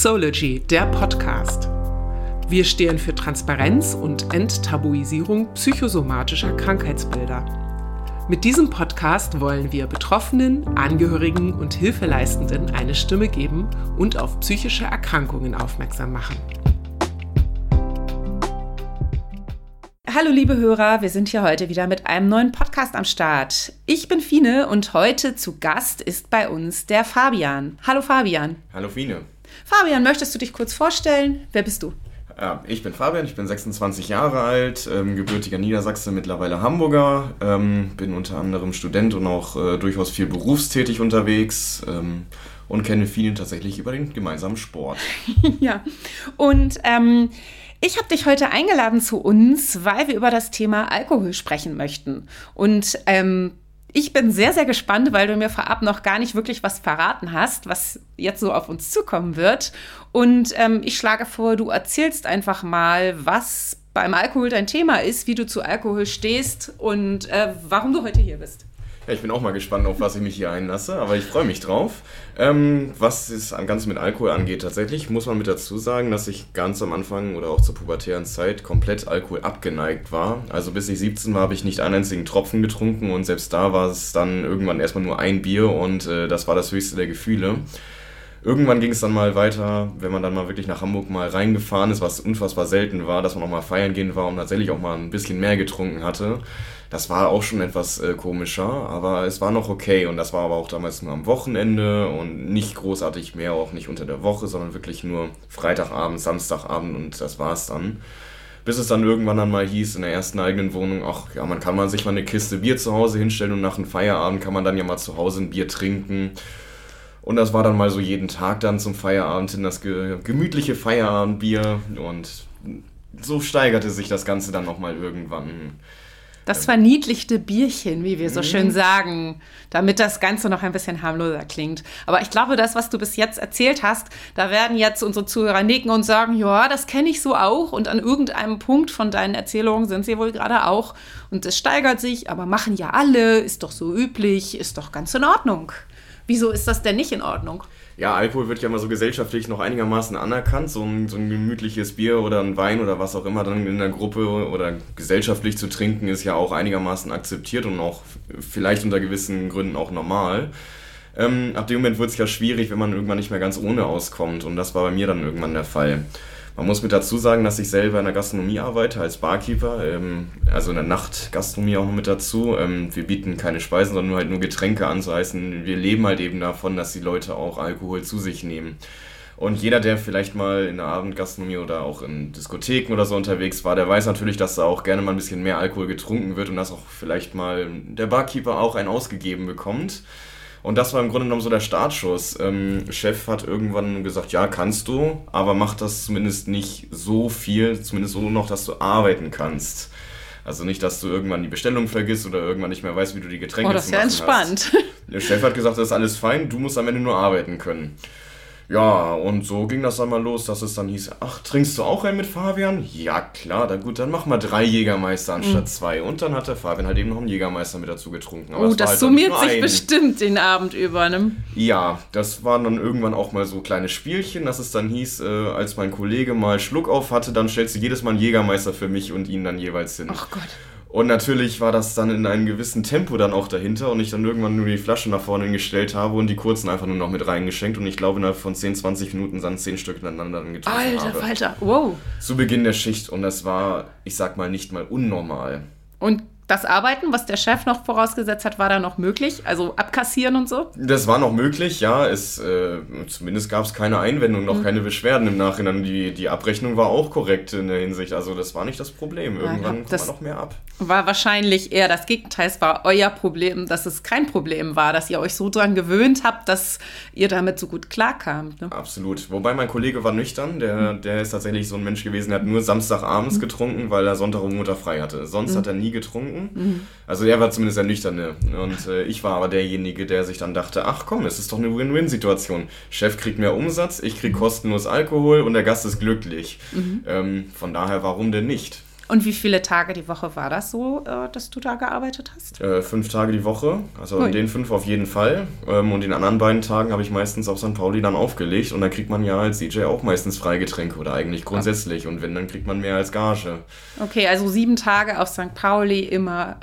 [0.00, 1.68] Sology, der Podcast.
[2.46, 7.44] Wir stehen für Transparenz und Enttabuisierung psychosomatischer Krankheitsbilder.
[8.28, 14.84] Mit diesem Podcast wollen wir Betroffenen, Angehörigen und Hilfeleistenden eine Stimme geben und auf psychische
[14.84, 16.36] Erkrankungen aufmerksam machen.
[20.08, 23.72] Hallo liebe Hörer, wir sind hier heute wieder mit einem neuen Podcast am Start.
[23.86, 27.80] Ich bin Fine und heute zu Gast ist bei uns der Fabian.
[27.84, 28.62] Hallo Fabian.
[28.72, 29.37] Hallo Fine.
[29.64, 31.46] Fabian, möchtest du dich kurz vorstellen?
[31.52, 31.92] Wer bist du?
[32.40, 37.90] Ja, ich bin Fabian, ich bin 26 Jahre alt, ähm, gebürtiger Niedersachse, mittlerweile Hamburger, ähm,
[37.96, 42.26] bin unter anderem Student und auch äh, durchaus viel berufstätig unterwegs ähm,
[42.68, 44.98] und kenne Fine tatsächlich über den gemeinsamen Sport.
[45.60, 45.82] ja,
[46.36, 47.30] und ähm,
[47.80, 52.28] ich habe dich heute eingeladen zu uns, weil wir über das Thema Alkohol sprechen möchten.
[52.54, 53.52] Und ähm,
[53.92, 57.32] ich bin sehr, sehr gespannt, weil du mir vorab noch gar nicht wirklich was verraten
[57.32, 59.72] hast, was jetzt so auf uns zukommen wird.
[60.12, 65.26] Und ähm, ich schlage vor, du erzählst einfach mal, was beim Alkohol dein Thema ist,
[65.26, 68.66] wie du zu Alkohol stehst und äh, warum du heute hier bist.
[69.08, 71.46] Ja, ich bin auch mal gespannt, auf was ich mich hier einlasse, aber ich freue
[71.46, 72.02] mich drauf.
[72.36, 76.52] Ähm, was es ganz mit Alkohol angeht, tatsächlich muss man mit dazu sagen, dass ich
[76.52, 80.44] ganz am Anfang oder auch zur pubertären Zeit komplett Alkohol abgeneigt war.
[80.50, 83.72] Also bis ich 17 war, habe ich nicht einen einzigen Tropfen getrunken und selbst da
[83.72, 87.06] war es dann irgendwann erstmal nur ein Bier und äh, das war das höchste der
[87.06, 87.60] Gefühle.
[88.42, 91.90] Irgendwann ging es dann mal weiter, wenn man dann mal wirklich nach Hamburg mal reingefahren
[91.90, 94.78] ist, was unfassbar selten war, dass man auch mal feiern gehen war und tatsächlich auch
[94.78, 96.38] mal ein bisschen mehr getrunken hatte.
[96.88, 100.44] Das war auch schon etwas äh, komischer, aber es war noch okay und das war
[100.44, 104.46] aber auch damals nur am Wochenende und nicht großartig mehr, auch nicht unter der Woche,
[104.46, 108.00] sondern wirklich nur Freitagabend, Samstagabend und das war's dann.
[108.64, 111.60] Bis es dann irgendwann dann mal hieß in der ersten eigenen Wohnung, ach ja, man
[111.60, 114.54] kann mal sich mal eine Kiste Bier zu Hause hinstellen und nach einem Feierabend kann
[114.54, 116.32] man dann ja mal zu Hause ein Bier trinken.
[117.22, 120.74] Und das war dann mal so jeden Tag dann zum Feierabend in das ge gemütliche
[120.74, 122.46] Feierabendbier und
[123.20, 125.72] so steigerte sich das Ganze dann nochmal irgendwann.
[126.48, 128.44] Das verniedlichte Bierchen, wie wir so mhm.
[128.44, 131.84] schön sagen, damit das Ganze noch ein bisschen harmloser klingt.
[132.06, 135.62] Aber ich glaube, das, was du bis jetzt erzählt hast, da werden jetzt unsere Zuhörer
[135.62, 137.72] nicken und sagen, ja, das kenne ich so auch.
[137.72, 140.94] Und an irgendeinem Punkt von deinen Erzählungen sind sie wohl gerade auch.
[141.30, 145.12] Und es steigert sich, aber machen ja alle, ist doch so üblich, ist doch ganz
[145.12, 145.72] in Ordnung.
[146.28, 147.64] Wieso ist das denn nicht in Ordnung?
[147.96, 150.70] Ja, Alkohol wird ja immer so gesellschaftlich noch einigermaßen anerkannt.
[150.70, 153.78] So ein, so ein gemütliches Bier oder ein Wein oder was auch immer dann in
[153.78, 158.02] der Gruppe oder gesellschaftlich zu trinken, ist ja auch einigermaßen akzeptiert und auch
[158.38, 160.50] vielleicht unter gewissen Gründen auch normal.
[161.16, 163.86] Ähm, ab dem Moment wird es ja schwierig, wenn man irgendwann nicht mehr ganz ohne
[163.86, 164.44] auskommt.
[164.44, 166.04] Und das war bei mir dann irgendwann der Fall.
[166.58, 170.26] Man muss mit dazu sagen, dass ich selber in der Gastronomie arbeite als Barkeeper, ähm,
[170.52, 172.56] also in der Nachtgastronomie auch mit dazu.
[172.58, 175.00] Ähm, wir bieten keine Speisen, sondern nur halt nur Getränke an.
[175.00, 178.76] So heißen, wir leben halt eben davon, dass die Leute auch Alkohol zu sich nehmen.
[179.36, 183.64] Und jeder, der vielleicht mal in der Abendgastronomie oder auch in Diskotheken oder so unterwegs
[183.64, 186.48] war, der weiß natürlich, dass da auch gerne mal ein bisschen mehr Alkohol getrunken wird
[186.48, 190.02] und dass auch vielleicht mal der Barkeeper auch einen ausgegeben bekommt.
[190.68, 192.38] Und das war im Grunde genommen so der Startschuss.
[192.40, 197.80] Ähm, Chef hat irgendwann gesagt, ja, kannst du, aber mach das zumindest nicht so viel,
[197.80, 199.88] zumindest so noch, dass du arbeiten kannst.
[200.44, 203.28] Also nicht, dass du irgendwann die Bestellung vergisst oder irgendwann nicht mehr weißt, wie du
[203.28, 204.70] die Getränke oh, das ist ja entspannt.
[204.74, 204.84] Hast.
[205.10, 207.96] Der Chef hat gesagt, das ist alles fein, du musst am Ende nur arbeiten können.
[208.70, 211.84] Ja, und so ging das dann mal los, dass es dann hieß, ach, trinkst du
[211.84, 212.86] auch einen mit Fabian?
[212.92, 215.66] Ja, klar, dann gut, dann mach mal drei Jägermeister anstatt mhm.
[215.66, 216.02] zwei.
[216.02, 218.54] Und dann hat der Fabian halt eben noch einen Jägermeister mit dazu getrunken.
[218.54, 219.60] Aber oh, das, halt summiert sich ein.
[219.62, 221.32] bestimmt den Abend über, ne?
[221.54, 225.24] Ja, das waren dann irgendwann auch mal so kleine Spielchen, dass es dann hieß, äh,
[225.24, 228.88] als mein Kollege mal Schluck auf hatte, dann stellst du jedes Mal einen Jägermeister für
[228.88, 230.08] mich und ihn dann jeweils hin.
[230.12, 230.42] Ach Gott.
[230.88, 234.24] Und natürlich war das dann in einem gewissen Tempo dann auch dahinter und ich dann
[234.24, 237.26] irgendwann nur die Flasche nach vorne gestellt habe und die kurzen einfach nur noch mit
[237.26, 240.78] reingeschenkt und ich glaube innerhalb von 10, 20 Minuten dann 10 Stück ineinander dann getrunken
[240.78, 241.22] Alter, habe.
[241.22, 241.94] Alter, wow.
[242.20, 245.64] Zu Beginn der Schicht und das war, ich sag mal, nicht mal unnormal.
[245.98, 249.42] Und das Arbeiten, was der Chef noch vorausgesetzt hat, war da noch möglich?
[249.44, 250.70] Also abkassieren und so?
[250.76, 252.06] Das war noch möglich, ja.
[252.06, 254.62] Es, äh, zumindest gab es keine Einwendung, noch mhm.
[254.62, 255.84] keine Beschwerden im Nachhinein.
[255.84, 258.14] Die, die Abrechnung war auch korrekt in der Hinsicht.
[258.14, 259.38] Also das war nicht das Problem.
[259.38, 260.54] Irgendwann ja, kam man noch mehr ab.
[260.78, 262.46] War wahrscheinlich eher das Gegenteil.
[262.46, 266.22] Es war euer Problem, dass es kein Problem war, dass ihr euch so dran gewöhnt
[266.24, 266.78] habt, dass
[267.12, 268.62] ihr damit so gut klarkamt.
[268.62, 268.72] Ne?
[268.72, 269.30] Absolut.
[269.30, 270.60] Wobei mein Kollege war nüchtern.
[270.60, 271.02] Der, mhm.
[271.02, 273.40] der ist tatsächlich so ein Mensch gewesen, der hat nur Samstagabends mhm.
[273.40, 275.26] getrunken, weil er Sonntag und Montag frei hatte.
[275.26, 275.58] Sonst mhm.
[275.58, 276.60] hat er nie getrunken getrunken.
[276.60, 276.80] Mhm.
[277.06, 278.36] Also er war zumindest der Nüchterne.
[278.62, 281.58] Und äh, ich war aber derjenige, der sich dann dachte, ach komm, es ist doch
[281.58, 282.68] eine Win-Win-Situation.
[282.90, 286.58] Chef kriegt mehr Umsatz, ich krieg kostenlos Alkohol und der Gast ist glücklich.
[286.72, 287.04] Mhm.
[287.06, 288.82] Ähm, von daher, warum denn nicht?
[289.08, 292.60] Und wie viele Tage die Woche war das so, äh, dass du da gearbeitet hast?
[292.60, 295.46] Äh, fünf Tage die Woche, also in den fünf auf jeden Fall.
[295.66, 297.72] Ähm, und den anderen beiden Tagen habe ich meistens auf St.
[297.72, 298.72] Pauli dann aufgelegt.
[298.72, 302.06] Und dann kriegt man ja als DJ auch meistens Freigetränke oder eigentlich grundsätzlich.
[302.06, 303.60] Und wenn, dann kriegt man mehr als Gage.
[303.98, 305.54] Okay, also sieben Tage auf St.
[305.54, 306.58] Pauli immer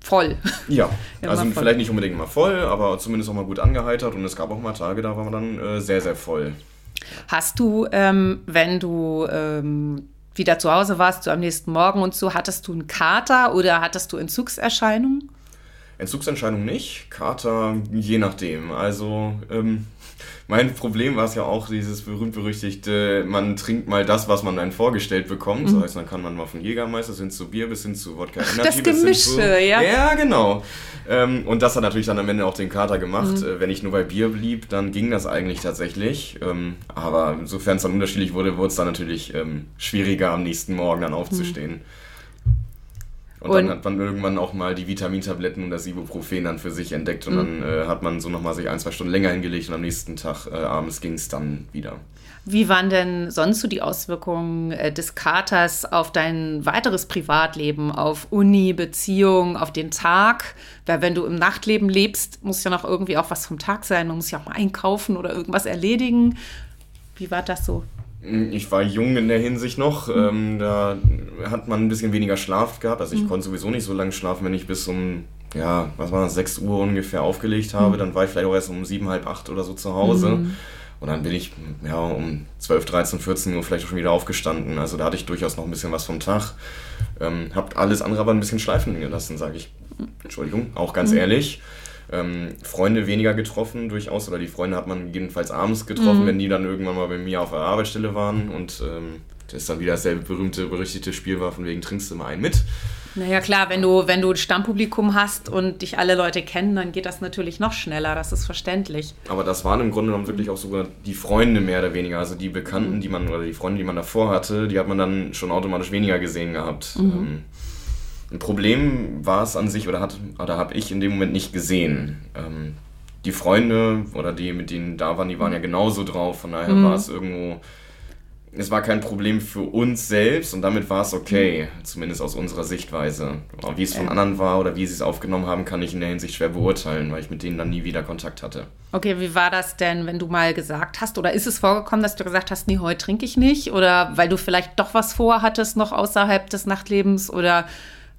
[0.00, 0.36] voll.
[0.68, 0.88] Ja,
[1.22, 1.52] also voll.
[1.52, 4.14] vielleicht nicht unbedingt immer voll, aber zumindest auch mal gut angeheitert.
[4.14, 6.54] Und es gab auch mal Tage, da war man dann äh, sehr, sehr voll.
[7.28, 12.14] Hast du, ähm, wenn du ähm, wieder zu Hause warst, so am nächsten Morgen und
[12.14, 15.30] so, hattest du einen Kater oder hattest du Entzugserscheinungen?
[15.98, 18.72] Entzugserscheinungen nicht, Kater je nachdem.
[18.72, 19.86] Also ähm,
[20.48, 24.72] mein Problem war es ja auch, dieses berühmt-berüchtigte, man trinkt mal das, was man dann
[24.72, 25.68] vorgestellt bekommt.
[25.68, 25.74] Mhm.
[25.74, 28.40] Das heißt, dann kann man mal von Jägermeister hin zu Bier bis hin zu Wodka
[28.40, 28.82] Energy.
[28.82, 29.80] Das Gemische, ja.
[29.80, 30.62] Ja, genau.
[31.08, 33.38] Ähm, und das hat natürlich dann am Ende auch den Kater gemacht.
[33.38, 33.44] Mhm.
[33.44, 36.38] Äh, wenn ich nur bei Bier blieb, dann ging das eigentlich tatsächlich.
[36.42, 40.74] Ähm, aber sofern es dann unterschiedlich wurde, wurde es dann natürlich ähm, schwieriger, am nächsten
[40.74, 41.72] Morgen dann aufzustehen.
[41.72, 41.80] Mhm.
[43.42, 46.70] Und, und, dann hat man irgendwann auch mal die Vitamintabletten und das Ibuprofen dann für
[46.70, 47.60] sich entdeckt und mhm.
[47.60, 50.14] dann äh, hat man so nochmal sich ein, zwei Stunden länger hingelegt und am nächsten
[50.14, 51.96] Tag äh, abends ging es dann wieder.
[52.44, 58.28] Wie waren denn sonst so die Auswirkungen äh, des Katers auf dein weiteres Privatleben, auf
[58.30, 60.56] Uni, Beziehung, auf den Tag?
[60.86, 64.08] Weil wenn du im Nachtleben lebst, muss ja noch irgendwie auch was vom Tag sein.
[64.08, 66.36] Man muss ja auch mal einkaufen oder irgendwas erledigen.
[67.16, 67.84] Wie war das so?
[68.22, 70.08] Ich war jung in der Hinsicht noch.
[70.08, 70.14] Mhm.
[70.14, 70.96] Ähm, da
[71.50, 73.00] hat man ein bisschen weniger Schlaf gehabt.
[73.00, 73.28] Also ich mhm.
[73.28, 75.24] konnte sowieso nicht so lange schlafen, wenn ich bis um,
[75.54, 77.96] ja, was war das, 6 Uhr ungefähr aufgelegt habe.
[77.96, 77.98] Mhm.
[77.98, 80.28] Dann war ich vielleicht auch erst um 7, halb 8 oder so zu Hause.
[80.30, 80.56] Mhm.
[81.00, 81.52] Und dann bin ich
[81.84, 84.78] ja, um 12, 13, 14 Uhr vielleicht auch schon wieder aufgestanden.
[84.78, 86.54] Also da hatte ich durchaus noch ein bisschen was vom Tag.
[87.20, 89.72] Ähm, hab alles andere aber ein bisschen schleifen gelassen, sage ich.
[90.22, 91.60] Entschuldigung, auch ganz ehrlich
[92.12, 96.26] ähm, Freunde weniger getroffen durchaus oder die Freunde hat man jedenfalls abends getroffen, mhm.
[96.26, 99.80] wenn die dann irgendwann mal bei mir auf der Arbeitsstelle waren und ähm, das dann
[99.80, 102.62] wieder dasselbe berühmte, berüchtigte Spiel war, von wegen trinkst du mal einen mit.
[103.14, 106.92] Naja klar, wenn du, wenn du ein Stammpublikum hast und dich alle Leute kennen, dann
[106.92, 109.14] geht das natürlich noch schneller, das ist verständlich.
[109.28, 112.34] Aber das waren im Grunde genommen wirklich auch sogar die Freunde mehr oder weniger, also
[112.34, 115.34] die Bekannten, die man, oder die Freunde, die man davor hatte, die hat man dann
[115.34, 116.98] schon automatisch weniger gesehen gehabt.
[116.98, 117.04] Mhm.
[117.04, 117.44] Ähm,
[118.32, 120.08] ein Problem war es an sich oder,
[120.38, 122.22] oder habe ich in dem Moment nicht gesehen.
[122.34, 122.74] Ähm,
[123.24, 126.40] die Freunde oder die, mit denen da waren, die waren ja genauso drauf.
[126.40, 126.84] Von daher mhm.
[126.84, 127.60] war es irgendwo
[128.54, 132.64] es war kein Problem für uns selbst und damit war es okay, zumindest aus unserer
[132.64, 133.36] Sichtweise.
[133.76, 136.10] Wie es von anderen war oder wie sie es aufgenommen haben, kann ich in der
[136.10, 138.66] Hinsicht schwer beurteilen, weil ich mit denen dann nie wieder Kontakt hatte.
[138.92, 142.14] Okay, wie war das denn, wenn du mal gesagt hast, oder ist es vorgekommen, dass
[142.16, 143.72] du gesagt hast, nee, heute trinke ich nicht?
[143.72, 147.64] Oder weil du vielleicht doch was vorhattest noch außerhalb des Nachtlebens oder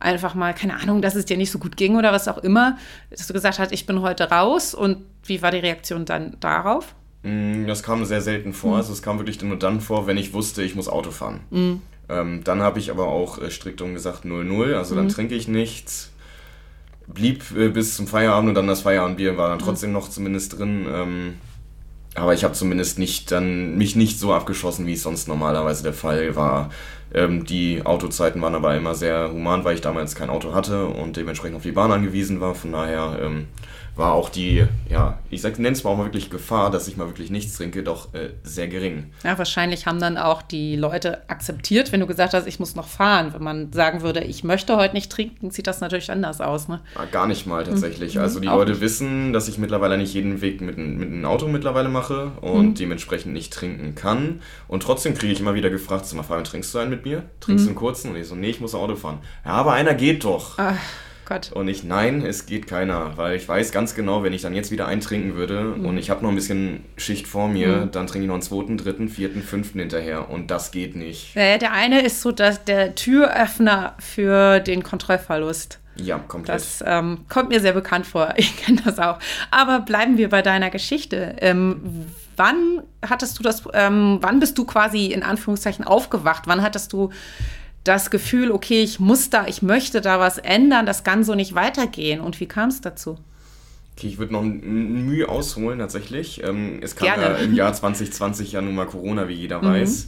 [0.04, 2.78] einfach mal, keine Ahnung, dass es dir nicht so gut ging oder was auch immer,
[3.10, 6.96] dass du gesagt hast, ich bin heute raus und wie war die Reaktion dann darauf?
[7.24, 8.72] Mm, das kam sehr selten vor.
[8.72, 8.78] Mhm.
[8.78, 11.40] Also es kam wirklich nur dann vor, wenn ich wusste, ich muss Auto fahren.
[11.50, 11.82] Mhm.
[12.10, 14.76] Ähm, dann habe ich aber auch äh, strikt umgesagt 0-0.
[14.76, 15.10] Also dann mhm.
[15.10, 16.12] trinke ich nichts.
[17.08, 19.64] Blieb äh, bis zum Feierabend und dann das Feierabendbier war dann mhm.
[19.64, 20.86] trotzdem noch zumindest drin.
[20.92, 21.34] Ähm,
[22.16, 25.94] aber ich habe zumindest nicht dann mich nicht so abgeschossen, wie es sonst normalerweise der
[25.94, 26.70] Fall war.
[27.14, 31.16] Ähm, die Autozeiten waren aber immer sehr human, weil ich damals kein Auto hatte und
[31.18, 32.56] dementsprechend auf die Bahn angewiesen war.
[32.56, 33.48] Von daher ähm,
[33.96, 37.08] war auch die, ja, ich nenne es mal auch mal wirklich Gefahr, dass ich mal
[37.08, 39.12] wirklich nichts trinke, doch äh, sehr gering.
[39.24, 42.88] Ja, wahrscheinlich haben dann auch die Leute akzeptiert, wenn du gesagt hast, ich muss noch
[42.88, 43.34] fahren.
[43.34, 46.68] Wenn man sagen würde, ich möchte heute nicht trinken, sieht das natürlich anders aus.
[46.68, 46.82] Ne?
[46.96, 48.16] Ja, gar nicht mal tatsächlich.
[48.16, 48.22] Mhm.
[48.22, 48.82] Also die auch Leute nicht.
[48.82, 52.76] wissen, dass ich mittlerweile nicht jeden Weg mit, mit einem Auto mittlerweile mache und mhm.
[52.76, 54.42] dementsprechend nicht trinken kann.
[54.68, 57.24] Und trotzdem kriege ich immer wieder gefragt, sag mal, Fabian, trinkst du einen mit mir?
[57.42, 57.68] Trinkst mhm.
[57.68, 58.12] du einen kurzen?
[58.12, 59.20] Und ich so, nee, ich muss Auto fahren.
[59.46, 60.58] Ja, aber einer geht doch.
[60.58, 60.78] Ach.
[61.26, 61.52] Gott.
[61.54, 64.72] Und ich, nein, es geht keiner, weil ich weiß ganz genau, wenn ich dann jetzt
[64.72, 65.86] wieder eintrinken würde mhm.
[65.86, 67.92] und ich habe noch ein bisschen Schicht vor mir, mhm.
[67.92, 71.36] dann trinke ich noch einen zweiten, dritten, vierten, fünften hinterher und das geht nicht.
[71.36, 75.80] Ja, der eine ist so dass der Türöffner für den Kontrollverlust.
[75.96, 76.56] Ja, komplett.
[76.56, 78.34] Das ähm, kommt mir sehr bekannt vor.
[78.38, 79.20] Ich kenne das auch.
[79.52, 81.36] Aber bleiben wir bei deiner Geschichte.
[81.40, 86.44] Ähm, wann hattest du das, ähm, wann bist du quasi in Anführungszeichen aufgewacht?
[86.46, 87.12] Wann hattest du
[87.84, 91.56] das Gefühl, okay, ich muss da, ich möchte da was ändern, das kann so nicht
[91.56, 92.22] weitergehen.
[92.22, 93.18] Und wie kam es dazu?
[93.96, 96.44] Okay, ich würde noch ein Mühe ausholen tatsächlich.
[96.44, 97.24] Ähm, es kam Gerne.
[97.24, 99.68] ja im Jahr 2020 ja nun mal Corona, wie jeder mhm.
[99.68, 100.08] weiß.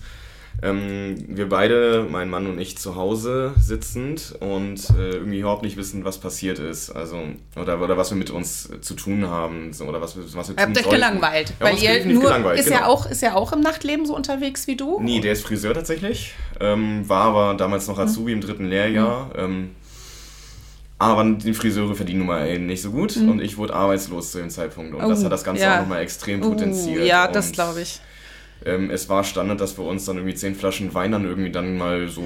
[0.62, 5.75] Ähm, wir beide, mein Mann und ich, zu Hause sitzend und äh, irgendwie überhaupt nicht
[5.77, 6.89] wissen, was passiert ist.
[6.89, 7.19] Also,
[7.59, 9.74] oder, oder was wir mit uns zu tun haben.
[9.74, 11.53] So, oder was, was wir tun Habt euch gelangweilt.
[11.59, 12.79] Ja, weil ihr nur, gelangweilt, ist, genau.
[12.79, 15.00] ja auch, ist ja auch im Nachtleben so unterwegs wie du?
[15.01, 16.33] Nee, der ist Friseur tatsächlich.
[16.59, 18.41] Ähm, war aber damals noch Azubi mhm.
[18.41, 19.25] im dritten Lehrjahr.
[19.25, 19.31] Mhm.
[19.38, 19.69] Ähm,
[20.97, 23.29] aber die Friseure verdienen nun mal nicht so gut mhm.
[23.29, 24.95] und ich wurde arbeitslos zu dem Zeitpunkt.
[24.95, 25.75] Und oh, das hat das Ganze ja.
[25.75, 27.01] auch nochmal extrem potenziert.
[27.01, 28.00] Uh, ja, das glaube ich
[28.65, 31.77] ähm, es war Standard, dass wir uns dann irgendwie zehn Flaschen Wein dann irgendwie dann
[31.77, 32.24] mal so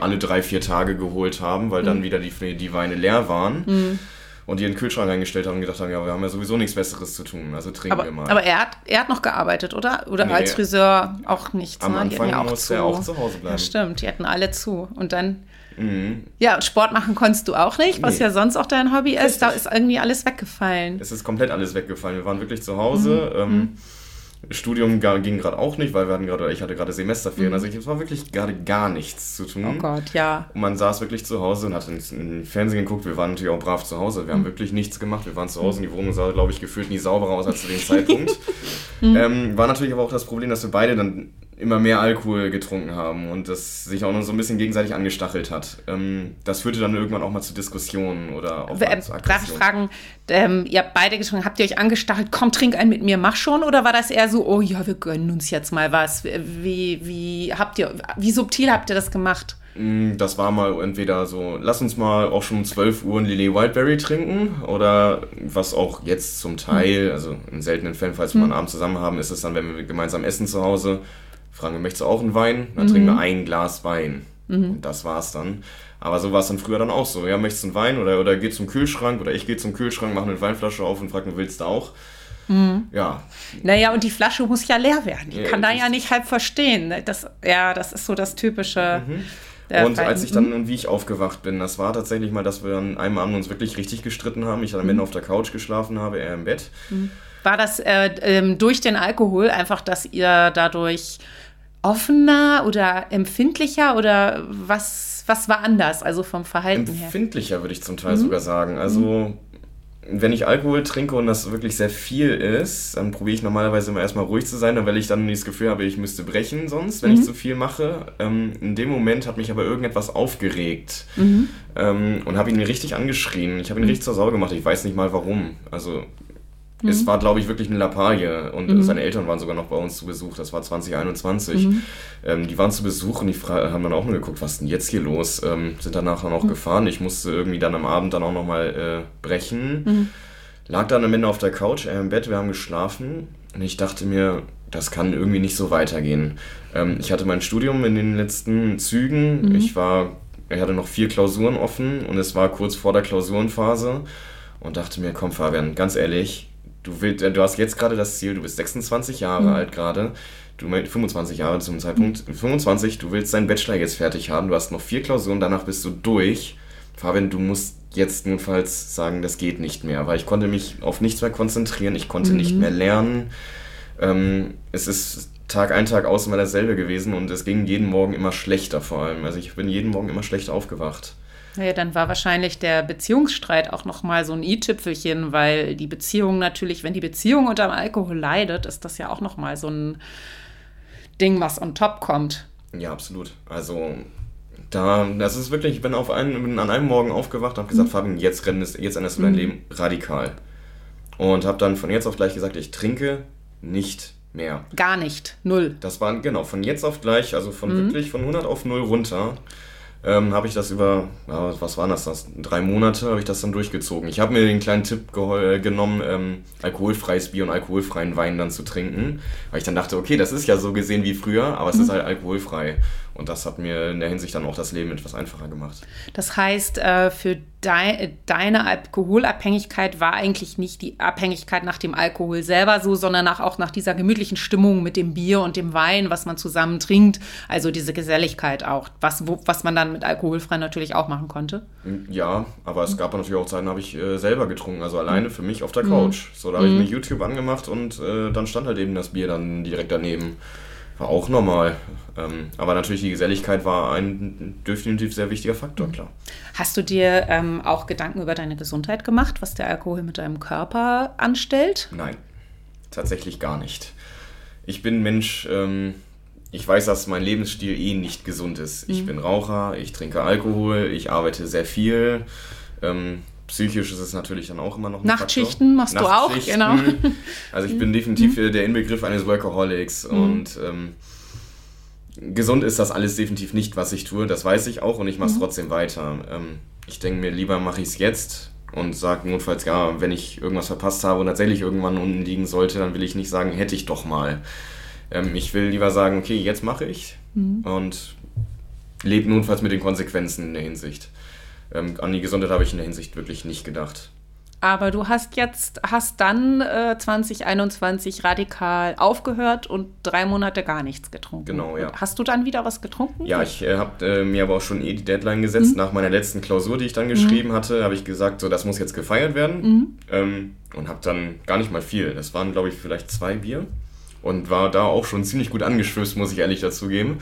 [0.00, 2.02] alle drei, vier Tage geholt haben, weil dann Mhm.
[2.02, 3.98] wieder die, die Weine leer waren.
[4.46, 6.56] Und die in den Kühlschrank reingestellt haben und gedacht haben, ja, wir haben ja sowieso
[6.56, 8.28] nichts Besseres zu tun, also trinken Aber, wir mal.
[8.28, 10.06] aber er, hat, er hat noch gearbeitet, oder?
[10.10, 10.32] Oder Nee.
[10.32, 11.84] als Friseur auch nichts.
[11.84, 11.98] Am ne?
[11.98, 13.54] Anfang ja musste er auch zu Hause bleiben.
[13.54, 14.88] Ja, stimmt, die hatten alle zu.
[14.96, 15.44] Und dann,
[15.76, 16.24] Mhm.
[16.40, 18.24] ja, Sport machen konntest du auch nicht, was Nee.
[18.24, 19.40] ja sonst auch dein Hobby ist.
[19.40, 19.66] Da Richtig.
[19.66, 20.98] ist irgendwie alles weggefallen.
[21.00, 22.16] Es ist komplett alles weggefallen.
[22.16, 23.30] Wir waren wirklich zu Hause.
[23.36, 23.40] Mhm.
[23.40, 23.68] Ähm,
[24.50, 27.52] Studium ging gerade auch nicht, weil wir hatten gerade, ich hatte gerade Semesterferien.
[27.52, 29.62] Also ich, es war wirklich gerade gar nichts zu tun.
[29.62, 29.68] Mhm.
[29.68, 30.48] Oh Gott, ja.
[30.54, 33.04] Und man saß wirklich zu Hause und hat ins, in Fernsehen geguckt.
[33.04, 34.22] Wir waren natürlich auch brav zu Hause.
[34.22, 34.26] Mhm.
[34.26, 35.26] Wir haben wirklich nichts gemacht.
[35.26, 37.60] Wir waren zu Hause und die Wohnung sah, glaube ich, gefühlt nie sauberer aus als
[37.62, 38.38] zu dem Zeitpunkt.
[39.02, 39.16] Mhm.
[39.16, 41.30] ähm, war natürlich aber auch das Problem, dass wir beide dann
[41.60, 45.50] immer mehr Alkohol getrunken haben und das sich auch noch so ein bisschen gegenseitig angestachelt
[45.50, 45.78] hat.
[45.86, 49.50] Ähm, das führte dann irgendwann auch mal zu Diskussionen oder auch Ähm, zu darf ich
[49.50, 49.90] fragen,
[50.28, 53.36] ähm, ihr habt beide getrunken, habt ihr euch angestachelt, komm, trink einen mit mir, mach
[53.36, 53.62] schon?
[53.62, 56.24] Oder war das eher so, oh ja, wir gönnen uns jetzt mal was?
[56.24, 59.56] Wie, wie habt ihr, wie subtil habt ihr das gemacht?
[59.74, 63.26] Mm, Das war mal entweder so, lass uns mal auch schon um 12 Uhr ein
[63.26, 68.40] Lily Wildberry trinken oder was auch jetzt zum Teil, also in seltenen Fällen, falls wir
[68.40, 71.00] mal einen Abend zusammen haben, ist es dann, wenn wir gemeinsam essen zu Hause,
[71.60, 72.68] fragen möchtest du auch einen Wein?
[72.76, 74.26] Dann trinken wir ein Glas Wein.
[74.48, 75.62] Und das war's dann.
[76.00, 77.26] Aber so war es dann früher dann auch so.
[77.28, 80.14] Ja, möchtest du einen Wein oder, oder geh zum Kühlschrank oder ich gehe zum Kühlschrank,
[80.14, 81.92] mache eine Weinflasche auf und frage, willst du auch?
[82.90, 83.22] Ja,
[83.62, 85.30] Naja, und die Flasche muss ja leer werden.
[85.30, 86.92] Die Ja, kann da ja nicht halb verstehen.
[87.04, 89.02] Das, ja, das ist so das typische.
[89.06, 89.24] Mhm.
[89.86, 90.06] Und Fall.
[90.06, 92.98] als ich dann und wie ich aufgewacht bin, das war tatsächlich mal, dass wir an
[92.98, 94.64] einem Abend uns wirklich richtig gestritten haben.
[94.64, 96.70] Ich dann am Ende auf der Couch geschlafen habe, er im Bett.
[97.44, 101.18] War das äh, ähm, durch den Alkohol einfach, dass ihr dadurch
[101.82, 107.06] offener oder empfindlicher oder was, was war anders, also vom Verhalten her?
[107.06, 108.78] Empfindlicher würde ich zum Teil sogar sagen.
[108.78, 109.34] Also
[110.12, 114.00] wenn ich Alkohol trinke und das wirklich sehr viel ist, dann probiere ich normalerweise immer
[114.00, 117.12] erstmal ruhig zu sein, weil ich dann das Gefühl habe, ich müsste brechen sonst, wenn
[117.12, 118.06] ich zu viel mache.
[118.18, 121.06] Ähm, in dem Moment hat mich aber irgendetwas aufgeregt
[121.76, 123.60] ähm, und habe ihn richtig angeschrien.
[123.60, 124.52] Ich habe ihn richtig zur Sau gemacht.
[124.52, 125.56] Ich weiß nicht mal warum.
[125.70, 126.04] Also
[126.82, 129.96] es war, glaube ich, wirklich eine Lappalie und seine Eltern waren sogar noch bei uns
[129.96, 130.36] zu Besuch.
[130.36, 131.68] Das war 2021.
[132.24, 134.68] Ähm, die waren zu Besuch und die haben dann auch nur geguckt, was ist denn
[134.68, 135.42] jetzt hier los?
[135.44, 136.86] Ähm, sind danach dann auch gefahren.
[136.86, 140.10] Ich musste irgendwie dann am Abend dann auch nochmal äh, brechen.
[140.68, 143.76] Lag dann am Ende auf der Couch, er im Bett, wir haben geschlafen und ich
[143.76, 146.38] dachte mir, das kann irgendwie nicht so weitergehen.
[146.74, 149.54] Ähm, ich hatte mein Studium in den letzten Zügen.
[149.56, 150.16] Ich war,
[150.48, 154.02] ich hatte noch vier Klausuren offen und es war kurz vor der Klausurenphase
[154.60, 156.49] und dachte mir, komm Fabian, ganz ehrlich,
[156.82, 160.12] du, willst, du hast jetzt gerade das Ziel, du bist 26 Jahre alt gerade,
[160.56, 164.54] du mein- 25 Jahre zum Zeitpunkt, 25, du willst deinen Bachelor jetzt fertig haben, du
[164.54, 166.56] hast noch vier Klausuren, danach bist du durch.
[166.96, 171.00] Fabian, du musst jetzt notfalls sagen, das geht nicht mehr, weil ich konnte mich auf
[171.00, 173.30] nichts mehr konzentrieren, ich konnte nicht mehr lernen.
[174.00, 178.12] Ähm, es ist Tag ein, Tag aus immer dasselbe gewesen und es ging jeden Morgen
[178.12, 179.24] immer schlechter vor allem.
[179.24, 181.14] Also ich bin jeden Morgen immer schlecht aufgewacht.
[181.56, 186.84] Naja, dann war wahrscheinlich der Beziehungsstreit auch nochmal so ein i-Tüpfelchen, weil die Beziehung natürlich,
[186.84, 189.98] wenn die Beziehung unter dem Alkohol leidet, ist das ja auch nochmal so ein
[191.20, 192.46] Ding, was on top kommt.
[192.76, 193.32] Ja, absolut.
[193.48, 193.94] Also
[194.70, 197.70] da, das ist wirklich, ich bin auf einen, bin an einem Morgen aufgewacht und habe
[197.70, 200.36] gesagt, Fabian, jetzt, rennst, jetzt änderst du dein Leben radikal.
[201.18, 203.24] Und habe dann von jetzt auf gleich gesagt, ich trinke
[203.60, 204.64] nicht mehr.
[204.76, 205.36] Gar nicht.
[205.42, 205.76] Null.
[205.80, 209.36] Das waren, genau, von jetzt auf gleich, also von wirklich von 100 auf 0 runter,
[210.02, 212.26] ähm, habe ich das über, ja, was waren das, das?
[212.36, 214.08] Drei Monate habe ich das dann durchgezogen.
[214.08, 218.50] Ich habe mir den kleinen Tipp äh, genommen, ähm, alkoholfreies Bier und alkoholfreien Wein dann
[218.50, 221.70] zu trinken, weil ich dann dachte, okay, das ist ja so gesehen wie früher, aber
[221.70, 222.76] es ist halt alkoholfrei.
[223.14, 225.76] Und das hat mir in der Hinsicht dann auch das Leben etwas einfacher gemacht.
[226.14, 232.42] Das heißt, äh, für dei deine Alkoholabhängigkeit war eigentlich nicht die Abhängigkeit nach dem Alkohol
[232.42, 236.08] selber so, sondern nach, auch nach dieser gemütlichen Stimmung mit dem Bier und dem Wein,
[236.08, 237.20] was man zusammen trinkt.
[237.48, 241.66] Also diese Geselligkeit auch, was, wo, was man dann mit alkoholfrei natürlich auch machen konnte.
[242.08, 245.30] Ja, aber es gab natürlich auch Zeiten, da habe ich äh, selber getrunken, also alleine
[245.30, 246.28] für mich auf der Couch.
[246.34, 249.26] So, da habe ich mir YouTube angemacht und äh, dann stand halt eben das Bier
[249.26, 250.36] dann direkt daneben.
[251.00, 251.76] War auch normal.
[252.18, 256.10] Ähm, aber natürlich die Geselligkeit war ein definitiv sehr wichtiger Faktor, klar.
[256.52, 260.40] Hast du dir ähm, auch Gedanken über deine Gesundheit gemacht, was der Alkohol mit deinem
[260.40, 261.88] Körper anstellt?
[261.90, 262.18] Nein,
[262.90, 263.94] tatsächlich gar nicht.
[264.66, 265.94] Ich bin Mensch, ähm,
[266.50, 268.86] ich weiß, dass mein Lebensstil eh nicht gesund ist.
[268.90, 272.26] Ich bin Raucher, ich trinke Alkohol, ich arbeite sehr viel.
[272.82, 276.08] Ähm, psychisch ist es natürlich dann auch immer noch ein Nachtschichten Faktor.
[276.08, 276.76] machst du auch, genau.
[277.52, 280.94] Also ich bin definitiv der Inbegriff eines Workaholics und ähm,
[282.16, 284.26] gesund ist das alles definitiv nicht, was ich tue.
[284.26, 286.18] Das weiß ich auch und ich mache es trotzdem weiter.
[286.30, 290.40] Ähm, ich denke mir, lieber mache ich es jetzt und sage notfalls, ja, wenn ich
[290.40, 293.74] irgendwas verpasst habe und tatsächlich irgendwann unten liegen sollte, dann will ich nicht sagen, hätte
[293.74, 294.42] ich doch mal.
[295.10, 297.16] Ähm, ich will lieber sagen, okay, jetzt mache ich
[297.64, 298.14] und
[299.02, 301.08] lebe notfalls mit den Konsequenzen in der Hinsicht.
[301.72, 304.10] Ähm, an die Gesundheit habe ich in der Hinsicht wirklich nicht gedacht.
[304.62, 311.10] Aber du hast jetzt, hast dann äh, 2021 radikal aufgehört und drei Monate gar nichts
[311.10, 311.46] getrunken.
[311.46, 311.88] Genau, ja.
[311.88, 313.24] Und hast du dann wieder was getrunken?
[313.24, 315.72] Ja, ich äh, habe äh, mir aber auch schon eh die Deadline gesetzt.
[315.72, 315.78] Mhm.
[315.78, 317.54] Nach meiner letzten Klausur, die ich dann geschrieben mhm.
[317.54, 319.62] hatte, habe ich gesagt, so das muss jetzt gefeiert werden.
[319.62, 319.98] Mhm.
[320.10, 322.12] Ähm, und habe dann gar nicht mal viel.
[322.12, 323.66] Das waren, glaube ich, vielleicht zwei Bier.
[324.22, 327.20] Und war da auch schon ziemlich gut angeschwößt, muss ich ehrlich dazugeben.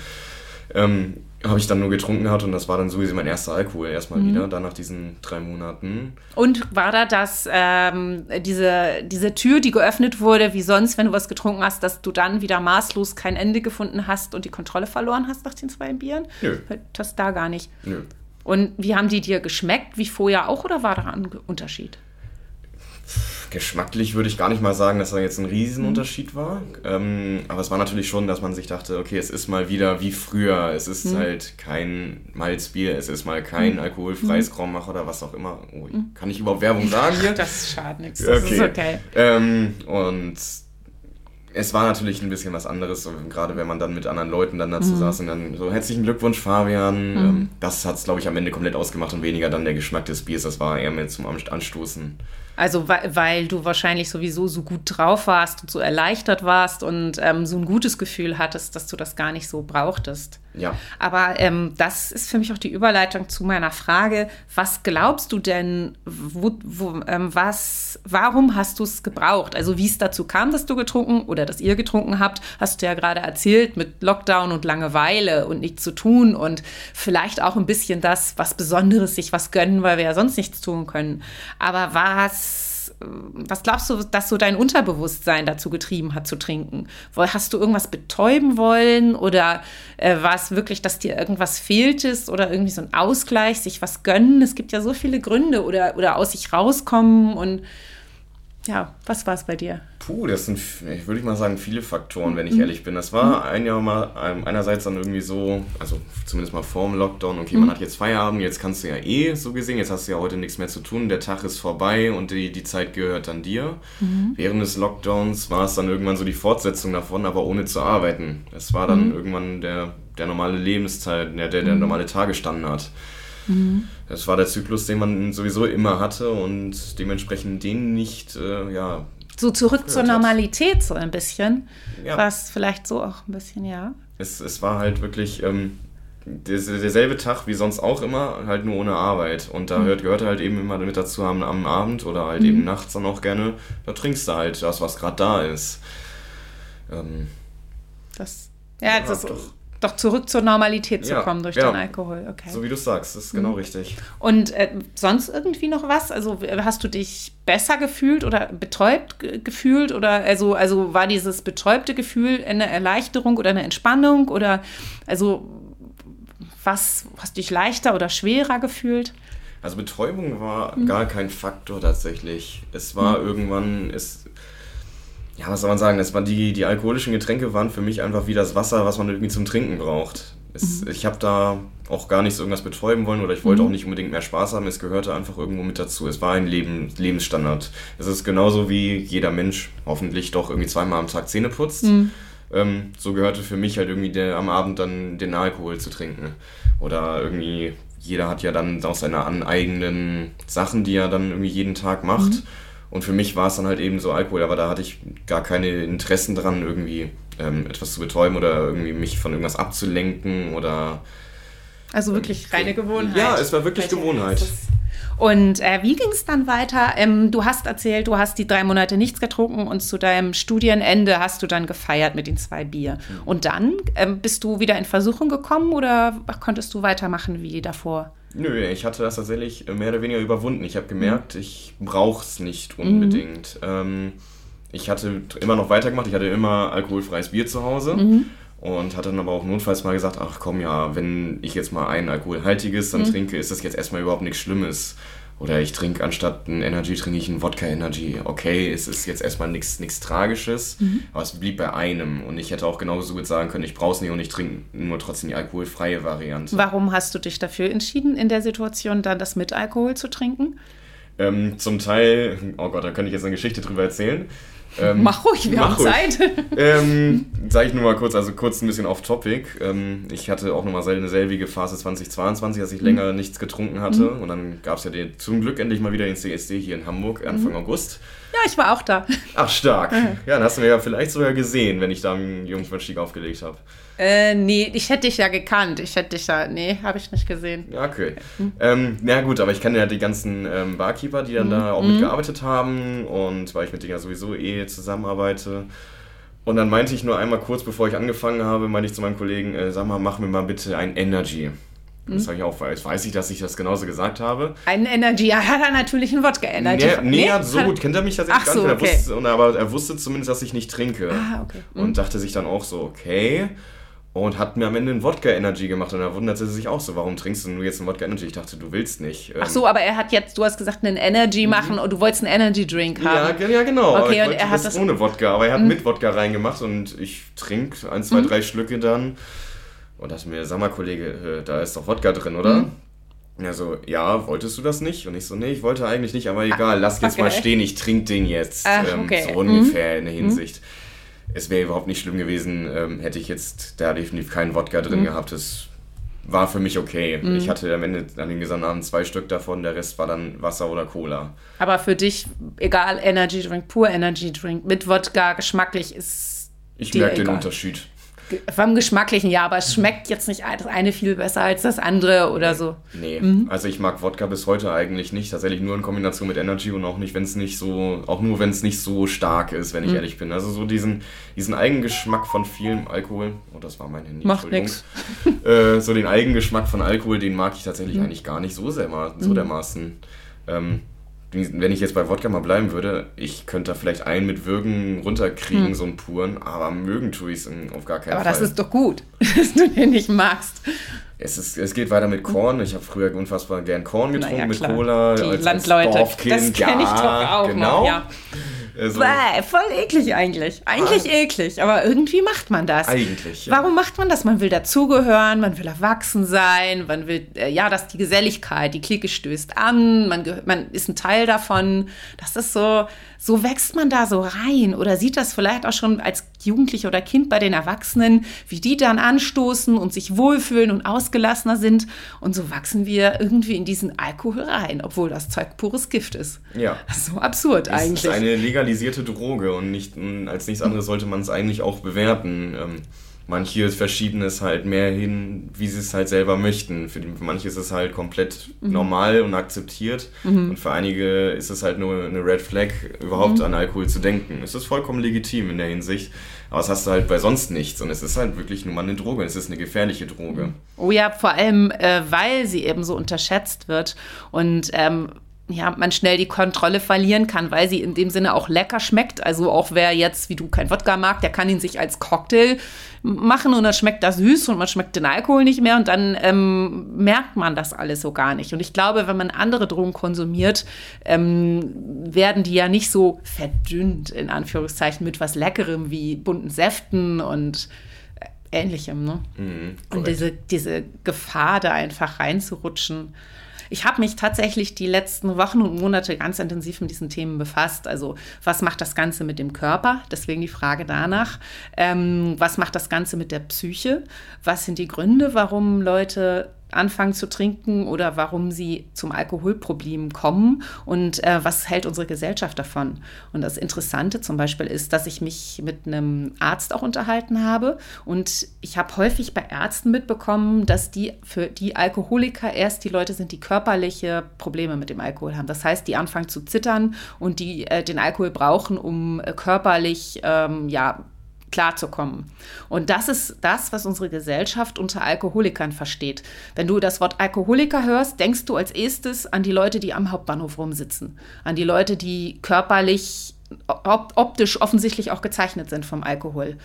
[0.74, 3.88] Ähm, habe ich dann nur getrunken hat und das war dann sowieso mein erster Alkohol
[3.88, 4.28] erstmal mhm.
[4.28, 6.14] wieder, dann nach diesen drei Monaten.
[6.34, 11.12] Und war da das, ähm, diese, diese Tür, die geöffnet wurde, wie sonst, wenn du
[11.12, 14.88] was getrunken hast, dass du dann wieder maßlos kein Ende gefunden hast und die Kontrolle
[14.88, 16.26] verloren hast nach den zwei Bieren?
[16.42, 16.58] Nö.
[16.92, 17.70] Das da gar nicht.
[17.84, 18.02] Nö.
[18.42, 19.96] Und wie haben die dir geschmeckt?
[19.96, 21.98] Wie vorher auch oder war da ein Unterschied?
[23.50, 26.62] Geschmacklich würde ich gar nicht mal sagen, dass da jetzt ein Riesenunterschied war.
[26.84, 30.00] Ähm, aber es war natürlich schon, dass man sich dachte, okay, es ist mal wieder
[30.00, 30.72] wie früher.
[30.74, 31.16] Es ist mhm.
[31.16, 33.80] halt kein Malzbier, es ist mal kein mhm.
[33.80, 35.60] alkoholfreies Graumach oder was auch immer.
[35.72, 36.12] Oh, mhm.
[36.14, 37.32] kann ich überhaupt Werbung sagen hier?
[37.38, 38.24] Das schadet nichts.
[38.24, 38.54] Das okay.
[38.54, 38.98] ist okay.
[39.14, 40.36] Ähm, und
[41.54, 44.70] es war natürlich ein bisschen was anderes, gerade wenn man dann mit anderen Leuten dann
[44.70, 44.98] dazu mhm.
[44.98, 47.12] saß und dann so, herzlichen Glückwunsch, Fabian.
[47.12, 47.18] Mhm.
[47.18, 50.04] Ähm, das hat es, glaube ich, am Ende komplett ausgemacht und weniger dann der Geschmack
[50.04, 50.42] des Biers.
[50.42, 52.18] Das war eher mehr zum Anstoßen.
[52.58, 57.12] Also weil, weil du wahrscheinlich sowieso so gut drauf warst und so erleichtert warst und
[57.22, 60.40] ähm, so ein gutes Gefühl hattest, dass du das gar nicht so brauchtest.
[60.54, 60.74] Ja.
[60.98, 65.38] Aber ähm, das ist für mich auch die Überleitung zu meiner Frage, was glaubst du
[65.38, 69.54] denn, wo, wo, ähm, was, warum hast du es gebraucht?
[69.54, 72.86] Also wie es dazu kam, dass du getrunken oder dass ihr getrunken habt, hast du
[72.86, 76.62] ja gerade erzählt mit Lockdown und Langeweile und nichts zu tun und
[76.94, 80.60] vielleicht auch ein bisschen das, was Besonderes, sich was gönnen, weil wir ja sonst nichts
[80.60, 81.22] tun können.
[81.58, 82.67] Aber was
[83.00, 86.88] was glaubst du, dass so dein Unterbewusstsein dazu getrieben hat zu trinken?
[87.16, 89.62] Hast du irgendwas betäuben wollen oder
[89.96, 94.02] äh, war es wirklich, dass dir irgendwas fehltest oder irgendwie so ein Ausgleich, sich was
[94.02, 94.42] gönnen?
[94.42, 97.62] Es gibt ja so viele Gründe oder, oder aus sich rauskommen und
[98.68, 99.80] ja, was war es bei dir?
[99.98, 100.60] Puh, das sind,
[101.06, 102.60] würde ich mal sagen, viele Faktoren, wenn ich mhm.
[102.60, 102.94] ehrlich bin.
[102.94, 103.50] Das war mhm.
[103.50, 107.56] ein Jahr mal ähm, einerseits dann irgendwie so, also zumindest mal vor dem Lockdown, okay,
[107.56, 107.62] mhm.
[107.62, 110.18] man hat jetzt Feierabend, jetzt kannst du ja eh so gesehen, jetzt hast du ja
[110.18, 113.42] heute nichts mehr zu tun, der Tag ist vorbei und die, die Zeit gehört dann
[113.42, 113.76] dir.
[114.00, 114.34] Mhm.
[114.36, 118.44] Während des Lockdowns war es dann irgendwann so die Fortsetzung davon, aber ohne zu arbeiten.
[118.54, 119.14] Es war dann mhm.
[119.14, 121.80] irgendwann der, der normale Lebenszeit, der, der, der mhm.
[121.80, 122.90] normale Tagesstandard.
[123.46, 123.88] Mhm.
[124.08, 129.06] Das war der Zyklus, den man sowieso immer hatte und dementsprechend den nicht, äh, ja.
[129.36, 130.82] So zurück zur Normalität hat.
[130.82, 131.68] so ein bisschen.
[132.04, 132.16] Ja.
[132.16, 133.94] Was vielleicht so auch ein bisschen, ja.
[134.16, 135.78] Es, es war halt wirklich ähm,
[136.24, 139.48] der, derselbe Tag wie sonst auch immer, halt nur ohne Arbeit.
[139.52, 139.84] Und da mhm.
[139.84, 142.48] hört, gehört halt eben immer mit dazu am, am Abend oder halt mhm.
[142.48, 143.54] eben nachts dann auch gerne,
[143.86, 145.80] da trinkst du halt das, was gerade da ist.
[146.90, 147.28] Ähm,
[148.16, 151.70] das, ja, ja das ist doch zurück zur Normalität zu ja, kommen durch ja.
[151.70, 152.26] den Alkohol.
[152.28, 152.50] Okay.
[152.50, 153.54] So wie du sagst, das ist genau mhm.
[153.54, 153.96] richtig.
[154.18, 156.10] Und äh, sonst irgendwie noch was?
[156.10, 159.92] Also hast du dich besser gefühlt oder betäubt gefühlt?
[159.92, 164.28] Oder also, also war dieses betäubte Gefühl eine Erleichterung oder eine Entspannung?
[164.28, 164.62] Oder
[165.06, 165.48] also
[166.64, 169.12] was hast du dich leichter oder schwerer gefühlt?
[169.60, 170.86] Also Betäubung war mhm.
[170.86, 172.62] gar kein Faktor tatsächlich.
[172.72, 173.26] Es war mhm.
[173.26, 174.24] irgendwann, es,
[175.38, 178.26] ja, was soll man sagen, das waren die, die alkoholischen Getränke waren für mich einfach
[178.26, 180.34] wie das Wasser, was man irgendwie zum Trinken braucht.
[180.52, 180.90] Es, mhm.
[180.90, 183.68] Ich habe da auch gar nicht so irgendwas betäuben wollen oder ich wollte mhm.
[183.68, 184.66] auch nicht unbedingt mehr Spaß haben.
[184.66, 186.08] Es gehörte einfach irgendwo mit dazu.
[186.08, 187.70] Es war ein Leben, Lebensstandard.
[187.98, 191.84] Es ist genauso wie jeder Mensch hoffentlich doch irgendwie zweimal am Tag Zähne putzt.
[191.84, 192.10] Mhm.
[192.52, 196.34] Ähm, so gehörte für mich halt irgendwie der, am Abend dann den Alkohol zu trinken.
[196.80, 201.76] Oder irgendwie, jeder hat ja dann auch seine eigenen Sachen, die er dann irgendwie jeden
[201.76, 202.42] Tag macht.
[202.90, 205.42] Und für mich war es dann halt eben so Alkohol, aber da hatte ich gar
[205.42, 211.02] keine Interessen dran, irgendwie ähm, etwas zu betäuben oder irgendwie mich von irgendwas abzulenken oder.
[211.92, 213.16] Also wirklich reine Gewohnheit.
[213.16, 214.42] Ja, es war wirklich Welche Gewohnheit.
[215.18, 216.94] Und äh, wie ging es dann weiter?
[216.96, 221.18] Ähm, du hast erzählt, du hast die drei Monate nichts getrunken und zu deinem Studienende
[221.18, 222.94] hast du dann gefeiert mit den zwei Bier.
[222.94, 223.22] Mhm.
[223.24, 228.12] Und dann ähm, bist du wieder in Versuchung gekommen oder konntest du weitermachen wie davor?
[228.38, 230.62] Nö, ich hatte das tatsächlich mehr oder weniger überwunden.
[230.62, 231.40] Ich habe gemerkt, mhm.
[231.40, 233.58] ich brauche es nicht unbedingt.
[233.60, 233.68] Mhm.
[233.68, 234.12] Ähm,
[234.70, 237.96] ich hatte immer noch weitergemacht, ich hatte immer alkoholfreies Bier zu Hause.
[237.96, 238.26] Mhm.
[238.60, 241.86] Und hatte dann aber auch notfalls mal gesagt, ach komm ja, wenn ich jetzt mal
[241.86, 243.12] ein alkoholhaltiges dann mhm.
[243.12, 244.96] trinke, ist das jetzt erstmal überhaupt nichts Schlimmes.
[245.40, 248.18] Oder ich trinke anstatt ein Energy, trinke ich ein Wodka Energy.
[248.24, 251.04] Okay, es ist jetzt erstmal nichts Tragisches, mhm.
[251.12, 252.24] aber es blieb bei einem.
[252.24, 254.62] Und ich hätte auch genauso gut sagen können, ich brauche es nicht und ich trinke
[254.72, 256.56] nur trotzdem die alkoholfreie Variante.
[256.56, 260.58] Warum hast du dich dafür entschieden, in der Situation dann das mit Alkohol zu trinken?
[261.18, 264.26] Ähm, zum Teil, oh Gott, da könnte ich jetzt eine Geschichte drüber erzählen.
[264.80, 266.18] Ähm, mach ruhig, wir mach haben ruhig.
[266.18, 266.18] Zeit.
[266.56, 269.46] ähm, sag ich nur mal kurz, also kurz ein bisschen off topic.
[269.60, 272.86] Ähm, ich hatte auch nochmal eine selbige Phase 2022, als ich mhm.
[272.86, 274.02] länger nichts getrunken hatte.
[274.02, 274.22] Mhm.
[274.22, 276.86] Und dann gab es ja den, zum Glück endlich mal wieder den CSD hier in
[276.86, 277.58] Hamburg, Anfang mhm.
[277.58, 278.00] August.
[278.32, 279.06] Ja, ich war auch da.
[279.34, 279.92] Ach, stark.
[279.92, 283.42] Ja, dann hast du mir ja vielleicht sogar gesehen, wenn ich da einen Jungfernstieg aufgelegt
[283.42, 283.56] habe.
[283.98, 285.80] Äh, nee, ich hätte dich ja gekannt.
[285.80, 287.64] Ich hätte dich ja, nee, habe ich nicht gesehen.
[287.70, 288.14] Ja, okay.
[288.38, 288.52] Mhm.
[288.60, 291.52] Ähm, na gut, aber ich kenne ja die ganzen ähm, Barkeeper, die dann mhm.
[291.52, 295.64] da auch mitgearbeitet haben und weil ich mit denen ja sowieso eh zusammenarbeite.
[296.44, 299.18] Und dann meinte ich nur einmal kurz, bevor ich angefangen habe, meinte ich zu meinem
[299.18, 301.50] Kollegen, äh, sag mal, mach mir mal bitte ein Energy.
[302.08, 302.34] Das mhm.
[302.34, 304.54] ich auch, jetzt weiß ich, dass ich das genauso gesagt habe.
[304.64, 306.86] Ein Energy, ja, hat er natürlich ein Wodka-Energy.
[307.02, 308.72] Nee, nee, nee, so gut kennt er mich tatsächlich gar so, nicht.
[308.72, 308.96] Okay.
[308.96, 311.10] Wusste, aber er wusste zumindest, dass ich nicht trinke.
[311.12, 311.58] Ah, okay.
[311.74, 311.82] Mhm.
[311.82, 313.50] Und dachte sich dann auch so, okay.
[314.14, 316.80] Und hat mir am Ende ein Wodka Energy gemacht und da wunderte sie sich auch
[316.80, 318.26] so, warum trinkst du nur jetzt ein Wodka Energy?
[318.26, 319.34] Ich dachte, du willst nicht.
[319.38, 321.50] Ach so, aber er hat jetzt, du hast gesagt, einen Energy mhm.
[321.50, 323.40] machen und du wolltest einen Energy Drink haben.
[323.40, 324.02] Ja, ja genau.
[324.02, 325.68] Okay, und er hat das ohne Wodka, aber er hat mhm.
[325.68, 328.28] mit Wodka reingemacht und ich trinke ein, zwei, mhm.
[328.28, 329.18] drei Schlücke dann
[329.98, 332.54] und dachte mir, sag mal, Kollege, äh, da ist doch Wodka drin, oder?
[332.54, 332.72] Mhm.
[333.40, 335.06] Er so, ja, wolltest du das nicht?
[335.06, 337.22] Und ich so, nee, ich wollte eigentlich nicht, aber egal, lass jetzt okay.
[337.22, 338.66] mal stehen, ich trinke den jetzt.
[338.66, 339.28] Ach, ähm, okay.
[339.28, 339.98] So ungefähr mhm.
[339.98, 340.60] in der Hinsicht.
[340.60, 341.32] Mhm.
[341.34, 345.00] Es wäre überhaupt nicht schlimm gewesen, ähm, hätte ich jetzt da definitiv keinen Wodka drin
[345.00, 345.04] mhm.
[345.04, 345.30] gehabt.
[345.30, 345.68] Das
[346.24, 347.18] war für mich okay.
[347.22, 347.36] Mhm.
[347.36, 350.42] Ich hatte am Ende an den gesamten Abend zwei Stück davon, der Rest war dann
[350.42, 351.34] Wasser oder Cola.
[351.58, 352.26] Aber für dich,
[352.58, 356.50] egal, Energy Drink, pur Energy Drink, mit Wodka, geschmacklich ist.
[356.76, 357.86] Ich merke den Unterschied.
[358.54, 362.30] Vom Geschmacklichen, ja, aber es schmeckt jetzt nicht das eine viel besser als das andere
[362.32, 362.76] oder so.
[362.92, 363.46] Nee, mhm.
[363.48, 365.30] also ich mag Wodka bis heute eigentlich nicht.
[365.30, 368.38] Tatsächlich nur in Kombination mit Energy und auch nicht, wenn es nicht so, auch nur
[368.38, 369.96] wenn es nicht so stark ist, wenn ich mhm.
[369.96, 370.32] ehrlich bin.
[370.32, 371.02] Also so diesen,
[371.36, 374.26] diesen Eigengeschmack von vielem Alkohol, oh, das war mein Handy.
[374.26, 374.84] Macht nichts.
[375.44, 378.04] Äh, so den Eigengeschmack von Alkohol, den mag ich tatsächlich mhm.
[378.04, 378.88] eigentlich gar nicht so sehr,
[379.18, 379.34] so mhm.
[379.34, 379.98] dermaßen.
[380.46, 380.82] Ähm,
[381.32, 385.00] wenn ich jetzt bei Wodka mal bleiben würde, ich könnte da vielleicht einen mit Würgen
[385.02, 385.74] runterkriegen, hm.
[385.74, 388.32] so einen puren, aber mögen tue ich es auf gar keinen aber Fall.
[388.32, 389.02] Aber das ist doch gut,
[389.36, 390.62] dass du den nicht magst.
[391.20, 392.60] Es, ist, es geht weiter mit Korn.
[392.60, 395.16] Ich habe früher unfassbar gern Korn getrunken naja, mit Cola.
[395.16, 397.80] Die als, Landleute, als das kenne ich doch auch genau.
[397.80, 398.06] Noch, ja.
[398.78, 400.62] Also, Bäh, voll eklig eigentlich.
[400.64, 402.86] Eigentlich ah, eklig, aber irgendwie macht man das.
[402.86, 403.46] Eigentlich.
[403.46, 403.56] Ja.
[403.56, 404.22] Warum macht man das?
[404.22, 408.80] Man will dazugehören, man will erwachsen sein, man will, äh, ja, dass die Geselligkeit, die
[408.80, 411.88] Clique stößt an, man, man ist ein Teil davon.
[412.18, 412.86] Das ist so,
[413.20, 417.00] so wächst man da so rein oder sieht das vielleicht auch schon als Jugendliche oder
[417.00, 421.88] Kind bei den Erwachsenen, wie die dann anstoßen und sich wohlfühlen und ausgelassener sind.
[422.20, 426.40] Und so wachsen wir irgendwie in diesen Alkohol rein, obwohl das Zeug pures Gift ist.
[426.54, 426.76] Ja.
[426.94, 428.04] So absurd es eigentlich.
[428.04, 429.94] ist eine legalisierte Droge und nicht,
[430.26, 432.56] als nichts anderes sollte man es eigentlich auch bewerten.
[433.30, 436.88] Manche verschieben es halt mehr hin, wie sie es halt selber möchten.
[436.88, 438.72] Für, die, für manche ist es halt komplett mhm.
[438.72, 440.50] normal und akzeptiert mhm.
[440.50, 442.68] und für einige ist es halt nur eine Red Flag,
[443.02, 443.44] überhaupt mhm.
[443.44, 444.40] an Alkohol zu denken.
[444.42, 446.10] Es ist vollkommen legitim in der Hinsicht,
[446.48, 448.82] aber das hast du halt bei sonst nichts und es ist halt wirklich nur mal
[448.82, 450.46] eine Droge, es ist eine gefährliche Droge.
[450.46, 450.54] Mhm.
[450.78, 453.94] Oh ja, vor allem, äh, weil sie eben so unterschätzt wird
[454.30, 455.10] und ähm,
[455.50, 459.24] ja, man schnell die Kontrolle verlieren kann, weil sie in dem Sinne auch lecker schmeckt.
[459.24, 462.58] Also auch wer jetzt, wie du, kein Wodka mag, der kann ihn sich als Cocktail
[463.02, 466.16] machen und dann schmeckt das süß und man schmeckt den Alkohol nicht mehr und dann
[466.20, 468.52] ähm, merkt man das alles so gar nicht.
[468.52, 470.64] Und ich glaube, wenn man andere Drogen konsumiert,
[471.04, 477.20] ähm, werden die ja nicht so verdünnt, in Anführungszeichen, mit was Leckerem wie bunten Säften
[477.20, 477.68] und
[478.20, 479.04] äh, Ähnlichem.
[479.04, 479.20] Ne?
[479.36, 483.14] Mhm, und diese, diese Gefahr, da einfach reinzurutschen.
[483.70, 487.86] Ich habe mich tatsächlich die letzten Wochen und Monate ganz intensiv mit diesen Themen befasst.
[487.86, 490.02] Also was macht das Ganze mit dem Körper?
[490.10, 491.38] Deswegen die Frage danach.
[491.76, 494.04] Ähm, was macht das Ganze mit der Psyche?
[494.44, 500.62] Was sind die Gründe, warum Leute anfangen zu trinken oder warum sie zum Alkoholproblem kommen
[500.84, 503.00] und äh, was hält unsere Gesellschaft davon.
[503.32, 507.78] Und das Interessante zum Beispiel ist, dass ich mich mit einem Arzt auch unterhalten habe
[508.04, 513.14] und ich habe häufig bei Ärzten mitbekommen, dass die für die Alkoholiker erst die Leute
[513.14, 515.46] sind, die körperliche Probleme mit dem Alkohol haben.
[515.46, 520.20] Das heißt, die anfangen zu zittern und die äh, den Alkohol brauchen, um äh, körperlich
[520.22, 521.04] ähm, ja
[521.50, 522.30] klarzukommen.
[522.68, 526.22] Und das ist das, was unsere Gesellschaft unter Alkoholikern versteht.
[526.54, 530.10] Wenn du das Wort Alkoholiker hörst, denkst du als erstes an die Leute, die am
[530.10, 533.34] Hauptbahnhof rumsitzen, an die Leute, die körperlich,
[533.66, 536.58] op optisch offensichtlich auch gezeichnet sind vom Alkohol.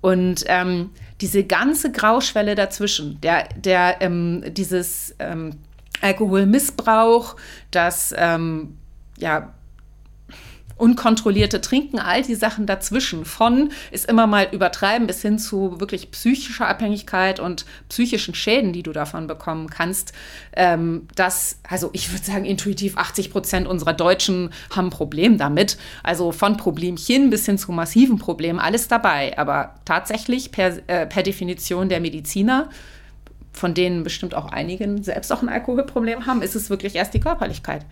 [0.00, 5.58] Und ähm, diese ganze Grauschwelle dazwischen, der, der, ähm, dieses ähm,
[6.00, 7.36] Alkoholmissbrauch,
[7.70, 8.78] das ähm,
[9.18, 9.52] ja,
[10.80, 13.24] unkontrollierte Trinken, all die Sachen dazwischen.
[13.24, 18.82] Von ist immer mal übertreiben bis hin zu wirklich psychischer Abhängigkeit und psychischen Schäden, die
[18.82, 20.12] du davon bekommen kannst.
[20.54, 25.76] Ähm, das, also ich würde sagen, intuitiv 80 Prozent unserer Deutschen haben ein Problem damit.
[26.02, 29.36] Also von Problemchen bis hin zu massiven Problemen, alles dabei.
[29.38, 32.68] Aber tatsächlich per, äh, per Definition der Mediziner
[33.52, 37.20] von denen bestimmt auch einigen selbst auch ein Alkoholproblem haben, ist es wirklich erst die
[37.20, 37.84] Körperlichkeit.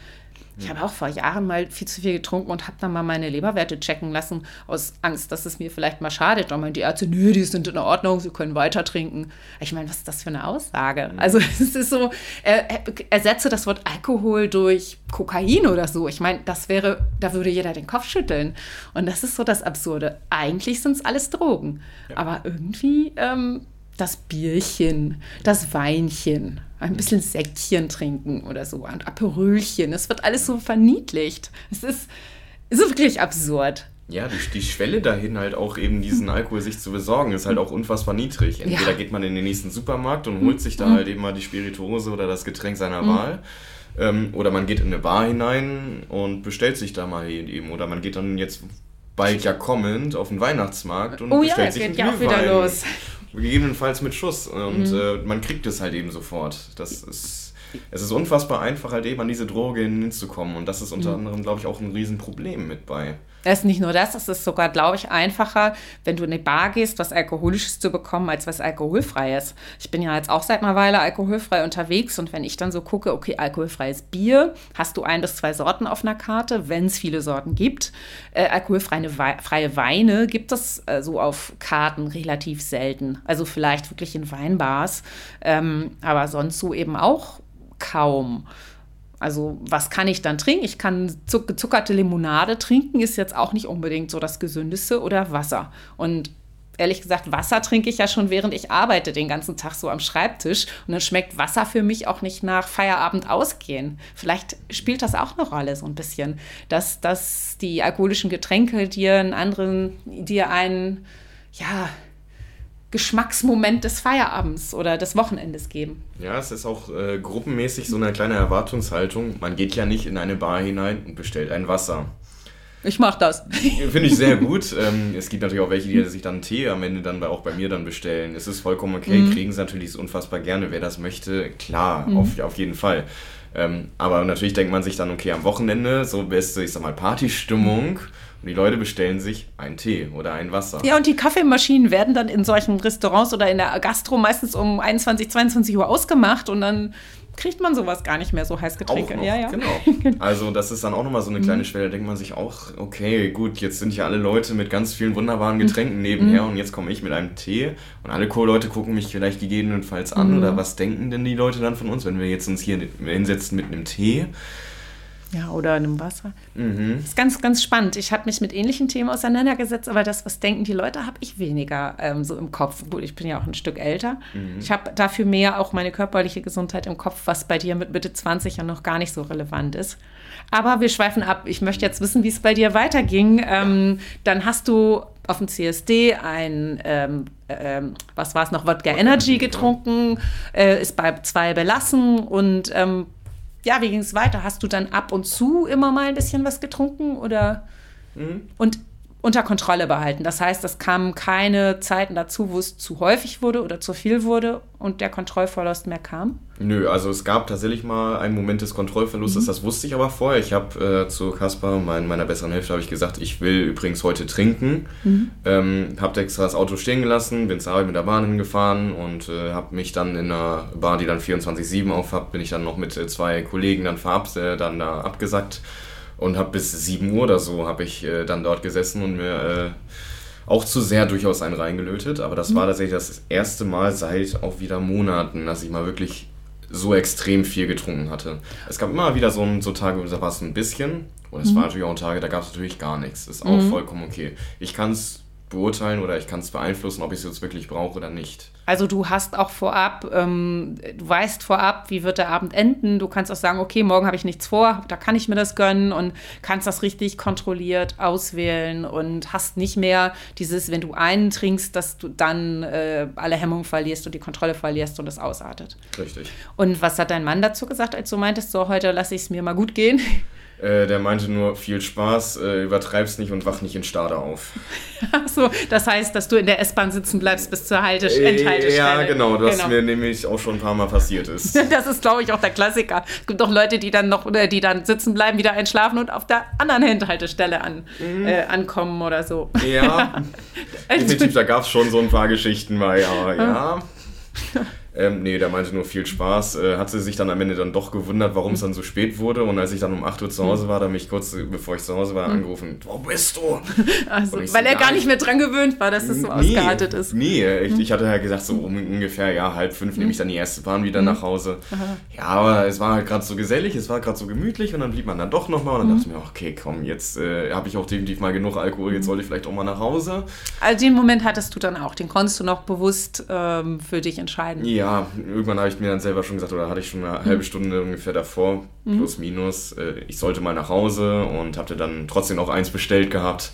[0.58, 3.28] Ich habe auch vor Jahren mal viel zu viel getrunken und habe dann mal meine
[3.28, 6.50] Leberwerte checken lassen, aus Angst, dass es mir vielleicht mal schadet.
[6.50, 9.30] Und die Ärzte, nö, die sind in Ordnung, sie können weiter trinken.
[9.60, 11.10] Ich meine, was ist das für eine Aussage?
[11.12, 11.18] Mhm.
[11.18, 12.10] Also es ist so,
[12.42, 12.62] äh,
[13.10, 16.08] ersetze das Wort Alkohol durch Kokain oder so.
[16.08, 18.54] Ich meine, das wäre, da würde jeder den Kopf schütteln.
[18.94, 20.18] Und das ist so das Absurde.
[20.30, 21.80] Eigentlich sind es alles Drogen.
[22.08, 22.16] Ja.
[22.16, 23.66] Aber irgendwie ähm,
[23.96, 29.92] das Bierchen, das Weinchen, ein bisschen Säckchen trinken oder so, ein Aperölchen.
[29.92, 31.50] Es wird alles so verniedlicht.
[31.70, 32.08] Es ist,
[32.70, 33.86] ist wirklich absurd.
[34.10, 37.58] Ja, die, die Schwelle dahin halt auch eben diesen Alkohol sich zu besorgen, ist halt
[37.58, 38.60] auch unfassbar niedrig.
[38.60, 38.96] Entweder ja.
[38.96, 40.94] geht man in den nächsten Supermarkt und holt sich da mhm.
[40.94, 43.08] halt eben mal die Spirituose oder das Getränk seiner mhm.
[43.08, 43.38] Wahl.
[43.98, 47.70] Ähm, oder man geht in eine Bar hinein und bestellt sich da mal eben.
[47.70, 48.62] Oder man geht dann jetzt
[49.14, 52.46] bald ja kommend auf den Weihnachtsmarkt und oh bestellt ja, sich geht ja auch wieder
[52.46, 52.84] los
[53.32, 54.46] gegebenenfalls mit Schuss.
[54.46, 55.00] Und mhm.
[55.00, 56.58] äh, man kriegt es halt eben sofort.
[56.76, 57.47] Das ist,
[57.90, 60.56] es ist unfassbar einfach, halt eben an diese Droge hinzukommen.
[60.56, 61.18] Und das ist unter mhm.
[61.18, 63.16] anderem, glaube ich, auch ein Riesenproblem mit bei.
[63.44, 66.42] Es ist nicht nur das, es ist sogar, glaube ich, einfacher, wenn du in eine
[66.42, 69.54] Bar gehst, was Alkoholisches zu bekommen, als was Alkoholfreies.
[69.78, 72.80] Ich bin ja jetzt auch seit einer Weile alkoholfrei unterwegs und wenn ich dann so
[72.80, 76.98] gucke, okay, alkoholfreies Bier, hast du ein bis zwei Sorten auf einer Karte, wenn es
[76.98, 77.92] viele Sorten gibt.
[78.32, 83.18] Äh, alkoholfreie freie Weine gibt es äh, so auf Karten relativ selten.
[83.24, 85.04] Also vielleicht wirklich in Weinbars,
[85.40, 87.40] ähm, aber sonst so eben auch
[87.78, 88.46] kaum.
[89.20, 90.64] Also was kann ich dann trinken?
[90.64, 95.72] Ich kann gezuckerte Limonade trinken, ist jetzt auch nicht unbedingt so das Gesündeste oder Wasser.
[95.96, 96.30] Und
[96.78, 99.98] ehrlich gesagt, Wasser trinke ich ja schon, während ich arbeite, den ganzen Tag so am
[99.98, 100.66] Schreibtisch.
[100.86, 103.98] Und dann schmeckt Wasser für mich auch nicht nach Feierabend ausgehen.
[104.14, 106.38] Vielleicht spielt das auch eine Rolle so ein bisschen,
[106.68, 111.04] dass, dass die alkoholischen Getränke dir einen anderen, dir einen,
[111.52, 111.88] ja,
[112.90, 116.02] Geschmacksmoment des Feierabends oder des Wochenendes geben.
[116.18, 119.36] Ja, es ist auch äh, gruppenmäßig so eine kleine Erwartungshaltung.
[119.40, 122.06] Man geht ja nicht in eine Bar hinein und bestellt ein Wasser.
[122.82, 123.42] Ich mach das.
[123.50, 124.74] Finde ich sehr gut.
[124.78, 127.52] Ähm, es gibt natürlich auch welche, die sich dann Tee am Ende dann auch bei
[127.52, 128.34] mir dann bestellen.
[128.34, 129.32] Es ist vollkommen okay, mhm.
[129.32, 130.70] kriegen sie natürlich unfassbar gerne.
[130.70, 132.16] Wer das möchte, klar, mhm.
[132.16, 133.04] auf, auf jeden Fall.
[133.54, 136.94] Ähm, aber natürlich denkt man sich dann, okay, am Wochenende, so beste, ich sag mal,
[136.94, 137.94] Partystimmung.
[137.94, 140.80] Mhm und die Leute bestellen sich einen Tee oder ein Wasser.
[140.84, 144.78] Ja, und die Kaffeemaschinen werden dann in solchen Restaurants oder in der Gastro meistens um
[144.78, 146.94] 21, 22 Uhr ausgemacht und dann
[147.38, 149.16] kriegt man sowas gar nicht mehr, so heiß Getränke.
[149.16, 149.48] Noch, ja, ja.
[149.50, 150.16] Genau.
[150.18, 151.66] Also das ist dann auch nochmal so eine kleine mhm.
[151.66, 154.92] Schwelle, da denkt man sich auch, okay, gut, jetzt sind ja alle Leute mit ganz
[154.92, 155.60] vielen wunderbaren mhm.
[155.60, 156.50] Getränken nebenher mhm.
[156.50, 157.72] und jetzt komme ich mit einem Tee
[158.04, 160.38] und alle Co-Leute gucken mich vielleicht gegebenenfalls an mhm.
[160.38, 163.56] oder was denken denn die Leute dann von uns, wenn wir jetzt uns hier hinsetzen
[163.56, 164.26] mit einem Tee?
[165.32, 166.32] Ja, oder in einem Wasser.
[166.54, 166.96] Mhm.
[166.96, 167.96] Das ist ganz, ganz spannend.
[167.96, 171.38] Ich habe mich mit ähnlichen Themen auseinandergesetzt, aber das, was denken die Leute, habe ich
[171.38, 172.84] weniger ähm, so im Kopf.
[172.88, 174.18] Gut, ich bin ja auch ein Stück älter.
[174.32, 174.58] Mhm.
[174.60, 178.12] Ich habe dafür mehr auch meine körperliche Gesundheit im Kopf, was bei dir mit Mitte
[178.12, 179.98] 20 ja noch gar nicht so relevant ist.
[180.50, 181.42] Aber wir schweifen ab.
[181.44, 183.44] Ich möchte jetzt wissen, wie es bei dir weiterging.
[183.46, 188.90] Ähm, dann hast du auf dem CSD ein, ähm, ähm, was war es noch, Wodka
[188.90, 190.18] Energy getrunken,
[190.54, 193.06] äh, ist bei zwei belassen und ähm,
[193.64, 194.42] ja, wie ging es weiter?
[194.42, 197.66] Hast du dann ab und zu immer mal ein bisschen was getrunken oder?
[198.14, 198.42] Mhm.
[198.56, 198.78] Und
[199.20, 200.22] unter Kontrolle behalten.
[200.22, 204.22] Das heißt, es kamen keine Zeiten dazu, wo es zu häufig wurde oder zu viel
[204.22, 206.38] wurde und der Kontrollverlust mehr kam?
[206.60, 209.46] Nö, also es gab tatsächlich mal einen Moment des Kontrollverlustes, mhm.
[209.46, 210.40] das wusste ich aber vorher.
[210.40, 214.04] Ich habe äh, zu Kaspar, mein, meiner besseren Hälfte, habe ich gesagt, ich will übrigens
[214.04, 214.86] heute trinken.
[215.02, 215.30] Mhm.
[215.44, 219.28] Ähm, habe extra das Auto stehen gelassen, bin zur Arbeit mit der Bahn hingefahren und
[219.28, 222.76] äh, habe mich dann in einer Bar, die dann 24-7 aufhat, bin ich dann noch
[222.76, 225.60] mit äh, zwei Kollegen dann verabs äh, dann da abgesackt
[226.18, 229.74] und habe bis 7 Uhr oder so habe ich äh, dann dort gesessen und mir
[229.74, 229.92] äh,
[230.46, 232.20] auch zu sehr durchaus einen reingelötet.
[232.20, 232.56] Aber das mhm.
[232.56, 236.28] war tatsächlich das erste Mal seit auch wieder Monaten, dass ich mal wirklich
[236.70, 238.38] so extrem viel getrunken hatte.
[238.68, 241.06] Es gab immer wieder so, so Tage, da war es ein bisschen.
[241.30, 241.56] Und es mhm.
[241.56, 243.28] war natürlich auch Tage, da gab es natürlich gar nichts.
[243.28, 243.70] Ist auch mhm.
[243.70, 244.32] vollkommen okay.
[244.58, 247.96] Ich kann es beurteilen oder ich kann es beeinflussen, ob ich es jetzt wirklich brauche
[247.96, 248.50] oder nicht.
[248.66, 252.98] Also du hast auch vorab, ähm, du weißt vorab, wie wird der Abend enden.
[252.98, 255.54] Du kannst auch sagen, okay, morgen habe ich nichts vor, da kann ich mir das
[255.54, 261.30] gönnen und kannst das richtig kontrolliert auswählen und hast nicht mehr dieses, wenn du einen
[261.30, 265.76] trinkst, dass du dann äh, alle Hemmungen verlierst und die Kontrolle verlierst und es ausartet.
[265.98, 266.30] Richtig.
[266.56, 269.30] Und was hat dein Mann dazu gesagt, als du meintest, so heute lasse ich es
[269.30, 270.00] mir mal gut gehen?
[270.60, 274.50] Äh, der meinte nur, viel Spaß, äh, übertreib's nicht und wach nicht in Stade auf.
[275.12, 278.76] Ach so, das heißt, dass du in der S-Bahn sitzen bleibst bis zur Halte Endhaltestelle.
[278.76, 279.68] Ja, genau, was genau.
[279.68, 281.54] mir nämlich auch schon ein paar Mal passiert ist.
[281.54, 283.04] das ist, glaube ich, auch der Klassiker.
[283.20, 286.12] Es gibt auch Leute, die dann noch, oder die dann sitzen bleiben, wieder einschlafen und
[286.12, 288.26] auf der anderen Endhaltestelle an, mhm.
[288.26, 289.50] äh, ankommen oder so.
[289.64, 290.22] Ja,
[290.90, 293.78] definitiv, da gab es schon so ein paar Geschichten, weil ja, ja.
[294.98, 296.56] Ähm, nee, der meinte nur viel Spaß.
[296.56, 299.18] Äh, hat sie sich dann am Ende dann doch gewundert, warum es dann so spät
[299.18, 299.44] wurde.
[299.44, 301.82] Und als ich dann um 8 Uhr zu Hause war, dann mich kurz, bevor ich
[301.82, 302.32] zu Hause war, hm.
[302.32, 303.60] angerufen, wo bist du?
[304.08, 306.94] Also, weil so, er gar nicht mehr dran gewöhnt war, dass es so nee, ausgeartet
[306.94, 307.12] ist.
[307.12, 307.80] Nee, ich, hm.
[307.80, 310.20] ich hatte ja halt gesagt, so um ungefähr, ja, halb fünf nehme ich hm.
[310.20, 311.58] dann die erste Bahn wieder nach Hause.
[312.16, 314.90] Ja, aber es war halt gerade so gesellig, es war gerade so gemütlich und dann
[314.90, 317.68] blieb man dann doch nochmal und dann dachte ich mir, okay, komm, jetzt äh, habe
[317.68, 320.24] ich auch definitiv mal genug Alkohol, jetzt sollte ich vielleicht auch mal nach Hause.
[320.60, 324.18] Also den Moment hattest du dann auch, den konntest du noch bewusst ähm, für dich
[324.18, 324.64] entscheiden.
[324.64, 327.18] Ja, irgendwann habe habe ich mir dann selber schon gesagt, oder hatte ich schon eine
[327.18, 327.24] mhm.
[327.24, 328.98] halbe Stunde ungefähr davor, mhm.
[328.98, 333.10] plus minus, äh, ich sollte mal nach Hause und hatte dann trotzdem noch eins bestellt
[333.10, 333.52] gehabt.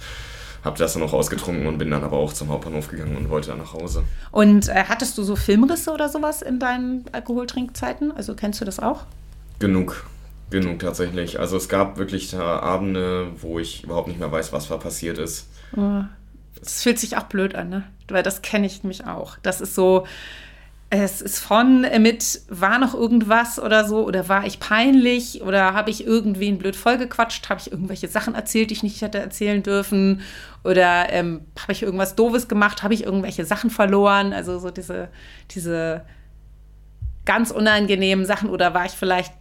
[0.62, 3.48] Habe das dann noch ausgetrunken und bin dann aber auch zum Hauptbahnhof gegangen und wollte
[3.48, 4.04] dann nach Hause.
[4.30, 8.12] Und äh, hattest du so Filmrisse oder sowas in deinen Alkoholtrinkzeiten?
[8.12, 9.04] Also kennst du das auch?
[9.58, 10.06] Genug.
[10.48, 11.38] Genug tatsächlich.
[11.38, 15.48] Also es gab wirklich Abende, wo ich überhaupt nicht mehr weiß, was da passiert ist.
[15.76, 16.04] Oh.
[16.60, 17.84] Das fühlt sich auch blöd an, ne?
[18.08, 19.36] Weil das kenne ich nämlich auch.
[19.42, 20.06] Das ist so,
[20.90, 25.74] es ist von äh, mit, war noch irgendwas oder so, oder war ich peinlich, oder
[25.74, 29.62] habe ich irgendwen blöd vollgequatscht, habe ich irgendwelche Sachen erzählt, die ich nicht hätte erzählen
[29.62, 30.20] dürfen,
[30.62, 35.08] oder ähm, habe ich irgendwas Doofes gemacht, habe ich irgendwelche Sachen verloren, also so diese,
[35.50, 36.02] diese
[37.24, 39.32] ganz unangenehmen Sachen, oder war ich vielleicht,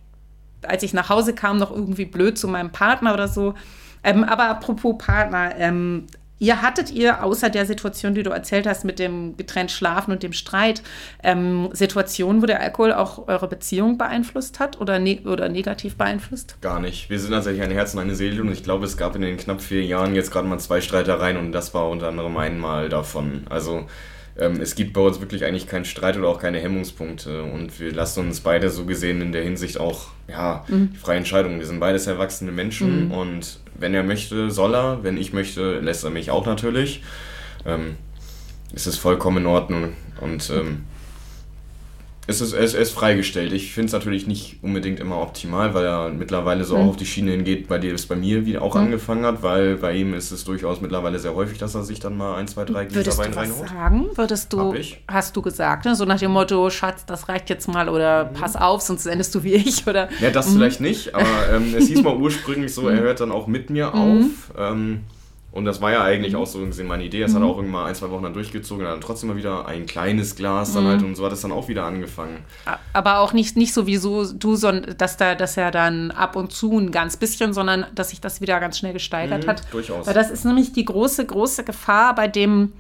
[0.64, 3.54] als ich nach Hause kam, noch irgendwie blöd zu meinem Partner oder so.
[4.04, 6.08] Ähm, aber apropos Partner, ähm,
[6.40, 10.24] Ihr hattet ihr, außer der Situation, die du erzählt hast, mit dem getrennt Schlafen und
[10.24, 10.82] dem Streit,
[11.24, 16.58] ähm, Situationen, wo der Alkohol auch eure Beziehung beeinflusst hat oder, ne oder negativ beeinflusst?
[16.62, 17.10] Gar nicht.
[17.10, 19.38] Wir sind tatsächlich ein Herz und eine Seele und ich glaube, es gab in den
[19.38, 23.44] knapp vier Jahren jetzt gerade mal zwei Streitereien und das war unter anderem einmal davon.
[23.50, 23.86] Also
[24.38, 27.92] ähm, es gibt bei uns wirklich eigentlich keinen Streit oder auch keine Hemmungspunkte und wir
[27.94, 30.94] lassen uns beide so gesehen in der Hinsicht auch, ja, mhm.
[30.96, 31.60] freie Entscheidung.
[31.60, 33.12] Wir sind beides erwachsene Menschen mhm.
[33.12, 35.04] und wenn er möchte, soll er.
[35.04, 37.04] Wenn ich möchte, lässt er mich auch natürlich.
[37.66, 37.98] Ähm,
[38.74, 40.84] es ist vollkommen in Ordnung und ähm,
[42.26, 43.52] es ist, es ist freigestellt.
[43.52, 46.84] Ich finde es natürlich nicht unbedingt immer optimal, weil er mittlerweile so mhm.
[46.84, 48.82] auch auf die Schiene hingeht, bei dem es bei mir wieder auch mhm.
[48.82, 52.16] angefangen hat, weil bei ihm ist es durchaus mittlerweile sehr häufig, dass er sich dann
[52.16, 53.60] mal ein, zwei, drei Gläser Wein reinholt.
[53.60, 54.06] Würdest du sagen?
[54.16, 54.76] Würdest du,
[55.08, 55.96] hast du gesagt, ne?
[55.96, 58.34] so nach dem Motto, Schatz, das reicht jetzt mal oder mhm.
[58.36, 60.08] pass auf, sonst endest du wie ich oder?
[60.22, 60.54] Ja, das mhm.
[60.54, 63.88] vielleicht nicht, aber ähm, es hieß mal ursprünglich so, er hört dann auch mit mir
[63.88, 64.00] mhm.
[64.00, 64.26] auf.
[64.58, 65.00] Ähm,
[65.54, 66.40] und das war ja eigentlich mhm.
[66.40, 67.22] auch so gesehen meine Idee.
[67.22, 67.36] Es mhm.
[67.36, 70.74] hat auch irgendwann ein, zwei Wochen dann durchgezogen, dann trotzdem mal wieder ein kleines Glas
[70.74, 70.88] dann mhm.
[70.88, 72.44] halt und so hat es dann auch wieder angefangen.
[72.92, 76.36] Aber auch nicht, nicht so wie so du, sondern dass da dass er dann ab
[76.36, 79.62] und zu ein ganz bisschen, sondern dass sich das wieder ganz schnell gesteigert mhm, hat.
[79.72, 80.08] Durchaus.
[80.08, 82.74] Weil das ist nämlich die große, große Gefahr bei dem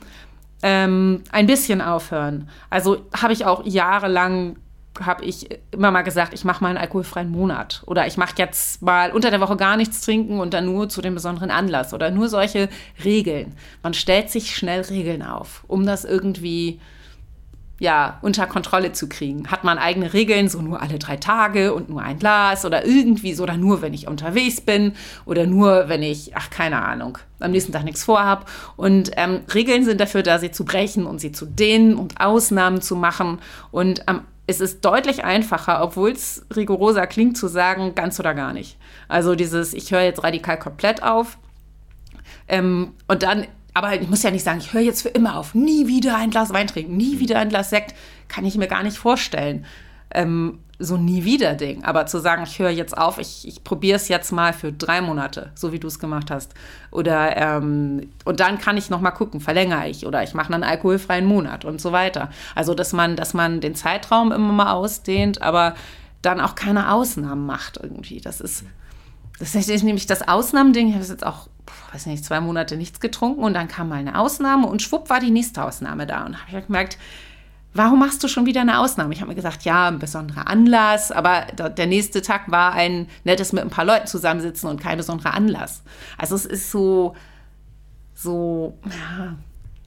[0.64, 2.50] ähm, ein bisschen aufhören.
[2.72, 4.56] Also habe ich auch jahrelang
[5.00, 8.82] habe ich immer mal gesagt, ich mache mal einen alkoholfreien Monat oder ich mache jetzt
[8.82, 12.12] mal unter der Woche gar nichts trinken und dann nur zu dem besonderen Anlass oder
[12.12, 12.70] nur solche
[13.04, 13.54] Regeln.
[13.82, 16.80] Man stellt sich schnell Regeln auf, um das irgendwie
[17.80, 19.50] ja, unter Kontrolle zu kriegen.
[19.50, 23.34] Hat man eigene Regeln, so nur alle drei Tage und nur ein Glas oder irgendwie
[23.34, 24.94] so, oder nur, wenn ich unterwegs bin
[25.26, 28.50] oder nur, wenn ich, ach, keine Ahnung, am nächsten Tag nichts vorhab.
[28.78, 32.82] Und ähm, Regeln sind dafür da, sie zu brechen und sie zu dehnen und Ausnahmen
[32.82, 33.40] zu machen.
[33.72, 38.54] Und am es ist deutlich einfacher, obwohl es rigoroser klingt, zu sagen, ganz oder gar
[38.54, 38.78] nicht.
[39.08, 41.38] Also dieses, ich höre jetzt radikal komplett auf.
[42.48, 45.56] Ähm, und dann, aber ich muss ja nicht sagen, ich höre jetzt für immer auf,
[45.56, 47.96] nie wieder ein Glas Wein trinken, nie wieder ein Glas Sekt,
[48.28, 49.66] kann ich mir gar nicht vorstellen.
[50.12, 51.84] Ähm, so nie wieder Ding.
[51.84, 55.02] Aber zu sagen, ich höre jetzt auf, ich, ich probiere es jetzt mal für drei
[55.02, 56.54] Monate, so wie du es gemacht hast.
[56.92, 60.64] Oder ähm, und dann kann ich noch mal gucken, verlängere ich oder ich mache einen
[60.64, 62.30] alkoholfreien Monat und so weiter.
[62.56, 65.76] Also dass man, dass man den Zeitraum immer mal ausdehnt, aber
[66.22, 68.20] dann auch keine Ausnahmen macht irgendwie.
[68.20, 68.64] Das ist,
[69.40, 70.90] das ist nämlich das Ausnahmending.
[70.90, 71.50] Ich habe jetzt auch,
[71.92, 75.20] weiß nicht, zwei Monate nichts getrunken und dann kam mal eine Ausnahme und schwupp war
[75.20, 76.98] die nächste Ausnahme da und habe ich gemerkt,
[77.74, 79.14] warum machst du schon wieder eine Ausnahme?
[79.14, 83.54] Ich habe mir gesagt, ja, ein besonderer Anlass, aber der nächste Tag war ein nettes
[83.54, 85.82] mit ein paar Leuten zusammensitzen und kein besonderer Anlass.
[86.18, 87.16] Also es ist so,
[88.14, 89.36] so, ja,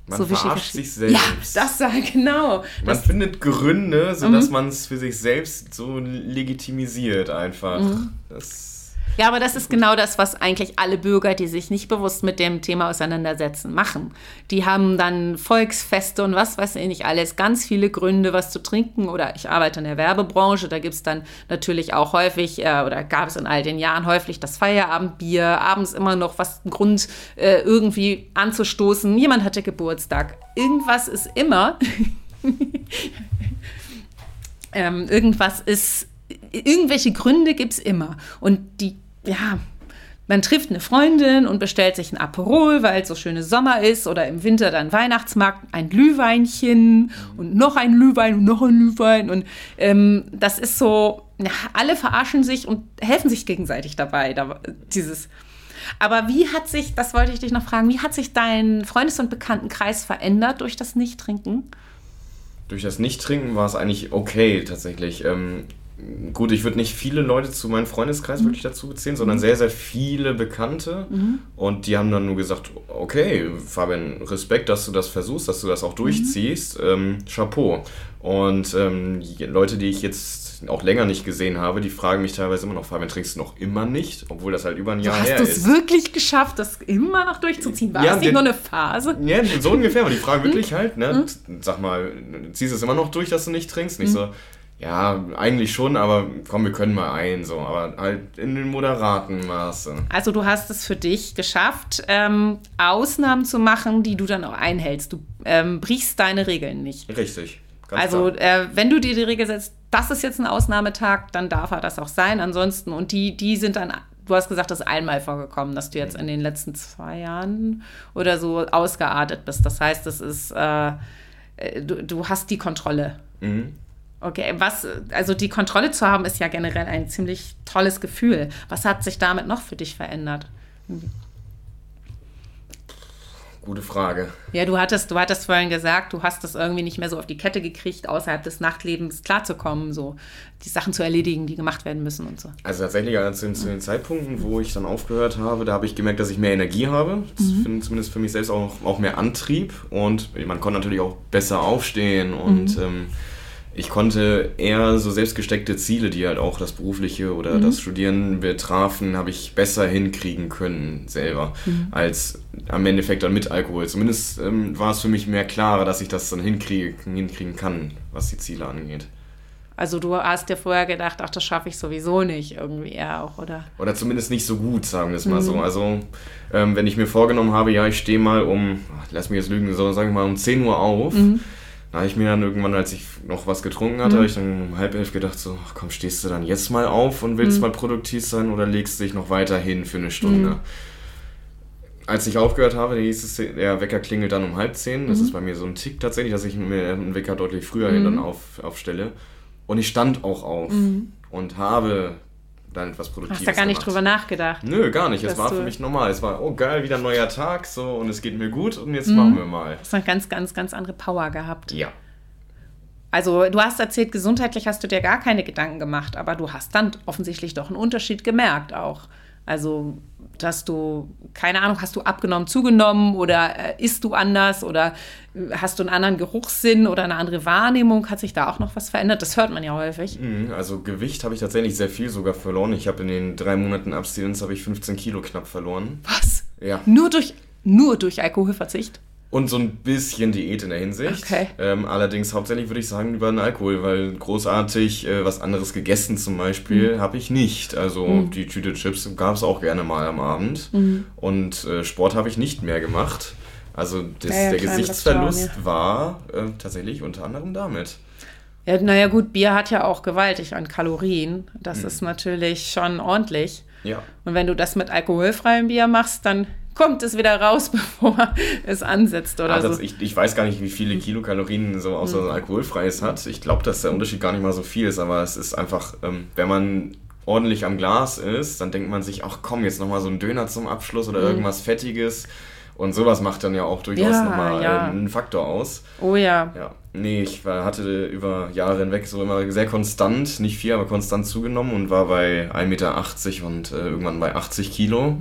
[0.09, 1.15] man so verarscht sich selbst.
[1.57, 2.59] Ja, das war genau.
[2.59, 4.53] Man das findet Gründe, sodass mhm.
[4.53, 7.81] man es für sich selbst so legitimisiert einfach.
[7.81, 8.11] Mhm.
[8.29, 8.76] Das
[9.17, 12.39] Ja, aber das ist genau das, was eigentlich alle Bürger, die sich nicht bewusst mit
[12.39, 14.13] dem Thema auseinandersetzen, machen.
[14.51, 18.63] Die haben dann Volksfeste und was weiß ich nicht alles, ganz viele Gründe, was zu
[18.63, 19.09] trinken.
[19.09, 23.05] Oder ich arbeite in der Werbebranche, da gibt es dann natürlich auch häufig, äh, oder
[23.05, 27.61] gab es in all den Jahren häufig das Feierabendbier, abends immer noch was, Grund, äh,
[27.61, 29.17] irgendwie anzustoßen.
[29.17, 30.37] Jemand hatte Geburtstag.
[30.57, 31.79] Irgendwas ist immer.
[34.73, 36.09] ähm, irgendwas ist,
[36.53, 38.19] irgendwelche Gründe gibt es immer.
[38.41, 38.97] Und die,
[39.27, 39.59] ja,
[40.29, 44.09] man trifft eine Freundin und bestellt sich ein Aperol, weil es so schöne Sommer ist
[44.09, 49.31] oder im Winter dann Weihnachtsmarkt, ein Glühweinchen und noch ein Glühwein und noch ein Glühwein
[49.31, 49.47] und
[49.79, 54.61] ähm, das ist so, ja, alle verarschen sich und helfen sich gegenseitig dabei, da,
[54.93, 55.29] dieses.
[56.01, 59.21] Aber wie hat sich, das wollte ich dich noch fragen, wie hat sich dein Freundes-
[59.21, 61.71] und Bekanntenkreis verändert durch das Nicht-Trinken?
[62.67, 65.25] Durch das Nicht-Trinken war es eigentlich okay tatsächlich.
[65.25, 65.67] Ähm,
[66.35, 69.71] gut, ich würde nicht viele Leute zu meinem Freundeskreis wirklich dazu zählen, sondern sehr, sehr
[69.71, 71.07] viele Bekannte.
[71.57, 75.69] Und die haben dann nur gesagt, okay, Fabian, Respekt, dass du das versuchst, dass du
[75.69, 76.79] das auch durchziehst.
[76.83, 77.83] Ähm, Chapeau.
[78.21, 82.33] Und ähm, die Leute, die ich jetzt auch länger nicht gesehen habe, die fragen mich
[82.33, 84.27] teilweise immer noch, Fabian, trinkst du noch immer nicht?
[84.31, 85.59] Obwohl das halt über ein Jahr Hast her du ist.
[85.59, 87.95] es wirklich geschafft, das immer noch durchzuziehen?
[87.95, 89.17] War Ja, das nicht nur eine Phase?
[89.23, 90.03] Ja, so ungefähr.
[90.03, 90.47] Aber die fragen Mhm.
[90.49, 91.25] wirklich halt, ne,
[91.61, 92.11] sag mal,
[92.53, 93.99] ziehst du es immer noch durch, dass du nicht trinkst?
[94.01, 94.15] Nicht Mhm.
[94.15, 94.29] so,
[94.79, 97.59] ja, eigentlich schon, aber komm, wir können mal ein, so.
[97.59, 99.95] Aber halt in den moderaten Maße.
[100.11, 104.53] Also du hast es für dich geschafft, ähm, Ausnahmen zu machen, die du dann auch
[104.53, 105.15] einhältst.
[105.15, 107.09] Du ähm, brichst deine Regeln nicht.
[107.17, 107.61] Richtig.
[107.89, 111.49] Ganz Also äh, wenn du dir die Regel setzt, das ist jetzt ein Ausnahmetag, dann
[111.49, 112.41] darf er das auch sein.
[112.41, 113.95] Ansonsten, und die, die sind dann,
[114.27, 117.83] du hast gesagt, das ist einmal vorgekommen, dass du jetzt in den letzten zwei Jahren
[118.13, 119.65] oder so ausgeartet bist.
[119.65, 120.89] Das heißt, es ist, äh,
[121.57, 123.21] äh, du, du hast die Kontrolle.
[123.41, 123.75] Mhm.
[124.21, 128.49] Okay, was, also die Kontrolle zu haben, ist ja generell ein ziemlich tolles Gefühl.
[128.69, 130.47] Was hat sich damit noch für dich verändert?
[133.63, 134.29] Gute Frage.
[134.53, 137.27] Ja, du hattest, du hattest vorhin gesagt, du hast es irgendwie nicht mehr so auf
[137.27, 140.15] die Kette gekriegt, außerhalb des Nachtlebens klarzukommen, so
[140.65, 142.53] die Sachen zu erledigen, die gemacht werden müssen und so.
[142.63, 145.97] Also tatsächlich, als zu, zu den Zeitpunkten, wo ich dann aufgehört habe, da habe ich
[145.97, 147.25] gemerkt, dass ich mehr Energie habe.
[147.37, 147.83] Das Mhm.
[147.83, 149.75] zumindest für mich selbst auch, auch mehr Antrieb.
[149.91, 152.83] Und man konnte natürlich auch besser aufstehen und Mhm.
[152.83, 153.07] ähm,
[153.77, 157.63] ich konnte eher so selbstgesteckte Ziele, die halt auch das Berufliche oder Mhm.
[157.63, 161.89] das Studieren betrafen, habe ich besser hinkriegen können selber, Mhm.
[161.91, 163.87] als am Endeffekt dann mit Alkohol.
[163.87, 167.93] Zumindest ähm, war es für mich mehr klarer, dass ich das dann hinkriege, hinkriegen kann,
[168.13, 169.07] was die Ziele angeht.
[169.79, 173.37] Also du hast dir vorher gedacht, ach, das schaffe ich sowieso nicht, irgendwie eher auch,
[173.37, 173.65] oder?
[173.77, 175.45] Oder zumindest nicht so gut, sagen wir es mal Mhm.
[175.45, 175.57] so.
[175.61, 176.01] Also,
[176.51, 179.51] ähm, wenn ich mir vorgenommen habe, ja, ich stehe mal um, ach, lass mich jetzt
[179.51, 181.41] lügen, so sagen wir mal um 10 Uhr auf, Mhm.
[181.97, 184.69] Da habe ich mir dann irgendwann, als ich noch was getrunken hatte, habe ich dann
[184.69, 187.39] um halb elf gedacht, so, ach komm, stehst du dann jetzt mal auf und Mhm.
[187.39, 190.51] willst mal produktiv sein oder legst du dich noch weiter hin für eine Stunde?
[190.51, 190.57] Mhm.
[192.07, 195.05] Als ich aufgehört habe, hieß es, der Wecker klingelt dann um halb zehn.
[195.05, 195.09] Mhm.
[195.09, 197.91] Das ist bei mir so ein Tick tatsächlich, dass ich mir einen Wecker deutlich früher
[197.91, 199.13] hin dann auf, aufstelle.
[199.67, 200.75] Und ich stand auch auf
[201.31, 202.17] und habe
[202.77, 203.47] dann etwas Produktives Mhm.
[203.49, 203.87] Hast da gar nicht gemacht.
[203.89, 204.63] drüber nachgedacht.
[204.65, 205.25] Nö, gar nicht.
[205.25, 206.11] Es war für mich normal.
[206.11, 208.89] Es war, oh geil, wieder ein neuer Tag so und es geht mir gut und
[208.91, 208.95] Mhm.
[208.95, 209.77] jetzt machen wir mal.
[209.81, 211.73] hast eine ganz, ganz, ganz andere Power gehabt.
[211.73, 211.89] Ja.
[213.11, 216.75] Also du hast erzählt, gesundheitlich hast du dir gar keine Gedanken gemacht, aber du hast
[216.75, 219.03] dann offensichtlich doch einen Unterschied gemerkt auch.
[219.47, 219.97] Also,
[220.43, 224.95] dass du, keine Ahnung, hast du abgenommen, zugenommen oder äh, isst du anders oder
[225.35, 228.09] äh, hast du einen anderen Geruchssinn oder eine andere Wahrnehmung?
[228.11, 229.23] Hat sich da auch noch was verändert?
[229.23, 230.19] Das hört man ja häufig.
[230.21, 232.73] Mhm, Also Gewicht habe ich tatsächlich sehr viel sogar verloren.
[232.73, 236.01] Ich habe in den drei Monaten Abstinenz habe ich 15 Kilo knapp verloren.
[236.05, 236.45] Was?
[236.61, 236.81] Ja.
[236.87, 237.35] Nur durch,
[237.65, 239.01] nur durch Alkoholverzicht?
[239.29, 241.25] Und so ein bisschen Diät in der Hinsicht.
[241.25, 241.49] Okay.
[241.59, 246.17] Ähm, allerdings hauptsächlich würde ich sagen über den Alkohol, weil großartig äh, was anderes gegessen
[246.17, 247.01] zum Beispiel Mhm.
[247.01, 247.77] habe ich nicht.
[247.77, 250.73] Also die Tüte Chips gab es auch gerne mal am Abend.
[250.73, 251.07] Mhm.
[251.17, 253.35] Und äh, Sport habe ich nicht mehr gemacht.
[253.75, 257.97] Also das, Ja, ja, der klar, Gesichtsverlust Restaurant, war äh, tatsächlich unter anderem damit.
[258.65, 261.45] Ja, naja, gut, Bier hat ja auch gewaltig an Kalorien.
[261.61, 263.65] Das ist natürlich schon ordentlich.
[263.85, 264.03] Ja.
[264.25, 266.47] Und wenn du das mit alkoholfreiem Bier machst, dann
[266.77, 268.17] kommt es wieder raus, bevor
[268.65, 269.69] es ansetzt oder Ah, so.
[269.71, 269.81] Mhm.
[269.81, 273.27] ich, ich weiß gar nicht, wie viele Kilokalorien so außer so ein alkoholfreies hat.
[273.27, 275.95] Ich glaube, dass der Unterschied gar nicht mal so viel ist, aber es ist einfach,
[276.03, 280.01] ähm, wenn man ordentlich am Glas ist, dann denkt man sich, ach komm, jetzt nochmal
[280.01, 282.29] so ein Döner zum Abschluss oder irgendwas Fettiges.
[282.77, 284.13] Und sowas macht dann ja auch durchaus Mhm.
[284.13, 284.85] Ja, nochmal ja.
[284.85, 285.83] einen Faktor aus.
[285.99, 286.53] Oh ja.
[286.55, 290.85] Ja, nee, ich war, hatte über Jahre hinweg so immer sehr konstant, nicht viel, aber
[290.85, 295.19] konstant zugenommen und war bei 1,80 Meter und äh, irgendwann bei 80 Kilo.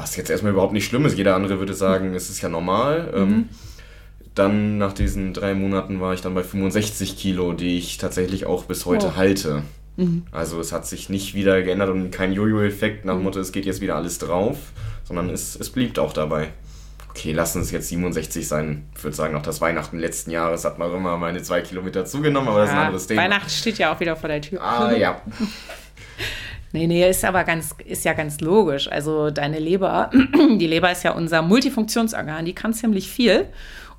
[0.00, 1.18] Was jetzt erstmal überhaupt nicht schlimm ist.
[1.18, 3.12] Jeder andere würde sagen, es ist ja normal.
[3.14, 3.48] Ähm,
[4.34, 8.64] dann nach diesen drei Monaten war ich dann bei 65 Kilo, die ich tatsächlich auch
[8.64, 9.16] bis heute Oh.
[9.16, 9.62] halte.
[9.96, 10.22] Mhm.
[10.32, 13.82] Also es hat sich nicht wieder geändert und kein Jojo-Effekt nach Motto, es geht jetzt
[13.82, 14.56] wieder alles drauf,
[15.04, 16.48] sondern es, es blieb auch dabei.
[17.10, 18.86] Okay, lassen es jetzt 67 sein.
[18.96, 22.48] Ich würde sagen, noch das Weihnachten letzten Jahres hat man immer meine zwei Kilometer zugenommen,
[22.48, 23.22] aber das ja, ist ein anderes Thema.
[23.22, 24.62] Weihnachten steht ja auch wieder vor der Tür.
[24.62, 25.20] Ah, ja.
[26.72, 28.90] Nee, nee, ist aber ganz, ist ja ganz logisch.
[28.90, 30.10] Also deine Leber,
[30.58, 33.48] die Leber ist ja unser Multifunktionsorgan, die kann ziemlich viel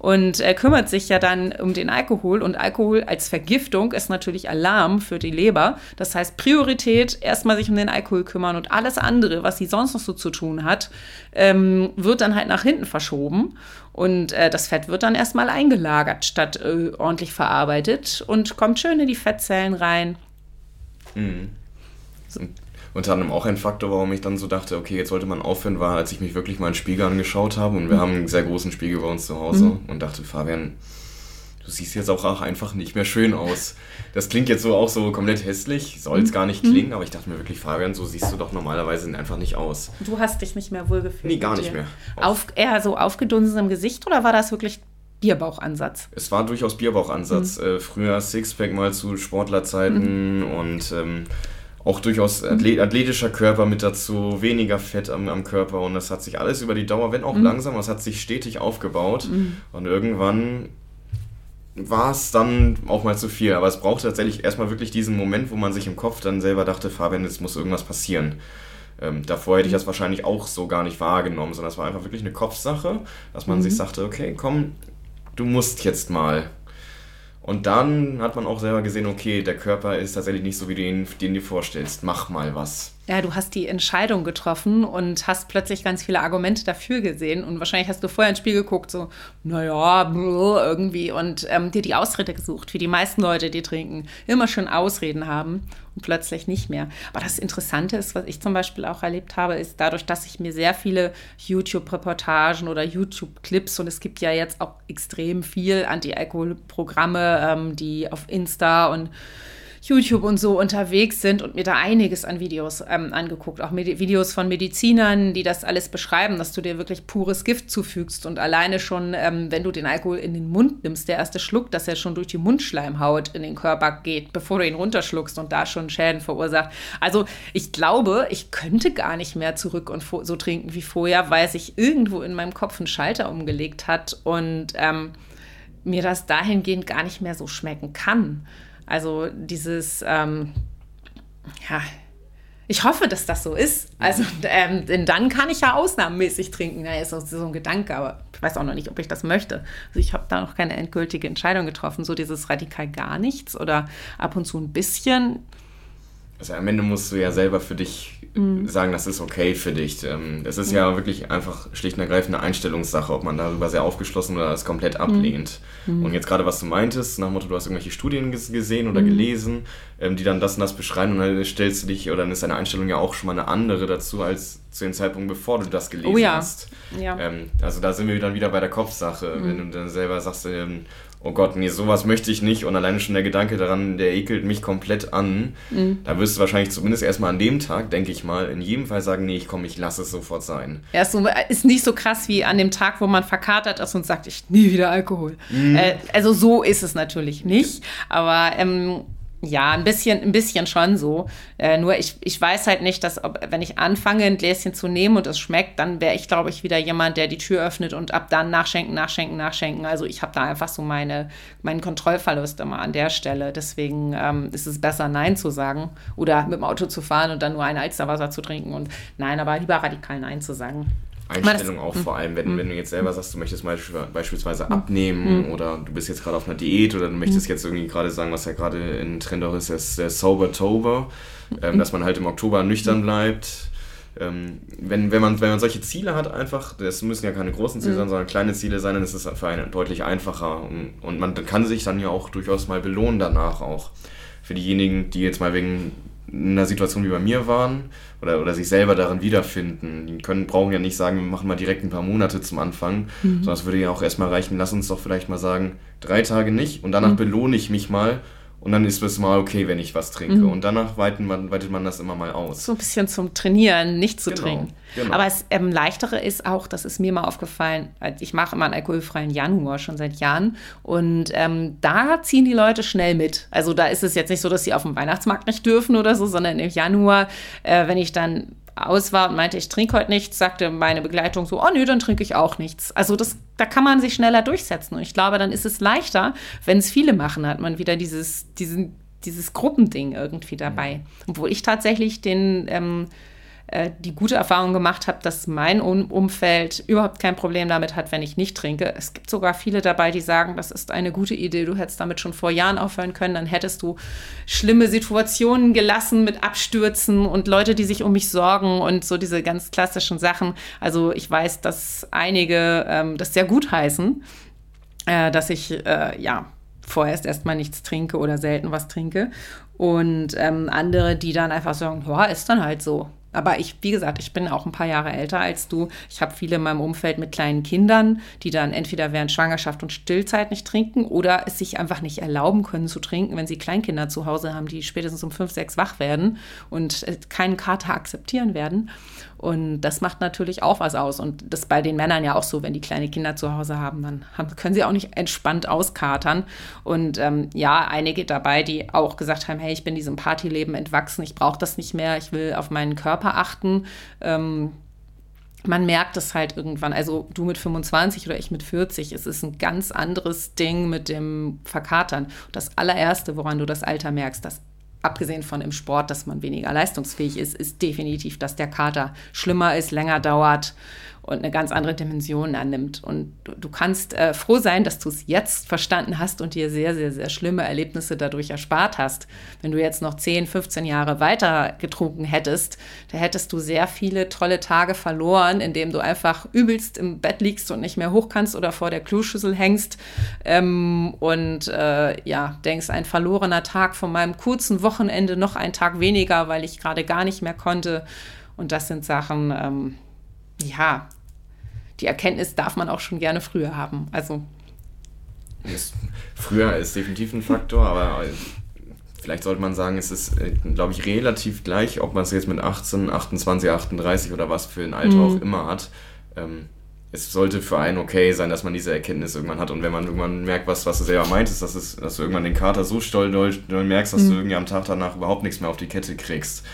[0.01, 2.41] und äh, kümmert sich ja dann um den Alkohol.
[2.41, 5.77] Und Alkohol als Vergiftung ist natürlich Alarm für die Leber.
[5.95, 9.93] Das heißt, Priorität erstmal sich um den Alkohol kümmern und alles andere, was sie sonst
[9.93, 10.89] noch so zu tun hat,
[11.33, 13.57] ähm, wird dann halt nach hinten verschoben.
[13.93, 18.99] Und äh, das Fett wird dann erstmal eingelagert, statt äh, ordentlich verarbeitet und kommt schön
[18.99, 20.17] in die Fettzellen rein.
[21.13, 21.49] Mhm.
[22.93, 25.79] Unter anderem auch ein Faktor, warum ich dann so dachte, okay, jetzt sollte man aufhören,
[25.79, 28.01] war, als ich mich wirklich mal einen Spiegel angeschaut habe und wir mhm.
[28.01, 29.79] haben einen sehr großen Spiegel bei uns zu Hause mhm.
[29.87, 30.73] und dachte, Fabian,
[31.63, 33.75] du siehst jetzt auch einfach nicht mehr schön aus.
[34.13, 36.33] Das klingt jetzt so auch so komplett hässlich, soll es mhm.
[36.33, 36.93] gar nicht klingen, mhm.
[36.93, 39.91] aber ich dachte mir wirklich, Fabian, so siehst du doch normalerweise einfach nicht aus.
[40.01, 41.25] Du hast dich nicht mehr wohlgefühlt.
[41.31, 41.85] Nee, gar nicht mehr.
[42.17, 44.81] Auf, eher so aufgedunsen im Gesicht oder war das wirklich
[45.21, 46.09] Bierbauchansatz?
[46.11, 47.59] Es war durchaus Bierbauchansatz.
[47.59, 47.65] Mhm.
[47.65, 50.51] Äh, früher Sixpack mal zu Sportlerzeiten mhm.
[50.51, 51.23] und ähm,
[51.83, 56.39] auch durchaus athletischer Körper mit dazu, weniger Fett am, am Körper und das hat sich
[56.39, 57.43] alles über die Dauer, wenn auch mhm.
[57.43, 59.57] langsam, es hat sich stetig aufgebaut mhm.
[59.71, 60.69] und irgendwann
[61.75, 63.53] war es dann auch mal zu viel.
[63.53, 66.65] Aber es braucht tatsächlich erstmal wirklich diesen Moment, wo man sich im Kopf dann selber
[66.65, 68.35] dachte, Fabian, jetzt muss irgendwas passieren.
[69.01, 72.03] Ähm, davor hätte ich das wahrscheinlich auch so gar nicht wahrgenommen, sondern es war einfach
[72.03, 72.99] wirklich eine Kopfsache,
[73.33, 73.61] dass man mhm.
[73.63, 74.73] sich sagte, okay, komm,
[75.35, 76.49] du musst jetzt mal.
[77.41, 80.75] Und dann hat man auch selber gesehen, okay, der Körper ist tatsächlich nicht so, wie
[80.75, 82.03] du ihn, den dir vorstellst.
[82.03, 82.93] Mach mal was.
[83.07, 87.43] Ja, du hast die Entscheidung getroffen und hast plötzlich ganz viele Argumente dafür gesehen.
[87.43, 89.09] Und wahrscheinlich hast du vorher ins Spiel geguckt, so,
[89.43, 94.47] naja, irgendwie, und ähm, dir die Ausrede gesucht, wie die meisten Leute, die trinken, immer
[94.47, 95.63] schon Ausreden haben
[95.95, 96.89] und plötzlich nicht mehr.
[97.11, 100.39] Aber das Interessante ist, was ich zum Beispiel auch erlebt habe, ist dadurch, dass ich
[100.39, 107.49] mir sehr viele YouTube-Reportagen oder YouTube-Clips und es gibt ja jetzt auch extrem viel Anti-Alkohol-Programme,
[107.51, 109.09] ähm, die auf Insta und
[109.83, 113.61] YouTube und so unterwegs sind und mir da einiges an Videos ähm, angeguckt.
[113.61, 117.71] Auch Medi Videos von Medizinern, die das alles beschreiben, dass du dir wirklich pures Gift
[117.71, 118.27] zufügst.
[118.27, 121.71] Und alleine schon, ähm, wenn du den Alkohol in den Mund nimmst, der erste Schluck,
[121.71, 125.51] dass er schon durch die Mundschleimhaut in den Körper geht, bevor du ihn runterschluckst und
[125.51, 126.69] da schon Schäden verursacht.
[126.99, 131.49] Also ich glaube, ich könnte gar nicht mehr zurück und so trinken wie vorher, weil
[131.49, 135.13] sich irgendwo in meinem Kopf ein Schalter umgelegt hat und ähm,
[135.83, 138.45] mir das dahingehend gar nicht mehr so schmecken kann.
[138.91, 140.51] Also dieses, ähm,
[141.69, 141.81] ja,
[142.67, 143.87] ich hoffe, dass das so ist.
[143.99, 146.83] Also, ähm, denn dann kann ich ja ausnahmemäßig trinken.
[146.83, 149.63] Ja, ist so ein Gedanke, aber ich weiß auch noch nicht, ob ich das möchte.
[149.87, 152.03] Also ich habe da noch keine endgültige Entscheidung getroffen.
[152.03, 153.87] So dieses radikal gar nichts oder
[154.17, 155.39] ab und zu ein bisschen.
[156.37, 158.67] Also am Ende musst du ja selber für dich mhm.
[158.67, 160.03] sagen, das ist okay für dich.
[160.03, 160.77] Ähm, es ist mhm.
[160.77, 164.65] ja wirklich einfach schlicht und ergreifend eine Einstellungssache, ob man darüber sehr aufgeschlossen oder es
[164.65, 165.01] komplett mhm.
[165.01, 165.59] ablehnt.
[165.85, 166.05] Mhm.
[166.05, 169.01] Und jetzt gerade, was du meintest, nach dem Motto, du hast irgendwelche Studien gesehen oder
[169.01, 169.05] mhm.
[169.05, 169.61] gelesen,
[169.99, 172.43] ähm, die dann das und das beschreiben und dann stellst du dich, oder dann ist
[172.43, 175.69] deine Einstellung ja auch schon mal eine andere dazu als zu dem Zeitpunkt, bevor du
[175.69, 176.35] das gelesen oh ja.
[176.35, 176.69] hast.
[176.97, 177.17] Ja.
[177.19, 179.39] Ähm, also da sind wir dann wieder bei der Kopfsache.
[179.41, 180.45] Wenn du dann selber sagst,
[181.23, 184.43] oh Gott, nee, sowas möchte ich nicht und alleine schon der Gedanke daran, der ekelt
[184.43, 185.53] mich komplett an.
[185.69, 185.99] Mhm.
[186.03, 189.01] Da wirst du wahrscheinlich zumindest erstmal an dem Tag, denke ich mal, in jedem Fall
[189.01, 190.83] sagen, nee, ich komme, ich lasse es sofort sein.
[190.93, 193.93] Ja, ist, so, ist nicht so krass wie an dem Tag, wo man verkatert ist
[193.93, 195.37] und sagt, ich nie wieder Alkohol.
[195.49, 195.75] Mhm.
[195.75, 199.01] Äh, also so ist es natürlich nicht, aber ähm,
[199.43, 201.27] ja, ein bisschen, ein bisschen schon so.
[201.57, 204.87] Äh, nur ich, ich weiß halt nicht, dass, ob, wenn ich anfange, ein Gläschen zu
[204.87, 207.93] nehmen und es schmeckt, dann wäre ich, glaube ich, wieder jemand, der die Tür öffnet
[207.93, 209.85] und ab dann nachschenken, nachschenken, nachschenken.
[209.85, 211.29] Also ich habe da einfach so meine,
[211.63, 213.51] meinen Kontrollverlust immer an der Stelle.
[213.51, 217.41] Deswegen ähm, ist es besser, Nein zu sagen oder mit dem Auto zu fahren und
[217.41, 220.85] dann nur ein Alsterwasser zu trinken und nein, aber lieber radikal Nein zu sagen.
[221.31, 223.63] Einstellung auch vor allem, wenn, wenn du jetzt selber sagst, du möchtest
[224.13, 225.51] beispielsweise abnehmen mhm.
[225.53, 227.53] oder du bist jetzt gerade auf einer Diät oder du möchtest mhm.
[227.53, 231.09] jetzt irgendwie gerade sagen, was ja gerade in Trend auch ist, ist der Sober-Tober,
[231.61, 233.69] ähm, dass man halt im Oktober nüchtern bleibt.
[234.19, 237.79] Ähm, wenn, wenn, man, wenn man solche Ziele hat, einfach, das müssen ja keine großen
[237.79, 241.19] Ziele sein, sondern kleine Ziele sein, dann ist es für einen deutlich einfacher und, und
[241.19, 243.91] man kann sich dann ja auch durchaus mal belohnen danach auch.
[244.43, 245.93] Für diejenigen, die jetzt mal wegen
[246.31, 247.85] in einer Situation wie bei mir waren
[248.21, 250.07] oder, oder sich selber darin wiederfinden.
[250.07, 253.07] Die können, brauchen ja nicht sagen, wir machen mal direkt ein paar Monate zum Anfang,
[253.23, 253.37] mhm.
[253.37, 256.51] sondern es würde ja auch erstmal reichen, lass uns doch vielleicht mal sagen, drei Tage
[256.51, 257.17] nicht und danach mhm.
[257.17, 258.21] belohne ich mich mal
[258.61, 260.35] Und dann ist es mal okay, wenn ich was trinke.
[260.35, 260.51] Mhm.
[260.51, 262.63] Und danach weitet man, weitet man das immer mal aus.
[262.63, 264.73] So ein bisschen zum Trainieren, nicht zu genau, trinken.
[264.95, 265.15] Genau.
[265.15, 267.89] Aber das ähm, Leichtere ist auch, das ist mir mal aufgefallen,
[268.19, 270.57] ich mache immer einen alkoholfreien Januar schon seit Jahren.
[270.83, 273.47] Und ähm, da ziehen die Leute schnell mit.
[273.49, 276.13] Also da ist es jetzt nicht so, dass sie auf dem Weihnachtsmarkt nicht dürfen oder
[276.13, 277.29] so, sondern im Januar,
[277.63, 278.55] äh, wenn ich dann
[278.87, 281.99] aus war und meinte, ich trinke heute nichts, sagte meine Begleitung so, oh nö, dann
[281.99, 282.91] trinke ich auch nichts.
[282.91, 284.95] Also das, da kann man sich schneller durchsetzen.
[284.95, 286.33] Und ich glaube, dann ist es leichter,
[286.65, 291.01] wenn es viele machen, hat man wieder dieses, diesen, dieses Gruppending irgendwie dabei.
[291.27, 293.07] Obwohl ich tatsächlich den ähm,
[293.71, 298.21] äh, die gute Erfahrung gemacht habe, dass mein Umfeld überhaupt kein Problem damit hat, wenn
[298.21, 298.93] ich nicht trinke.
[298.95, 302.19] Es gibt sogar viele dabei, die sagen, das ist eine gute Idee, du hättest damit
[302.19, 303.95] schon vor Jahren aufhören können, dann hättest du
[304.45, 309.41] schlimme Situationen gelassen mit Abstürzen und Leute, die sich um mich sorgen und so diese
[309.41, 310.53] ganz klassischen Sachen.
[310.79, 314.23] Also ich weiß, dass einige ähm, das sehr gut heißen,
[315.05, 316.45] äh, dass ich äh, ja
[316.81, 319.31] vorerst erstmal nichts trinke oder selten was trinke.
[319.77, 323.09] Und ähm, andere, die dann einfach sagen, ja, ist dann halt so.
[323.33, 325.87] Aber ich, wie gesagt, ich bin auch ein paar Jahre älter als du.
[326.09, 329.91] Ich habe viele in meinem Umfeld mit kleinen Kindern, die dann entweder während Schwangerschaft und
[329.91, 334.09] Stillzeit nicht trinken oder es sich einfach nicht erlauben können zu trinken, wenn sie Kleinkinder
[334.09, 336.37] zu Hause haben, die spätestens um fünf, sechs wach werden
[336.69, 338.89] und äh, keinen Kater akzeptieren werden.
[339.41, 341.19] Und das macht natürlich auch was aus.
[341.19, 344.03] Und das bei den Männern ja auch so, wenn die kleine Kinder zu Hause haben,
[344.03, 346.43] dann haben, können sie auch nicht entspannt auskatern.
[346.83, 351.23] Und ähm, ja, einige dabei, die auch gesagt haben, hey, ich bin diesem Partyleben entwachsen,
[351.23, 353.87] ich brauche das nicht mehr, ich will auf meinen Körper achten.
[354.21, 354.73] Ähm,
[355.65, 356.93] man merkt es halt irgendwann.
[356.93, 361.09] Also du mit 25 oder ich mit 40, es ist ein ganz anderes Ding mit
[361.09, 362.27] dem Verkatern.
[362.51, 364.61] Das allererste, woran du das Alter merkst, das
[365.01, 369.75] abgesehen von im Sport, dass man weniger leistungsfähig ist, ist definitiv, dass der Kater schlimmer
[369.75, 370.73] ist, länger dauert
[371.23, 373.03] und eine ganz andere Dimension annimmt.
[373.03, 376.69] Und du, du kannst äh, froh sein, dass du es jetzt verstanden hast und dir
[376.69, 379.27] sehr, sehr, sehr schlimme Erlebnisse dadurch erspart hast.
[379.61, 382.79] Wenn du jetzt noch 10, 15 Jahre weiter getrunken hättest,
[383.11, 387.69] da hättest du sehr viele tolle Tage verloren, indem du einfach übelst im Bett liegst
[387.69, 389.97] und nicht mehr hoch kannst oder vor der Kloschüssel hängst
[390.43, 395.99] ähm, und äh, ja, denkst, ein verlorener Tag von meinem kurzen Wochenende, noch ein Tag
[395.99, 398.05] weniger, weil ich gerade gar nicht mehr konnte.
[398.57, 399.95] Und das sind Sachen, ähm,
[400.67, 401.07] ja,
[401.99, 404.07] die Erkenntnis darf man auch schon gerne früher haben.
[404.11, 404.43] Also.
[405.63, 405.93] Ist,
[406.33, 408.25] früher ist definitiv ein Faktor, aber
[409.21, 412.47] vielleicht sollte man sagen, es ist, äh, glaube ich, relativ gleich, ob man es jetzt
[412.47, 415.23] mit 18, 28, 38 oder was für ein Alter mhm.
[415.23, 415.91] auch immer hat.
[416.35, 416.69] Ähm,
[417.13, 419.69] es sollte für einen okay sein, dass man diese Erkenntnis irgendwann hat.
[419.69, 422.45] Und wenn man irgendwann merkt, was, was du selber meintest, dass, es, dass du irgendwann
[422.45, 424.29] den Kater so stolz merkst, dass mhm.
[424.29, 426.65] du irgendwie am Tag danach überhaupt nichts mehr auf die Kette kriegst.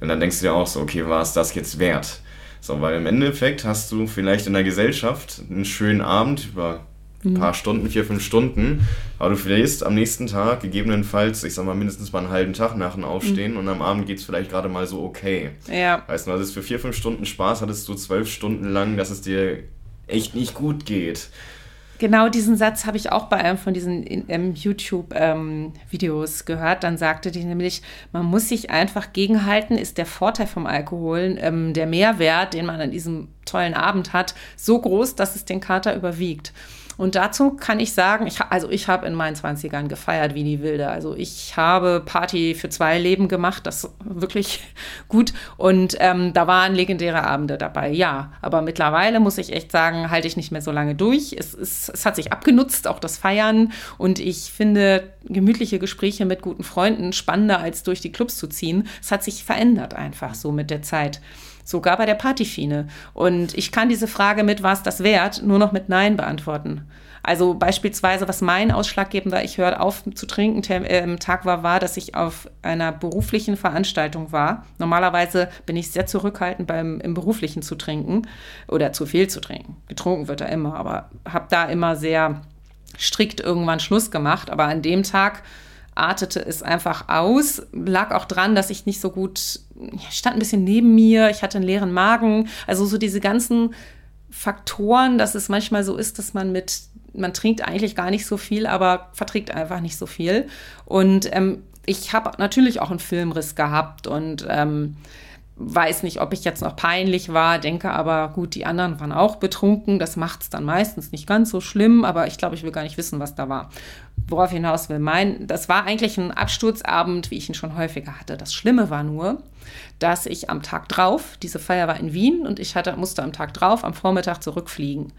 [0.00, 2.20] Und dann denkst du dir auch so, okay, war es das jetzt wert?
[2.60, 6.80] So, weil im Endeffekt hast du vielleicht in der Gesellschaft einen schönen Abend über
[7.24, 7.54] ein paar mhm.
[7.54, 8.86] Stunden, vier, fünf Stunden,
[9.18, 12.76] aber du verlierst am nächsten Tag gegebenenfalls, ich sag mal, mindestens mal einen halben Tag
[12.76, 13.58] nach dem Aufstehen mhm.
[13.58, 15.50] und am Abend geht es vielleicht gerade mal so okay.
[15.70, 16.02] Ja.
[16.06, 19.20] Weißt du, also für vier, fünf Stunden Spaß hattest du zwölf Stunden lang, dass es
[19.20, 19.58] dir
[20.06, 21.28] echt nicht gut geht.
[22.00, 26.82] Genau diesen Satz habe ich auch bei einem von diesen ähm, YouTube-Videos ähm, gehört.
[26.82, 31.74] Dann sagte die nämlich, man muss sich einfach gegenhalten, ist der Vorteil vom Alkohol, ähm,
[31.74, 35.94] der Mehrwert, den man an diesem tollen Abend hat, so groß, dass es den Kater
[35.94, 36.54] überwiegt.
[37.00, 40.60] Und dazu kann ich sagen, ich, also ich habe in meinen 20ern gefeiert wie die
[40.60, 40.90] Wilde.
[40.90, 44.60] Also ich habe Party für zwei Leben gemacht, das wirklich
[45.08, 45.32] gut.
[45.56, 48.34] Und ähm, da waren legendäre Abende dabei, ja.
[48.42, 51.34] Aber mittlerweile muss ich echt sagen, halte ich nicht mehr so lange durch.
[51.38, 53.72] Es, es, es hat sich abgenutzt, auch das Feiern.
[53.96, 58.86] Und ich finde gemütliche Gespräche mit guten Freunden spannender, als durch die Clubs zu ziehen.
[59.00, 61.22] Es hat sich verändert einfach so mit der Zeit
[61.70, 62.88] sogar bei der Partyfine.
[63.14, 66.86] Und ich kann diese Frage mit, was das wert, nur noch mit Nein beantworten.
[67.22, 71.96] Also beispielsweise, was mein ausschlaggebender, ich höre auf zu trinken, äh, Tag war, war, dass
[71.96, 74.64] ich auf einer beruflichen Veranstaltung war.
[74.78, 78.26] Normalerweise bin ich sehr zurückhaltend beim im beruflichen zu trinken
[78.68, 79.76] oder zu viel zu trinken.
[79.88, 82.40] Getrunken wird da immer, aber habe da immer sehr
[82.98, 84.50] strikt irgendwann Schluss gemacht.
[84.50, 85.42] Aber an dem Tag
[86.00, 87.62] artete es einfach aus.
[87.72, 89.60] Lag auch dran, dass ich nicht so gut,
[90.10, 92.48] stand ein bisschen neben mir, ich hatte einen leeren Magen.
[92.66, 93.74] Also so diese ganzen
[94.30, 96.80] Faktoren, dass es manchmal so ist, dass man mit,
[97.12, 100.46] man trinkt eigentlich gar nicht so viel, aber verträgt einfach nicht so viel.
[100.84, 104.96] Und ähm, ich habe natürlich auch einen Filmriss gehabt und ähm,
[105.62, 109.36] weiß nicht, ob ich jetzt noch peinlich war, denke aber, gut, die anderen waren auch
[109.36, 109.98] betrunken.
[109.98, 112.82] Das macht es dann meistens nicht ganz so schlimm, aber ich glaube, ich will gar
[112.82, 113.68] nicht wissen, was da war.
[114.26, 118.38] Worauf hinaus will, mein, das war eigentlich ein Absturzabend, wie ich ihn schon häufiger hatte.
[118.38, 119.42] Das Schlimme war nur,
[119.98, 123.34] dass ich am Tag drauf, diese Feier war in Wien und ich hatte, musste am
[123.34, 125.12] Tag drauf, am Vormittag zurückfliegen.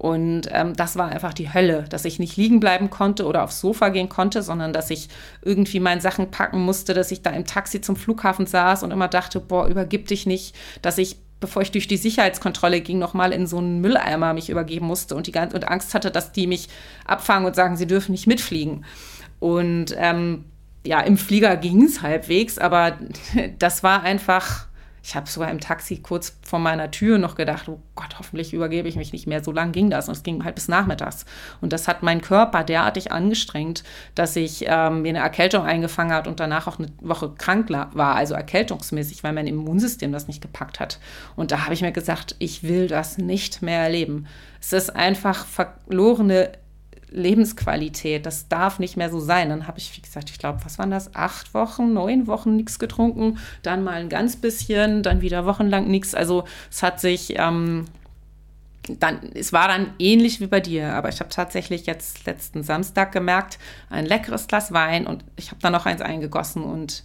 [0.00, 3.60] Und ähm, das war einfach die Hölle, dass ich nicht liegen bleiben konnte oder aufs
[3.60, 5.10] Sofa gehen konnte, sondern dass ich
[5.42, 9.08] irgendwie meine Sachen packen musste, dass ich da im Taxi zum Flughafen saß und immer
[9.08, 13.46] dachte, boah, übergib dich nicht, dass ich bevor ich durch die Sicherheitskontrolle ging, nochmal in
[13.46, 16.68] so einen Mülleimer mich übergeben musste und, die ganze, und Angst hatte, dass die mich
[17.04, 18.86] abfangen und sagen, sie dürfen nicht mitfliegen.
[19.38, 20.46] Und ähm,
[20.86, 22.98] ja, im Flieger ging es halbwegs, aber
[23.58, 24.66] das war einfach
[25.02, 28.88] ich habe sogar im Taxi kurz vor meiner Tür noch gedacht, oh Gott, hoffentlich übergebe
[28.88, 29.42] ich mich nicht mehr.
[29.42, 31.24] So lang ging das und es ging halt bis nachmittags.
[31.60, 33.82] Und das hat meinen Körper derartig angestrengt,
[34.14, 38.14] dass ich ähm, mir eine Erkältung eingefangen hat und danach auch eine Woche krank war,
[38.14, 40.98] also erkältungsmäßig, weil mein Immunsystem das nicht gepackt hat.
[41.36, 44.26] Und da habe ich mir gesagt, ich will das nicht mehr erleben.
[44.60, 46.52] Es ist einfach verlorene
[47.10, 48.24] Lebensqualität.
[48.26, 49.48] Das darf nicht mehr so sein.
[49.48, 51.14] Dann habe ich, wie gesagt, ich glaube, was waren das?
[51.14, 56.14] Acht Wochen, neun Wochen nichts getrunken, dann mal ein ganz bisschen, dann wieder wochenlang nichts.
[56.14, 57.86] Also es hat sich, ähm,
[58.88, 63.12] dann, es war dann ähnlich wie bei dir, aber ich habe tatsächlich jetzt letzten Samstag
[63.12, 63.58] gemerkt,
[63.90, 67.04] ein leckeres Glas Wein und ich habe da noch eins eingegossen und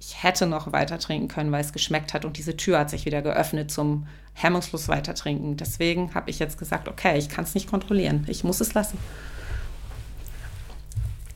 [0.00, 3.06] ich hätte noch weiter trinken können, weil es geschmeckt hat und diese Tür hat sich
[3.06, 5.56] wieder geöffnet zum hemmungslos weiter trinken.
[5.56, 8.98] Deswegen habe ich jetzt gesagt, okay, ich kann es nicht kontrollieren, ich muss es lassen.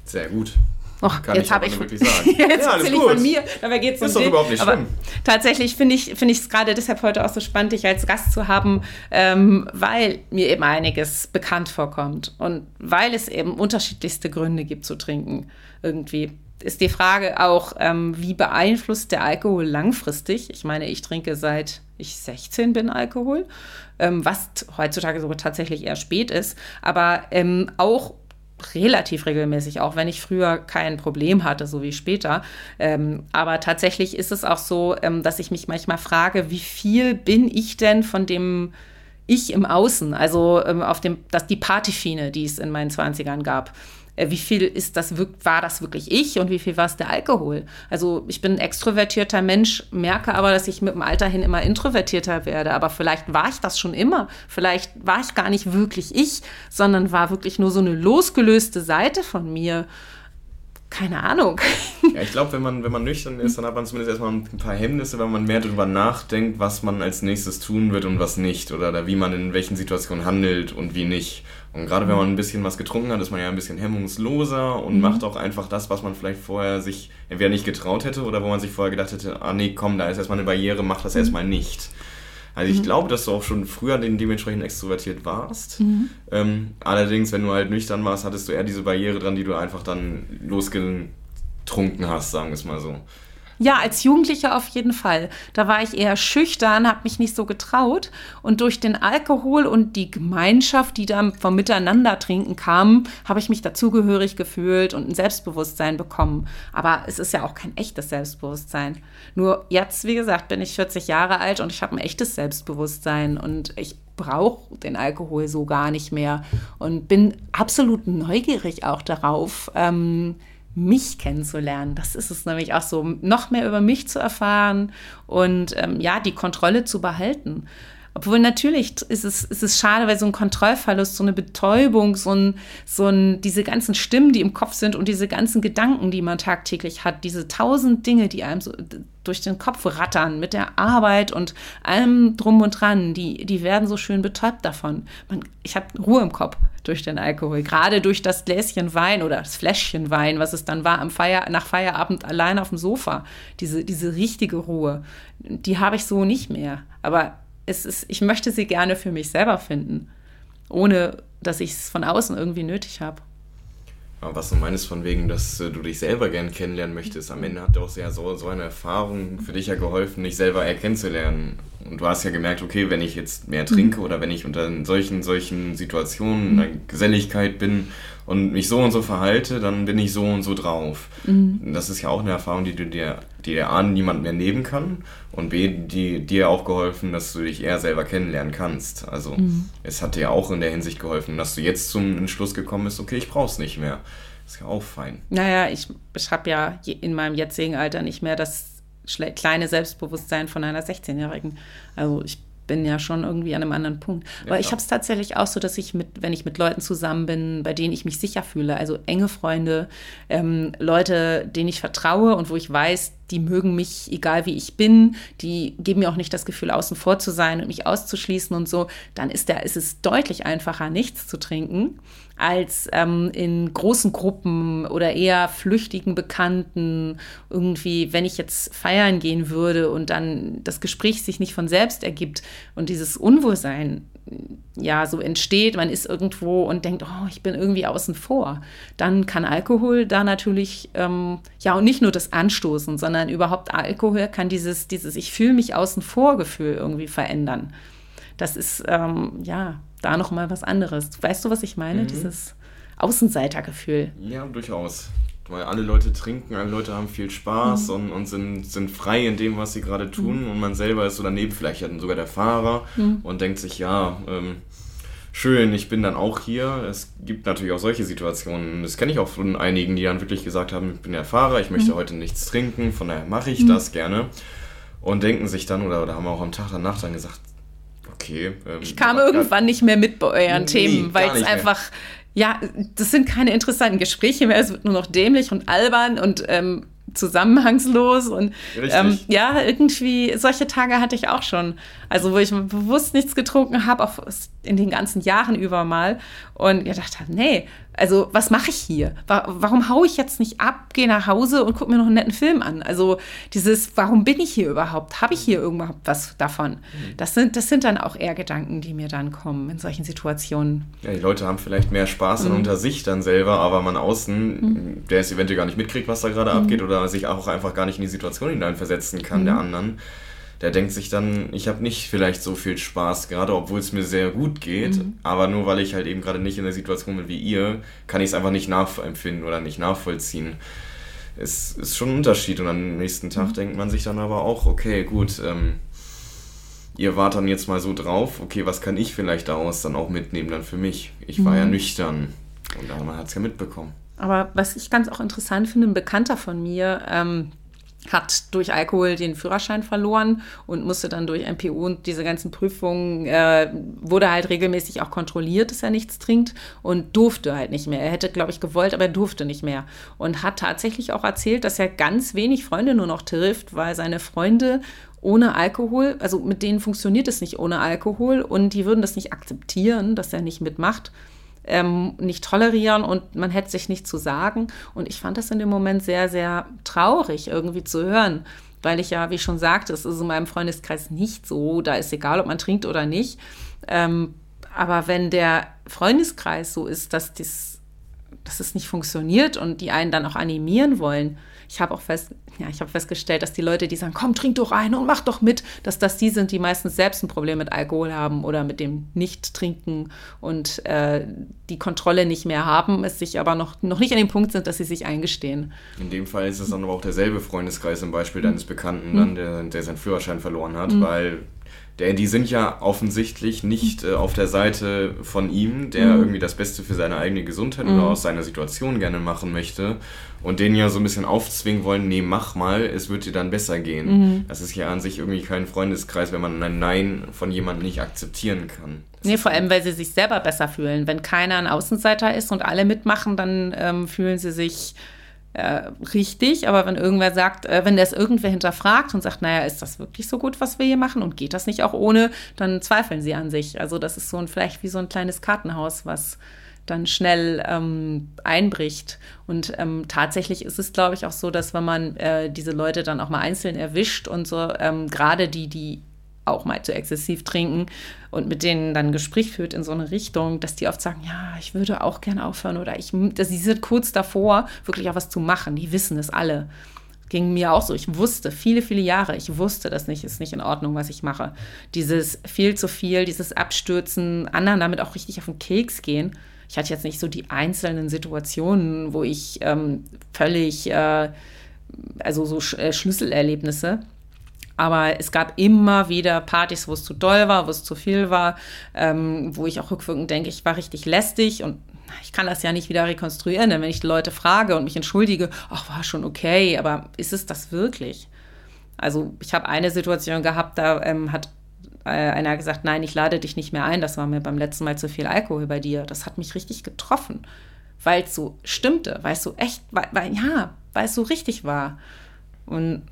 [0.09, 0.53] Sehr gut.
[1.01, 2.31] Och, Kann jetzt habe ich, wirklich sagen.
[2.37, 4.87] jetzt ja, erzähle ich von mir, dabei geht es um Ist doch überhaupt nicht schlimm.
[5.23, 8.49] tatsächlich finde ich es find gerade deshalb heute auch so spannend, dich als Gast zu
[8.49, 8.83] haben,
[9.13, 14.97] ähm, weil mir eben einiges bekannt vorkommt und weil es eben unterschiedlichste Gründe gibt zu
[14.97, 15.49] trinken.
[15.83, 16.33] Irgendwie
[16.65, 20.51] ist die Frage auch, ähm, wie beeinflusst der Alkohol langfristig?
[20.51, 23.47] Ich meine, ich trinke seit ich 16 bin Alkohol,
[23.99, 28.15] ähm, was heutzutage sogar tatsächlich eher spät ist, aber ähm, auch
[28.75, 32.43] relativ regelmäßig, auch wenn ich früher kein Problem hatte, so wie später.
[32.79, 37.15] Ähm, aber tatsächlich ist es auch so, ähm, dass ich mich manchmal frage, wie viel
[37.15, 38.73] bin ich denn von dem
[39.27, 43.43] Ich im Außen, also ähm, auf dem, dass die Partyfine, die es in meinen 20ern
[43.43, 43.73] gab.
[44.19, 47.11] Äh, wie viel ist das, war das wirklich ich und wie viel war es der
[47.11, 47.65] Alkohol?
[47.89, 51.63] Also ich bin ein extrovertierter Mensch, merke aber, dass ich mit dem Alter hin immer
[51.63, 52.75] introvertierter werde.
[52.75, 54.29] Aber vielleicht war ich das schon immer.
[54.49, 59.23] Vielleicht war ich gar nicht wirklich ich, sondern war wirklich nur so eine losgelöste Seite
[59.23, 59.87] von mir
[60.91, 61.61] keine Ahnung.
[62.15, 64.45] Ja, ich glaube, wenn man, wenn man nüchtern ist, dann hat man zumindest erstmal ein
[64.59, 68.39] paar Hemmnisse, wenn man mehr darüber nachdenkt, was man als nächstes tun wird und was
[68.39, 68.73] nicht.
[68.73, 71.45] Oder, wie man in welchen Situationen handelt und wie nicht.
[71.75, 74.83] Und gerade wenn man ein bisschen was getrunken hat, ist man ja ein bisschen hemmungsloser
[74.83, 75.01] und mhm.
[75.01, 78.49] macht auch einfach das, was man vielleicht vorher sich entweder nicht getraut hätte oder wo
[78.49, 81.15] man sich vorher gedacht hätte, ah nee, komm, da ist erstmal eine Barriere, mach das
[81.15, 81.21] mhm.
[81.21, 81.91] erstmal nicht.
[82.59, 82.83] Also ich mhm.
[82.83, 85.79] glaube, dass du auch schon früher dementsprechend extrovertiert warst.
[85.79, 86.11] Mhm.
[86.33, 89.55] Ähm, allerdings, wenn du halt nüchtern warst, hattest du eher diese Barriere dran, die du
[89.55, 92.97] einfach dann losgetrunken hast, sagen wir es mal so.
[93.59, 95.31] Ja, als Jugendlicher auf jeden Fall.
[95.53, 98.11] Da war ich eher schüchtern, habe mich nicht so getraut.
[98.43, 103.49] Und durch den Alkohol und die Gemeinschaft, die dann vom Miteinander trinken kam, habe ich
[103.49, 106.47] mich dazugehörig gefühlt und ein Selbstbewusstsein bekommen.
[106.73, 108.99] Aber es ist ja auch kein echtes Selbstbewusstsein.
[109.35, 113.39] Nur jetzt, wie gesagt, bin ich 40 Jahre alt und ich habe ein echtes Selbstbewusstsein
[113.39, 116.45] und ich brauche den Alkohol so gar nicht mehr
[116.79, 120.35] und bin absolut neugierig auch darauf, ähm,
[120.87, 121.95] mich kennenzulernen.
[121.95, 124.93] Das ist es nämlich auch so, noch mehr über mich zu erfahren
[125.27, 127.65] und ähm, ja, die Kontrolle zu behalten.
[128.15, 132.35] Obwohl natürlich ist es, ist es schade, weil so ein Kontrollverlust, so eine Betäubung, so
[132.35, 132.55] ein,
[132.85, 136.37] so ein, diese ganzen Stimmen, die im Kopf sind und diese ganzen Gedanken, die man
[136.37, 138.73] tagtäglich hat, diese tausend Dinge, die einem so
[139.29, 143.87] durch den Kopf rattern mit der Arbeit und allem drum und dran, die, die werden
[143.87, 145.07] so schön betäubt davon.
[145.29, 149.37] Man, ich habe Ruhe im Kopf durch den Alkohol, gerade durch das Gläschen Wein oder
[149.37, 153.25] das Fläschchen Wein, was es dann war am Feier, nach Feierabend allein auf dem Sofa.
[153.61, 155.05] Diese, diese richtige Ruhe,
[155.39, 156.83] die habe ich so nicht mehr.
[157.03, 160.09] Aber es ist, ich möchte sie gerne für mich selber finden,
[160.71, 163.23] ohne dass ich es von außen irgendwie nötig habe.
[164.21, 167.63] Was du meinst von wegen, dass äh, du dich selber gern kennenlernen möchtest, am Ende
[167.63, 171.59] hat auch sehr so, so eine Erfahrung für dich ja geholfen, dich selber erkennenzulernen.
[171.89, 174.05] Und du hast ja gemerkt, okay, wenn ich jetzt mehr trinke mhm.
[174.05, 177.89] oder wenn ich unter solchen, solchen Situationen in der Geselligkeit bin
[178.29, 181.09] und mich so und so verhalte, dann bin ich so und so drauf.
[181.25, 181.73] Mhm.
[181.73, 184.63] Das ist ja auch eine Erfahrung, die du dir, die dir A, niemand mehr nehmen
[184.63, 184.99] kann
[185.33, 189.09] und B, die dir auch geholfen, dass du dich eher selber kennenlernen kannst.
[189.09, 189.71] Also mhm.
[189.83, 193.01] es hat dir auch in der Hinsicht geholfen, dass du jetzt zum Entschluss gekommen bist,
[193.01, 194.01] okay, ich brauch's nicht mehr.
[194.47, 195.23] Ist ja auch fein.
[195.31, 198.83] Naja, ich, ich habe ja in meinem jetzigen Alter nicht mehr das
[199.37, 201.57] kleine Selbstbewusstsein von einer 16-Jährigen.
[201.97, 204.29] Also ich bin ja schon irgendwie an einem anderen Punkt.
[204.45, 206.81] Ja, Aber ich habe es tatsächlich auch so, dass ich mit, wenn ich mit Leuten
[206.81, 209.89] zusammen bin, bei denen ich mich sicher fühle, also enge Freunde,
[210.29, 214.77] ähm, Leute, denen ich vertraue und wo ich weiß, die mögen mich, egal wie ich
[214.77, 218.57] bin, die geben mir auch nicht das Gefühl, außen vor zu sein und mich auszuschließen
[218.57, 221.99] und so, dann ist, der, ist es deutlich einfacher, nichts zu trinken,
[222.39, 227.19] als ähm, in großen Gruppen oder eher flüchtigen Bekannten.
[227.51, 232.05] Irgendwie, wenn ich jetzt feiern gehen würde und dann das Gespräch sich nicht von selbst
[232.05, 232.43] ergibt
[232.75, 234.07] und dieses Unwohlsein
[234.77, 238.61] ja so entsteht, man ist irgendwo und denkt, oh, ich bin irgendwie außen vor,
[238.97, 244.29] dann kann Alkohol da natürlich, ähm, ja, und nicht nur das Anstoßen, sondern überhaupt Alkohol
[244.29, 247.73] kann dieses, dieses Ich fühle mich außen vor Gefühl irgendwie verändern.
[248.37, 251.11] Das ist, ähm, ja, da nochmal was anderes.
[251.21, 252.03] Weißt du, was ich meine?
[252.03, 252.07] Mhm.
[252.09, 252.55] Dieses
[252.97, 254.13] Außenseitergefühl.
[254.21, 255.11] Ja, durchaus.
[255.49, 257.95] Weil alle Leute trinken, alle Leute haben viel Spaß mhm.
[257.95, 260.45] und, und sind, sind frei in dem, was sie gerade tun.
[260.45, 260.51] Mhm.
[260.51, 263.21] Und man selber ist so daneben, vielleicht sogar der Fahrer mhm.
[263.23, 264.57] und denkt sich, ja, ähm,
[265.33, 266.85] schön, ich bin dann auch hier.
[266.91, 268.83] Es gibt natürlich auch solche Situationen.
[268.83, 271.61] Das kenne ich auch von einigen, die dann wirklich gesagt haben, ich bin der Fahrer,
[271.61, 271.97] ich möchte mhm.
[271.97, 273.69] heute nichts trinken, von daher mache ich mhm.
[273.69, 274.27] das gerne.
[275.01, 277.41] Und denken sich dann, oder, oder haben auch am Tag danach dann gesagt,
[278.21, 278.53] okay.
[278.67, 281.81] Ähm, ich kam irgendwann nicht mehr mit bei euren nee, Themen, weil es einfach,
[282.35, 282.61] ja,
[282.95, 286.87] das sind keine interessanten Gespräche mehr, es wird nur noch dämlich und albern und ähm,
[287.15, 291.75] zusammenhangslos und ähm, ja, irgendwie solche Tage hatte ich auch schon.
[292.09, 294.19] Also wo ich bewusst nichts getrunken habe, auch
[294.63, 296.19] in den ganzen Jahren über mal
[296.55, 297.67] und ich dachte, nee,
[297.99, 299.15] also was mache ich hier?
[299.27, 302.33] Warum haue ich jetzt nicht ab, gehe nach Hause und gucke mir noch einen netten
[302.33, 302.83] Film an?
[302.83, 303.19] Also
[303.55, 305.21] dieses, warum bin ich hier überhaupt?
[305.21, 306.73] Habe ich hier überhaupt was davon?
[306.73, 307.17] Mhm.
[307.17, 310.85] Das sind, das sind dann auch eher Gedanken, die mir dann kommen in solchen Situationen.
[311.03, 312.57] Ja, die Leute haben vielleicht mehr Spaß mhm.
[312.57, 315.07] unter sich dann selber, aber man außen, mhm.
[315.09, 316.59] der es eventuell gar nicht mitkriegt, was da gerade mhm.
[316.59, 319.61] abgeht oder sich auch einfach gar nicht in die Situation hineinversetzen kann, der mhm.
[319.61, 319.99] anderen
[320.61, 324.03] der denkt sich dann, ich habe nicht vielleicht so viel Spaß gerade, obwohl es mir
[324.03, 325.19] sehr gut geht, mhm.
[325.23, 328.21] aber nur weil ich halt eben gerade nicht in der Situation bin wie ihr, kann
[328.21, 330.57] ich es einfach nicht nachempfinden oder nicht nachvollziehen.
[331.37, 333.55] Es ist schon ein Unterschied und am nächsten Tag mhm.
[333.55, 335.75] denkt man sich dann aber auch, okay, gut, ähm,
[336.97, 340.09] ihr wart dann jetzt mal so drauf, okay, was kann ich vielleicht daraus dann auch
[340.09, 341.13] mitnehmen dann für mich?
[341.27, 341.59] Ich war mhm.
[341.59, 342.35] ja nüchtern
[342.81, 343.93] und man hat es ja mitbekommen.
[344.17, 347.53] Aber was ich ganz auch interessant finde, ein Bekannter von mir, ähm,
[348.11, 353.27] hat durch Alkohol den Führerschein verloren und musste dann durch MPU und diese ganzen Prüfungen,
[353.27, 353.71] äh,
[354.01, 358.01] wurde halt regelmäßig auch kontrolliert, dass er nichts trinkt und durfte halt nicht mehr.
[358.01, 359.85] Er hätte, glaube ich, gewollt, aber er durfte nicht mehr.
[360.17, 364.21] Und hat tatsächlich auch erzählt, dass er ganz wenig Freunde nur noch trifft, weil seine
[364.21, 364.81] Freunde
[365.21, 369.33] ohne Alkohol, also mit denen funktioniert es nicht ohne Alkohol und die würden das nicht
[369.33, 371.11] akzeptieren, dass er nicht mitmacht
[371.69, 374.69] ähm, nicht tolerieren und man hätte sich nicht zu sagen.
[374.95, 378.45] Und ich fand das in dem Moment sehr, sehr traurig irgendwie zu hören,
[378.83, 381.95] weil ich ja, wie ich schon sagte, es ist in meinem Freundeskreis nicht so, da
[381.95, 383.39] ist egal, ob man trinkt oder nicht.
[383.87, 384.35] Ähm,
[384.75, 387.81] aber wenn der Freundeskreis so ist, dass, dies,
[388.45, 391.39] dass es nicht funktioniert und die einen dann auch animieren wollen,
[391.69, 394.57] ich habe auch fest, ja, ich habe festgestellt, dass die Leute, die sagen, komm, trink
[394.57, 397.59] doch ein und mach doch mit, dass das die sind, die meistens selbst ein Problem
[397.59, 401.27] mit Alkohol haben oder mit dem Nicht-Trinken und äh,
[401.69, 404.67] die Kontrolle nicht mehr haben, es sich aber noch, noch nicht an dem Punkt sind,
[404.67, 405.73] dass sie sich eingestehen.
[406.01, 409.35] In dem Fall ist es dann aber auch derselbe Freundeskreis im Beispiel deines Bekannten, dann,
[409.35, 411.01] der, der seinen Führerschein verloren hat, mhm.
[411.01, 411.39] weil
[411.99, 416.21] der, die sind ja offensichtlich nicht äh, auf der Seite von ihm, der mhm.
[416.21, 417.95] irgendwie das Beste für seine eigene Gesundheit mhm.
[417.95, 419.97] oder aus seiner Situation gerne machen möchte
[420.43, 423.51] und den ja so ein bisschen aufzwingen wollen, nee, mach mal, es wird dir dann
[423.51, 424.07] besser gehen.
[424.07, 424.45] Mhm.
[424.47, 428.01] Das ist ja an sich irgendwie kein Freundeskreis, wenn man ein Nein von jemandem nicht
[428.01, 429.03] akzeptieren kann.
[429.19, 431.09] Das nee, vor allem, weil sie sich selber besser fühlen.
[431.09, 434.95] Wenn keiner ein Außenseiter ist und alle mitmachen, dann ähm, fühlen sie sich
[435.59, 439.83] äh, richtig, aber wenn irgendwer sagt, äh, wenn das irgendwer hinterfragt und sagt, naja, ist
[439.83, 442.81] das wirklich so gut, was wir hier machen und geht das nicht auch ohne, dann
[442.81, 443.81] zweifeln sie an sich.
[443.81, 446.39] Also das ist so ein vielleicht wie so ein kleines Kartenhaus, was
[446.87, 449.19] dann schnell ähm, einbricht.
[449.47, 453.03] Und ähm, tatsächlich ist es, glaube ich, auch so, dass wenn man äh, diese Leute
[453.03, 456.03] dann auch mal einzeln erwischt und so, ähm, gerade die, die
[456.51, 457.87] auch mal zu exzessiv trinken
[458.31, 461.23] und mit denen dann ein Gespräch führt in so eine Richtung, dass die oft sagen,
[461.25, 465.15] ja, ich würde auch gerne aufhören oder ich, dass sie sind kurz davor, wirklich auch
[465.15, 465.77] was zu machen.
[465.77, 466.69] Die wissen es alle.
[467.29, 467.95] Ging mir auch so.
[467.95, 471.23] Ich wusste viele, viele Jahre, ich wusste, das nicht ist nicht in Ordnung, was ich
[471.23, 471.53] mache.
[471.95, 476.33] Dieses viel zu viel, dieses Abstürzen, anderen damit auch richtig auf den Keks gehen.
[476.71, 481.31] Ich hatte jetzt nicht so die einzelnen Situationen, wo ich ähm, völlig, äh,
[482.19, 484.01] also so Sch äh, Schlüsselerlebnisse,
[484.79, 488.31] aber es gab immer wieder Partys, wo es zu doll war, wo es zu viel
[488.31, 488.57] war,
[488.95, 491.83] ähm, wo ich auch rückwirkend denke, ich war richtig lästig und
[492.23, 494.97] ich kann das ja nicht wieder rekonstruieren, denn wenn ich die Leute frage und mich
[494.97, 498.29] entschuldige, ach, war schon okay, aber ist es das wirklich?
[498.97, 501.49] Also ich habe eine Situation gehabt, da ähm, hat
[502.05, 504.85] äh, einer gesagt, nein, ich lade dich nicht mehr ein, das war mir beim letzten
[504.85, 506.05] Mal zu viel Alkohol bei dir.
[506.05, 507.47] Das hat mich richtig getroffen,
[508.03, 511.65] weil es so stimmte, weil es so echt, weil, weil ja, weil es so richtig
[511.65, 511.99] war.
[512.65, 513.03] Und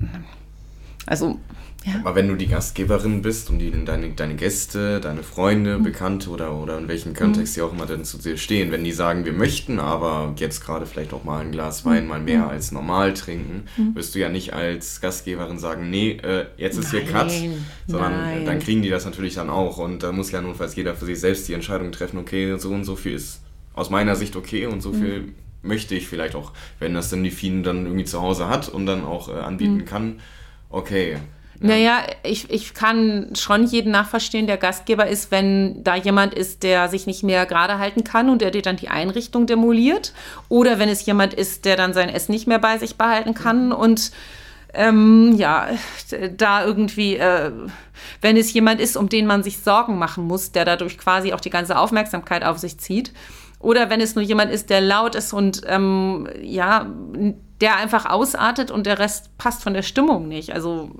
[1.07, 1.39] also
[1.85, 1.93] ja.
[1.99, 5.83] Aber wenn du die Gastgeberin bist und die, deine, deine Gäste, deine Freunde, mhm.
[5.83, 7.59] Bekannte oder, oder in welchem Kontext mhm.
[7.59, 10.85] die auch immer denn zu dir stehen, wenn die sagen, wir möchten aber jetzt gerade
[10.85, 12.09] vielleicht auch mal ein Glas Wein mhm.
[12.09, 12.49] mal mehr mhm.
[12.49, 13.95] als normal trinken, mhm.
[13.95, 17.03] wirst du ja nicht als Gastgeberin sagen, nee, äh, jetzt ist Nein.
[17.03, 17.31] hier Cut,
[17.87, 18.45] sondern Nein.
[18.45, 21.19] dann kriegen die das natürlich dann auch und da muss ja notfalls jeder für sich
[21.19, 23.41] selbst die Entscheidung treffen, okay, so und so viel ist
[23.73, 25.01] aus meiner Sicht okay und so mhm.
[25.01, 28.67] viel möchte ich vielleicht auch, wenn das dann die Fien dann irgendwie zu Hause hat
[28.67, 30.19] und dann auch äh, anbieten kann,
[30.69, 31.17] okay.
[31.59, 36.87] Naja, ich, ich kann schon jeden nachverstehen, der Gastgeber ist, wenn da jemand ist, der
[36.87, 40.13] sich nicht mehr gerade halten kann und der dir dann die Einrichtung demoliert.
[40.49, 43.71] Oder wenn es jemand ist, der dann sein Essen nicht mehr bei sich behalten kann
[43.71, 44.11] und
[44.73, 45.69] ähm, ja,
[46.35, 47.51] da irgendwie, äh,
[48.21, 51.41] wenn es jemand ist, um den man sich Sorgen machen muss, der dadurch quasi auch
[51.41, 53.13] die ganze Aufmerksamkeit auf sich zieht.
[53.59, 56.85] Oder wenn es nur jemand ist, der laut ist und ähm, ja,
[57.61, 60.53] der einfach ausartet und der Rest passt von der Stimmung nicht.
[60.53, 60.91] Also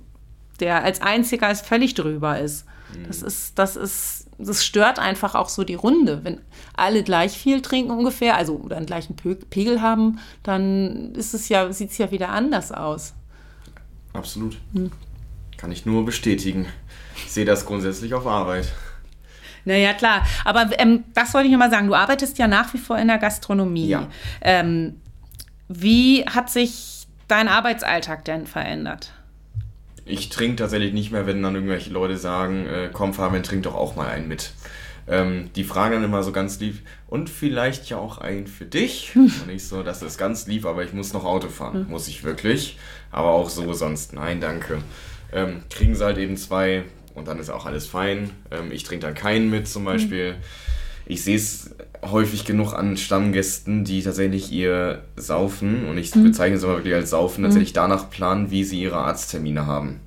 [0.59, 2.65] der als einziger ist völlig drüber ist.
[2.93, 3.07] Mhm.
[3.07, 6.23] Das ist, das ist, das stört einfach auch so die Runde.
[6.23, 6.41] Wenn
[6.75, 11.71] alle gleich viel trinken ungefähr, also oder einen gleichen Pegel haben, dann ist es ja,
[11.71, 13.13] sieht es ja wieder anders aus.
[14.13, 14.57] Absolut.
[14.73, 14.91] Hm.
[15.57, 16.67] Kann ich nur bestätigen.
[17.15, 18.73] Ich sehe das grundsätzlich auf Arbeit.
[19.65, 20.25] Naja, klar.
[20.45, 21.87] Aber ähm, das wollte ich nochmal sagen.
[21.87, 23.87] Du arbeitest ja nach wie vor in der Gastronomie.
[23.87, 24.07] Ja.
[24.41, 25.01] Ähm,
[25.67, 29.13] wie hat sich dein Arbeitsalltag denn verändert?
[30.05, 33.75] Ich trinke tatsächlich nicht mehr, wenn dann irgendwelche Leute sagen, äh, komm Fabian, trink doch
[33.75, 34.53] auch mal einen mit.
[35.09, 39.13] Ähm, die fragen dann immer so ganz lieb, und vielleicht ja auch einen für dich.
[39.15, 39.31] Hm.
[39.43, 41.85] Und ich so, das ist ganz lieb, aber ich muss noch Auto fahren.
[41.85, 41.89] Hm.
[41.89, 42.77] Muss ich wirklich.
[43.11, 44.79] Aber auch so sonst, nein, danke.
[45.31, 46.83] Ähm, kriegen sie halt eben zwei
[47.15, 48.31] und dann ist auch alles fein.
[48.51, 49.93] Ähm, ich trinke dann keinen mit zum hm.
[49.93, 50.29] Beispiel.
[50.31, 50.41] Hm.
[51.05, 56.23] Ich sehe es häufig genug an Stammgästen, die tatsächlich ihr Saufen, und ich hm.
[56.23, 57.75] bezeichne es aber wirklich als Saufen, tatsächlich hm.
[57.75, 59.99] danach planen, wie sie ihre Arzttermine haben.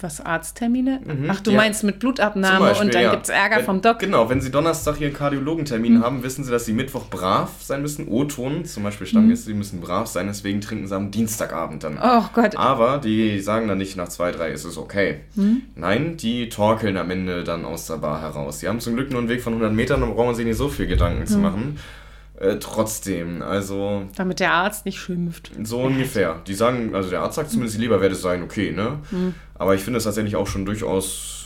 [0.00, 1.00] Was Arzttermine?
[1.04, 1.56] Mhm, Ach, du ja.
[1.58, 3.10] meinst mit Blutabnahme Beispiel, und dann ja.
[3.10, 3.98] gibt es Ärger wenn, vom Doc.
[3.98, 6.02] Genau, wenn sie Donnerstag ihren Kardiologentermin mhm.
[6.02, 8.08] haben, wissen sie, dass sie Mittwoch brav sein müssen.
[8.08, 9.54] O-Ton, zum Beispiel Stammgäste, mhm.
[9.54, 11.98] die müssen brav sein, deswegen trinken sie am Dienstagabend dann.
[12.02, 12.56] Oh Gott.
[12.56, 15.20] Aber die sagen dann nicht nach zwei, drei, ist es okay.
[15.34, 15.62] Mhm.
[15.74, 18.60] Nein, die torkeln am Ende dann aus der Bar heraus.
[18.60, 20.56] Die haben zum Glück nur einen Weg von 100 Metern, da braucht man sich nicht
[20.56, 21.42] so viel Gedanken zu mhm.
[21.42, 21.78] machen.
[22.40, 24.08] Äh, trotzdem, also.
[24.16, 25.50] Damit der Arzt nicht schimpft.
[25.62, 26.40] So ungefähr.
[26.46, 28.98] Die sagen, also der Arzt sagt zumindest, lieber wäre das sein, okay, ne?
[29.10, 29.34] Mhm.
[29.60, 31.39] Aber ich finde es tatsächlich auch schon durchaus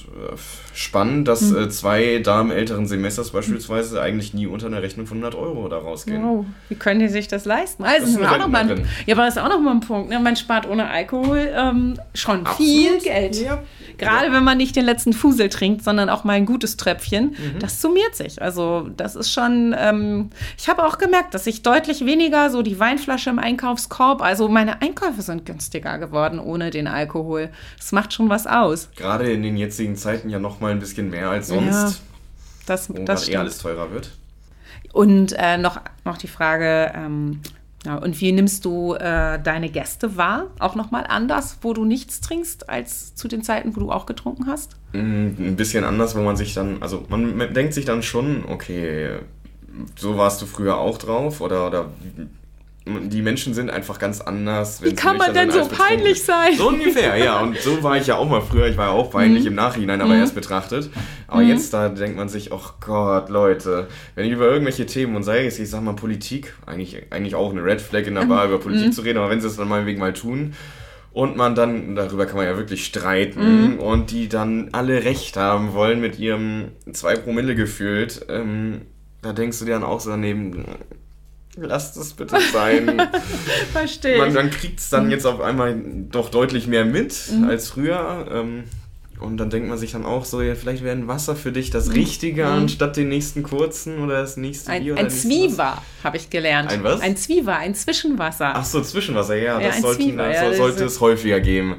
[0.74, 5.34] spannend, dass äh, zwei Damen älteren Semesters beispielsweise eigentlich nie unter einer Rechnung von 100
[5.40, 6.22] Euro da rausgehen.
[6.22, 6.46] Wow.
[6.68, 7.84] Wie können die sich das leisten?
[7.84, 9.80] Also, das ist auch noch mal ein, ja, aber das ist auch noch mal ein
[9.80, 10.10] Punkt.
[10.10, 10.18] Ne?
[10.18, 12.56] Man spart ohne Alkohol ähm, schon Absolut.
[12.56, 13.40] viel Geld.
[13.40, 13.62] Ja.
[13.98, 14.32] Gerade ja.
[14.32, 17.30] wenn man nicht den letzten Fusel trinkt, sondern auch mal ein gutes Tröpfchen.
[17.30, 17.58] Mhm.
[17.60, 18.42] Das summiert sich.
[18.42, 22.78] Also das ist schon, ähm, ich habe auch gemerkt, dass ich deutlich weniger so die
[22.78, 27.50] Weinflasche im Einkaufskorb, also meine Einkäufe sind günstiger geworden ohne den Alkohol.
[27.76, 28.90] Das macht schon was aus.
[28.96, 31.72] Gerade in den jetzigen Zeiten ja noch mal ein bisschen mehr als sonst.
[31.72, 31.92] Ja,
[32.66, 34.10] das, wo das eh alles teurer wird.
[34.92, 37.40] Und äh, noch, noch die Frage, ähm,
[37.84, 40.46] ja, und wie nimmst du äh, deine Gäste wahr?
[40.58, 44.46] Auch nochmal anders, wo du nichts trinkst, als zu den Zeiten, wo du auch getrunken
[44.46, 44.76] hast?
[44.92, 49.18] Mm, ein bisschen anders, wo man sich dann, also man denkt sich dann schon, okay,
[49.96, 51.90] so warst du früher auch drauf oder, oder
[52.86, 54.82] die Menschen sind einfach ganz anders.
[54.82, 56.54] Wie kann man denn so peinlich sein?
[56.54, 57.40] So ungefähr, ja.
[57.40, 58.66] Und so war ich ja auch mal früher.
[58.66, 59.48] Ich war ja auch peinlich mhm.
[59.48, 60.20] im Nachhinein, aber mhm.
[60.20, 60.90] erst betrachtet.
[61.26, 61.48] Aber mhm.
[61.48, 65.46] jetzt da denkt man sich, oh Gott, Leute, wenn ich über irgendwelche Themen und sei
[65.46, 68.58] es, ich sag mal Politik, eigentlich, eigentlich auch eine Red Flag in der Bar über
[68.58, 68.92] Politik mhm.
[68.92, 70.54] zu reden, aber wenn sie es dann meinetwegen mal tun,
[71.14, 73.78] und man dann, darüber kann man ja wirklich streiten, mhm.
[73.78, 78.82] und die dann alle Recht haben wollen mit ihrem 2 Promille gefühlt, ähm,
[79.22, 80.64] da denkst du dir dann auch so daneben,
[81.56, 83.00] Lasst es bitte sein.
[83.72, 84.18] Verstehe.
[84.18, 85.80] Man, man kriegt es dann jetzt auf einmal
[86.10, 87.44] doch deutlich mehr mit mhm.
[87.44, 88.26] als früher.
[88.30, 88.64] Ähm,
[89.20, 91.70] und dann denkt man sich dann auch so, ja, vielleicht wäre ein Wasser für dich
[91.70, 91.94] das mhm.
[91.94, 92.50] Richtige mhm.
[92.50, 94.96] anstatt den nächsten kurzen oder das nächste ein, Bier.
[94.96, 96.70] Ein Zwieber, habe ich gelernt.
[96.70, 97.00] Ein was?
[97.00, 98.52] Ein Zwieber, ein Zwischenwasser.
[98.54, 99.60] Ach so, Zwischenwasser, ja.
[99.60, 101.76] ja das, sollten, Zwieber, das ja, sollte es häufiger geben.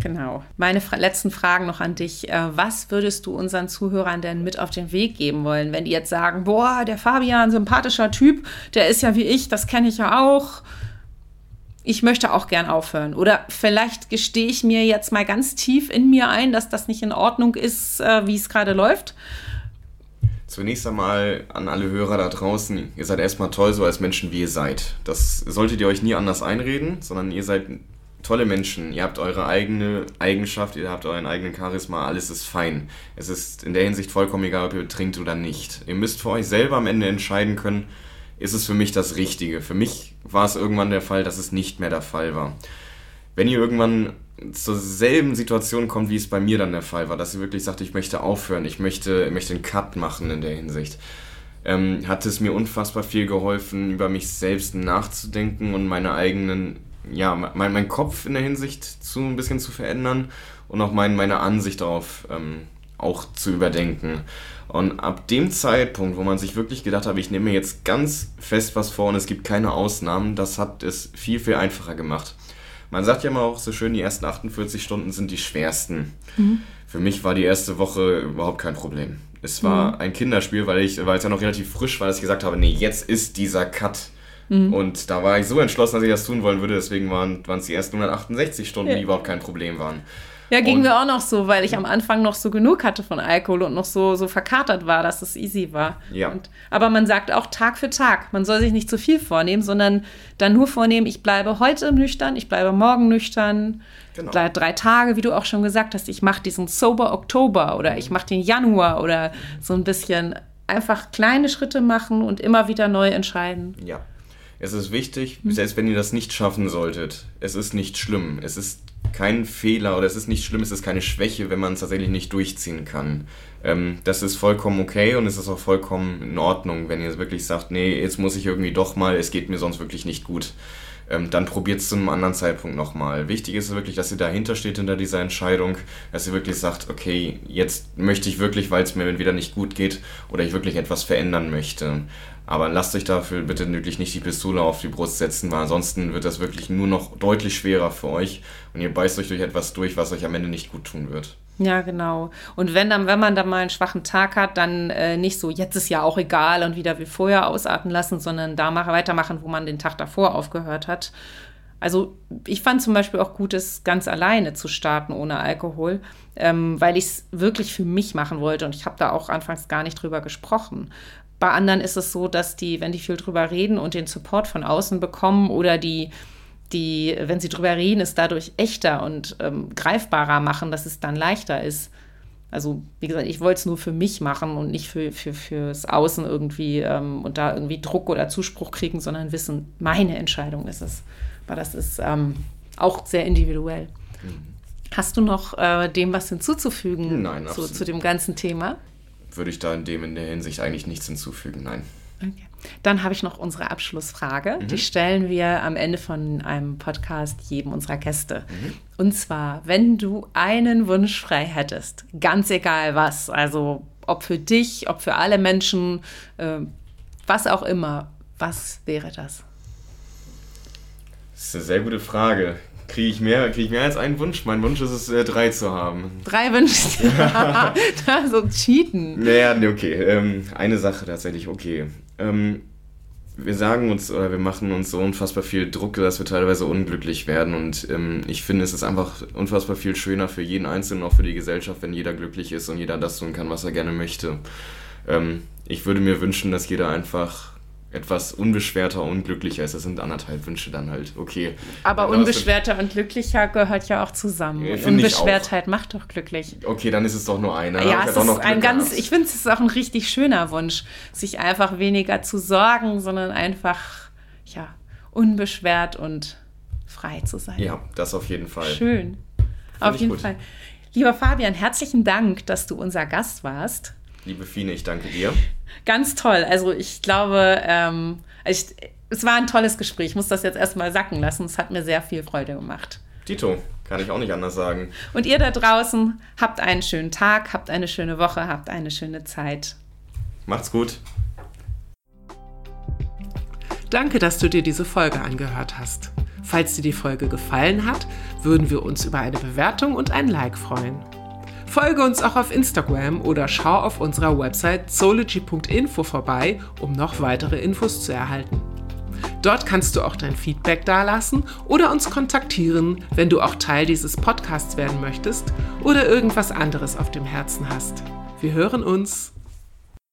[0.00, 0.44] Genau.
[0.56, 2.28] Meine letzten Fragen noch an dich.
[2.28, 5.90] Äh, was würdest du unseren Zuhörern denn mit auf den Weg geben wollen, wenn die
[5.90, 9.98] jetzt sagen, boah, der Fabian, sympathischer Typ, der ist ja wie ich, das kenne ich
[9.98, 10.62] ja auch.
[11.82, 13.14] Ich möchte auch gern aufhören.
[13.14, 17.02] Oder vielleicht gestehe ich mir jetzt mal ganz tief in mir ein, dass das nicht
[17.02, 19.14] in Ordnung ist, äh, wie es gerade läuft.
[20.46, 24.40] Zunächst einmal an alle Hörer da draußen, ihr seid erstmal toll so als Menschen, wie
[24.40, 24.94] ihr seid.
[25.04, 27.66] Das solltet ihr euch nie anders einreden, sondern ihr seid
[28.26, 32.88] tolle Menschen, ihr habt eure eigene Eigenschaft, ihr habt euren eigenen Charisma, alles ist fein.
[33.14, 35.82] Es ist in der Hinsicht vollkommen egal, ob ihr trinkt oder nicht.
[35.86, 37.84] Ihr müsst für euch selber am Ende entscheiden können,
[38.38, 39.60] ist es für mich das Richtige.
[39.60, 42.56] Für mich war es irgendwann der Fall, dass es nicht mehr der Fall war.
[43.36, 44.14] wenn ihr irgendwann
[44.52, 47.64] zur selben Situation kommt, wie es bei mir dann der Fall war, dass ihr wirklich
[47.64, 50.98] sagt, ich möchte aufhören, ich möchte, möchte einen Cut machen in der Hinsicht,
[51.64, 56.78] ähm, hat es mir unfassbar viel geholfen, über mich selbst nachzudenken und meine eigenen,
[57.10, 60.30] ja, mein, mein Kopf in der Hinsicht zu ein bisschen zu verändern
[60.68, 62.62] und auch mein, meine Ansicht darauf ähm,
[62.98, 64.22] auch zu überdenken.
[64.68, 68.32] Und ab dem Zeitpunkt, wo man sich wirklich gedacht hat, ich nehme mir jetzt ganz
[68.38, 72.34] fest was vor und es gibt keine Ausnahmen, das hat es viel, viel einfacher gemacht.
[72.90, 76.14] Man sagt ja immer auch so schön, die ersten 48 Stunden sind die schwersten.
[76.36, 76.62] Mhm.
[76.86, 79.18] Für mich war die erste Woche überhaupt kein Problem.
[79.42, 80.00] Es war mhm.
[80.00, 82.56] ein Kinderspiel, weil ich, weil es ja noch relativ frisch war, dass ich gesagt habe,
[82.56, 84.10] nee, jetzt ist dieser Cut.
[84.48, 84.72] Mhm.
[84.72, 86.74] Und da war ich so entschlossen, dass ich das tun wollen würde.
[86.74, 88.96] Deswegen waren es die ersten 168 Stunden, ja.
[88.96, 90.02] die überhaupt kein Problem waren.
[90.50, 93.02] Ja, ging und, mir auch noch so, weil ich am Anfang noch so genug hatte
[93.02, 96.00] von Alkohol und noch so, so verkatert war, dass es easy war.
[96.12, 96.28] Ja.
[96.28, 98.32] Und, aber man sagt auch Tag für Tag.
[98.32, 100.04] Man soll sich nicht zu viel vornehmen, sondern
[100.38, 103.82] dann nur vornehmen, ich bleibe heute nüchtern, ich bleibe morgen nüchtern.
[104.14, 104.30] Genau.
[104.30, 108.10] Drei Tage, wie du auch schon gesagt hast, ich mache diesen Sober Oktober oder ich
[108.10, 110.36] mache den Januar oder so ein bisschen
[110.68, 113.76] einfach kleine Schritte machen und immer wieder neu entscheiden.
[113.84, 114.00] Ja.
[114.58, 115.52] Es ist wichtig, hm.
[115.52, 118.38] selbst wenn ihr das nicht schaffen solltet, es ist nicht schlimm.
[118.42, 118.80] Es ist
[119.12, 122.08] kein Fehler oder es ist nicht schlimm, es ist keine Schwäche, wenn man es tatsächlich
[122.08, 123.26] nicht durchziehen kann.
[123.64, 127.46] Ähm, das ist vollkommen okay und es ist auch vollkommen in Ordnung, wenn ihr wirklich
[127.46, 130.52] sagt, nee, jetzt muss ich irgendwie doch mal, es geht mir sonst wirklich nicht gut.
[131.08, 133.28] Ähm, dann probiert es zu einem anderen Zeitpunkt nochmal.
[133.28, 135.76] Wichtig ist wirklich, dass ihr dahinter steht hinter dieser Entscheidung,
[136.10, 139.76] dass ihr wirklich sagt, okay, jetzt möchte ich wirklich, weil es mir entweder nicht gut
[139.76, 140.00] geht
[140.30, 142.02] oder ich wirklich etwas verändern möchte.
[142.46, 146.12] Aber lasst euch dafür bitte wirklich nicht die Pistole auf die Brust setzen, weil ansonsten
[146.12, 148.42] wird das wirklich nur noch deutlich schwerer für euch
[148.72, 151.36] und ihr beißt euch durch etwas durch, was euch am Ende nicht gut tun wird.
[151.58, 152.30] Ja, genau.
[152.54, 155.50] Und wenn dann, wenn man dann mal einen schwachen Tag hat, dann äh, nicht so,
[155.50, 159.38] jetzt ist ja auch egal und wieder wie vorher ausarten lassen, sondern da mal weitermachen,
[159.42, 161.12] wo man den Tag davor aufgehört hat.
[161.80, 162.16] Also
[162.46, 166.00] ich fand zum Beispiel auch gut, es ganz alleine zu starten ohne Alkohol,
[166.34, 169.68] ähm, weil ich es wirklich für mich machen wollte und ich habe da auch anfangs
[169.68, 170.90] gar nicht drüber gesprochen.
[171.38, 174.48] Bei anderen ist es so, dass die, wenn die viel drüber reden und den Support
[174.48, 176.10] von außen bekommen oder die,
[176.72, 181.14] die, wenn sie drüber reden, es dadurch echter und ähm, greifbarer machen, dass es dann
[181.14, 181.90] leichter ist.
[182.50, 185.84] Also, wie gesagt, ich wollte es nur für mich machen und nicht für, für, fürs
[185.84, 190.80] Außen irgendwie ähm, und da irgendwie Druck oder Zuspruch kriegen, sondern wissen, meine Entscheidung ist
[190.80, 191.02] es.
[191.46, 192.36] Aber das ist ähm,
[192.76, 193.88] auch sehr individuell.
[194.22, 194.56] Mhm.
[194.96, 198.76] Hast du noch äh, dem was hinzuzufügen Nein, zu, zu dem ganzen Thema?
[199.36, 201.82] Würde ich da in dem in der Hinsicht eigentlich nichts hinzufügen, nein.
[202.20, 202.46] Okay.
[202.82, 204.58] Dann habe ich noch unsere Abschlussfrage.
[204.60, 204.68] Mhm.
[204.68, 208.44] Die stellen wir am Ende von einem Podcast jedem unserer Gäste.
[208.48, 208.74] Mhm.
[208.96, 214.88] Und zwar, wenn du einen Wunsch frei hättest, ganz egal was, also ob für dich,
[214.88, 216.00] ob für alle Menschen,
[216.38, 216.60] äh,
[217.26, 219.44] was auch immer, was wäre das?
[221.32, 222.56] Das ist eine sehr gute Frage.
[222.88, 224.44] Kriege ich, mehr, krieg ich mehr als einen Wunsch?
[224.44, 226.10] Mein Wunsch ist es, äh, drei zu haben.
[226.24, 227.10] Drei Wünsche?
[228.06, 229.20] da so cheaten.
[229.22, 229.92] Naja, nee, okay.
[229.92, 231.86] Ähm, eine Sache tatsächlich, okay.
[232.18, 232.62] Ähm,
[233.36, 237.26] wir sagen uns oder wir machen uns so unfassbar viel Druck, dass wir teilweise unglücklich
[237.26, 237.54] werden.
[237.54, 241.22] Und ähm, ich finde, es ist einfach unfassbar viel schöner für jeden Einzelnen, auch für
[241.22, 244.38] die Gesellschaft, wenn jeder glücklich ist und jeder das tun kann, was er gerne möchte.
[245.06, 247.55] Ähm, ich würde mir wünschen, dass jeder einfach
[247.90, 249.74] etwas unbeschwerter, unglücklicher ist.
[249.74, 251.12] Das sind anderthalb Wünsche dann halt.
[251.16, 251.54] Okay.
[251.82, 254.64] Aber unbeschwerter und glücklicher gehört ja auch zusammen.
[254.64, 256.56] Ja, Unbeschwertheit macht doch glücklich.
[256.64, 257.84] Okay, dann ist es doch nur einer.
[257.84, 261.38] Ja, es ist ein ganz, ich finde, es ist auch ein richtig schöner Wunsch, sich
[261.38, 264.10] einfach weniger zu sorgen, sondern einfach,
[264.44, 264.68] ja,
[265.10, 266.36] unbeschwert und
[266.86, 267.58] frei zu sein.
[267.58, 268.66] Ja, das auf jeden Fall.
[268.66, 269.16] Schön.
[269.36, 270.20] Find auf jeden gut.
[270.20, 270.36] Fall.
[270.92, 273.95] Lieber Fabian, herzlichen Dank, dass du unser Gast warst.
[274.26, 275.32] Liebe Fine, ich danke dir.
[275.84, 276.44] Ganz toll.
[276.48, 278.66] Also ich glaube, ähm, ich,
[279.08, 280.08] es war ein tolles Gespräch.
[280.08, 281.44] Ich muss das jetzt erstmal sacken lassen.
[281.44, 283.00] Es hat mir sehr viel Freude gemacht.
[283.24, 284.90] Tito, kann ich auch nicht anders sagen.
[285.14, 289.22] Und ihr da draußen, habt einen schönen Tag, habt eine schöne Woche, habt eine schöne
[289.22, 289.76] Zeit.
[290.44, 290.98] Macht's gut.
[293.90, 296.10] Danke, dass du dir diese Folge angehört hast.
[296.42, 298.08] Falls dir die Folge gefallen hat,
[298.42, 300.96] würden wir uns über eine Bewertung und ein Like freuen.
[301.78, 307.58] Folge uns auch auf Instagram oder schau auf unserer Website zoology.info vorbei, um noch weitere
[307.58, 308.62] Infos zu erhalten.
[309.42, 314.16] Dort kannst du auch dein Feedback dalassen oder uns kontaktieren, wenn du auch Teil dieses
[314.16, 315.52] Podcasts werden möchtest
[315.84, 318.02] oder irgendwas anderes auf dem Herzen hast.
[318.40, 319.34] Wir hören uns.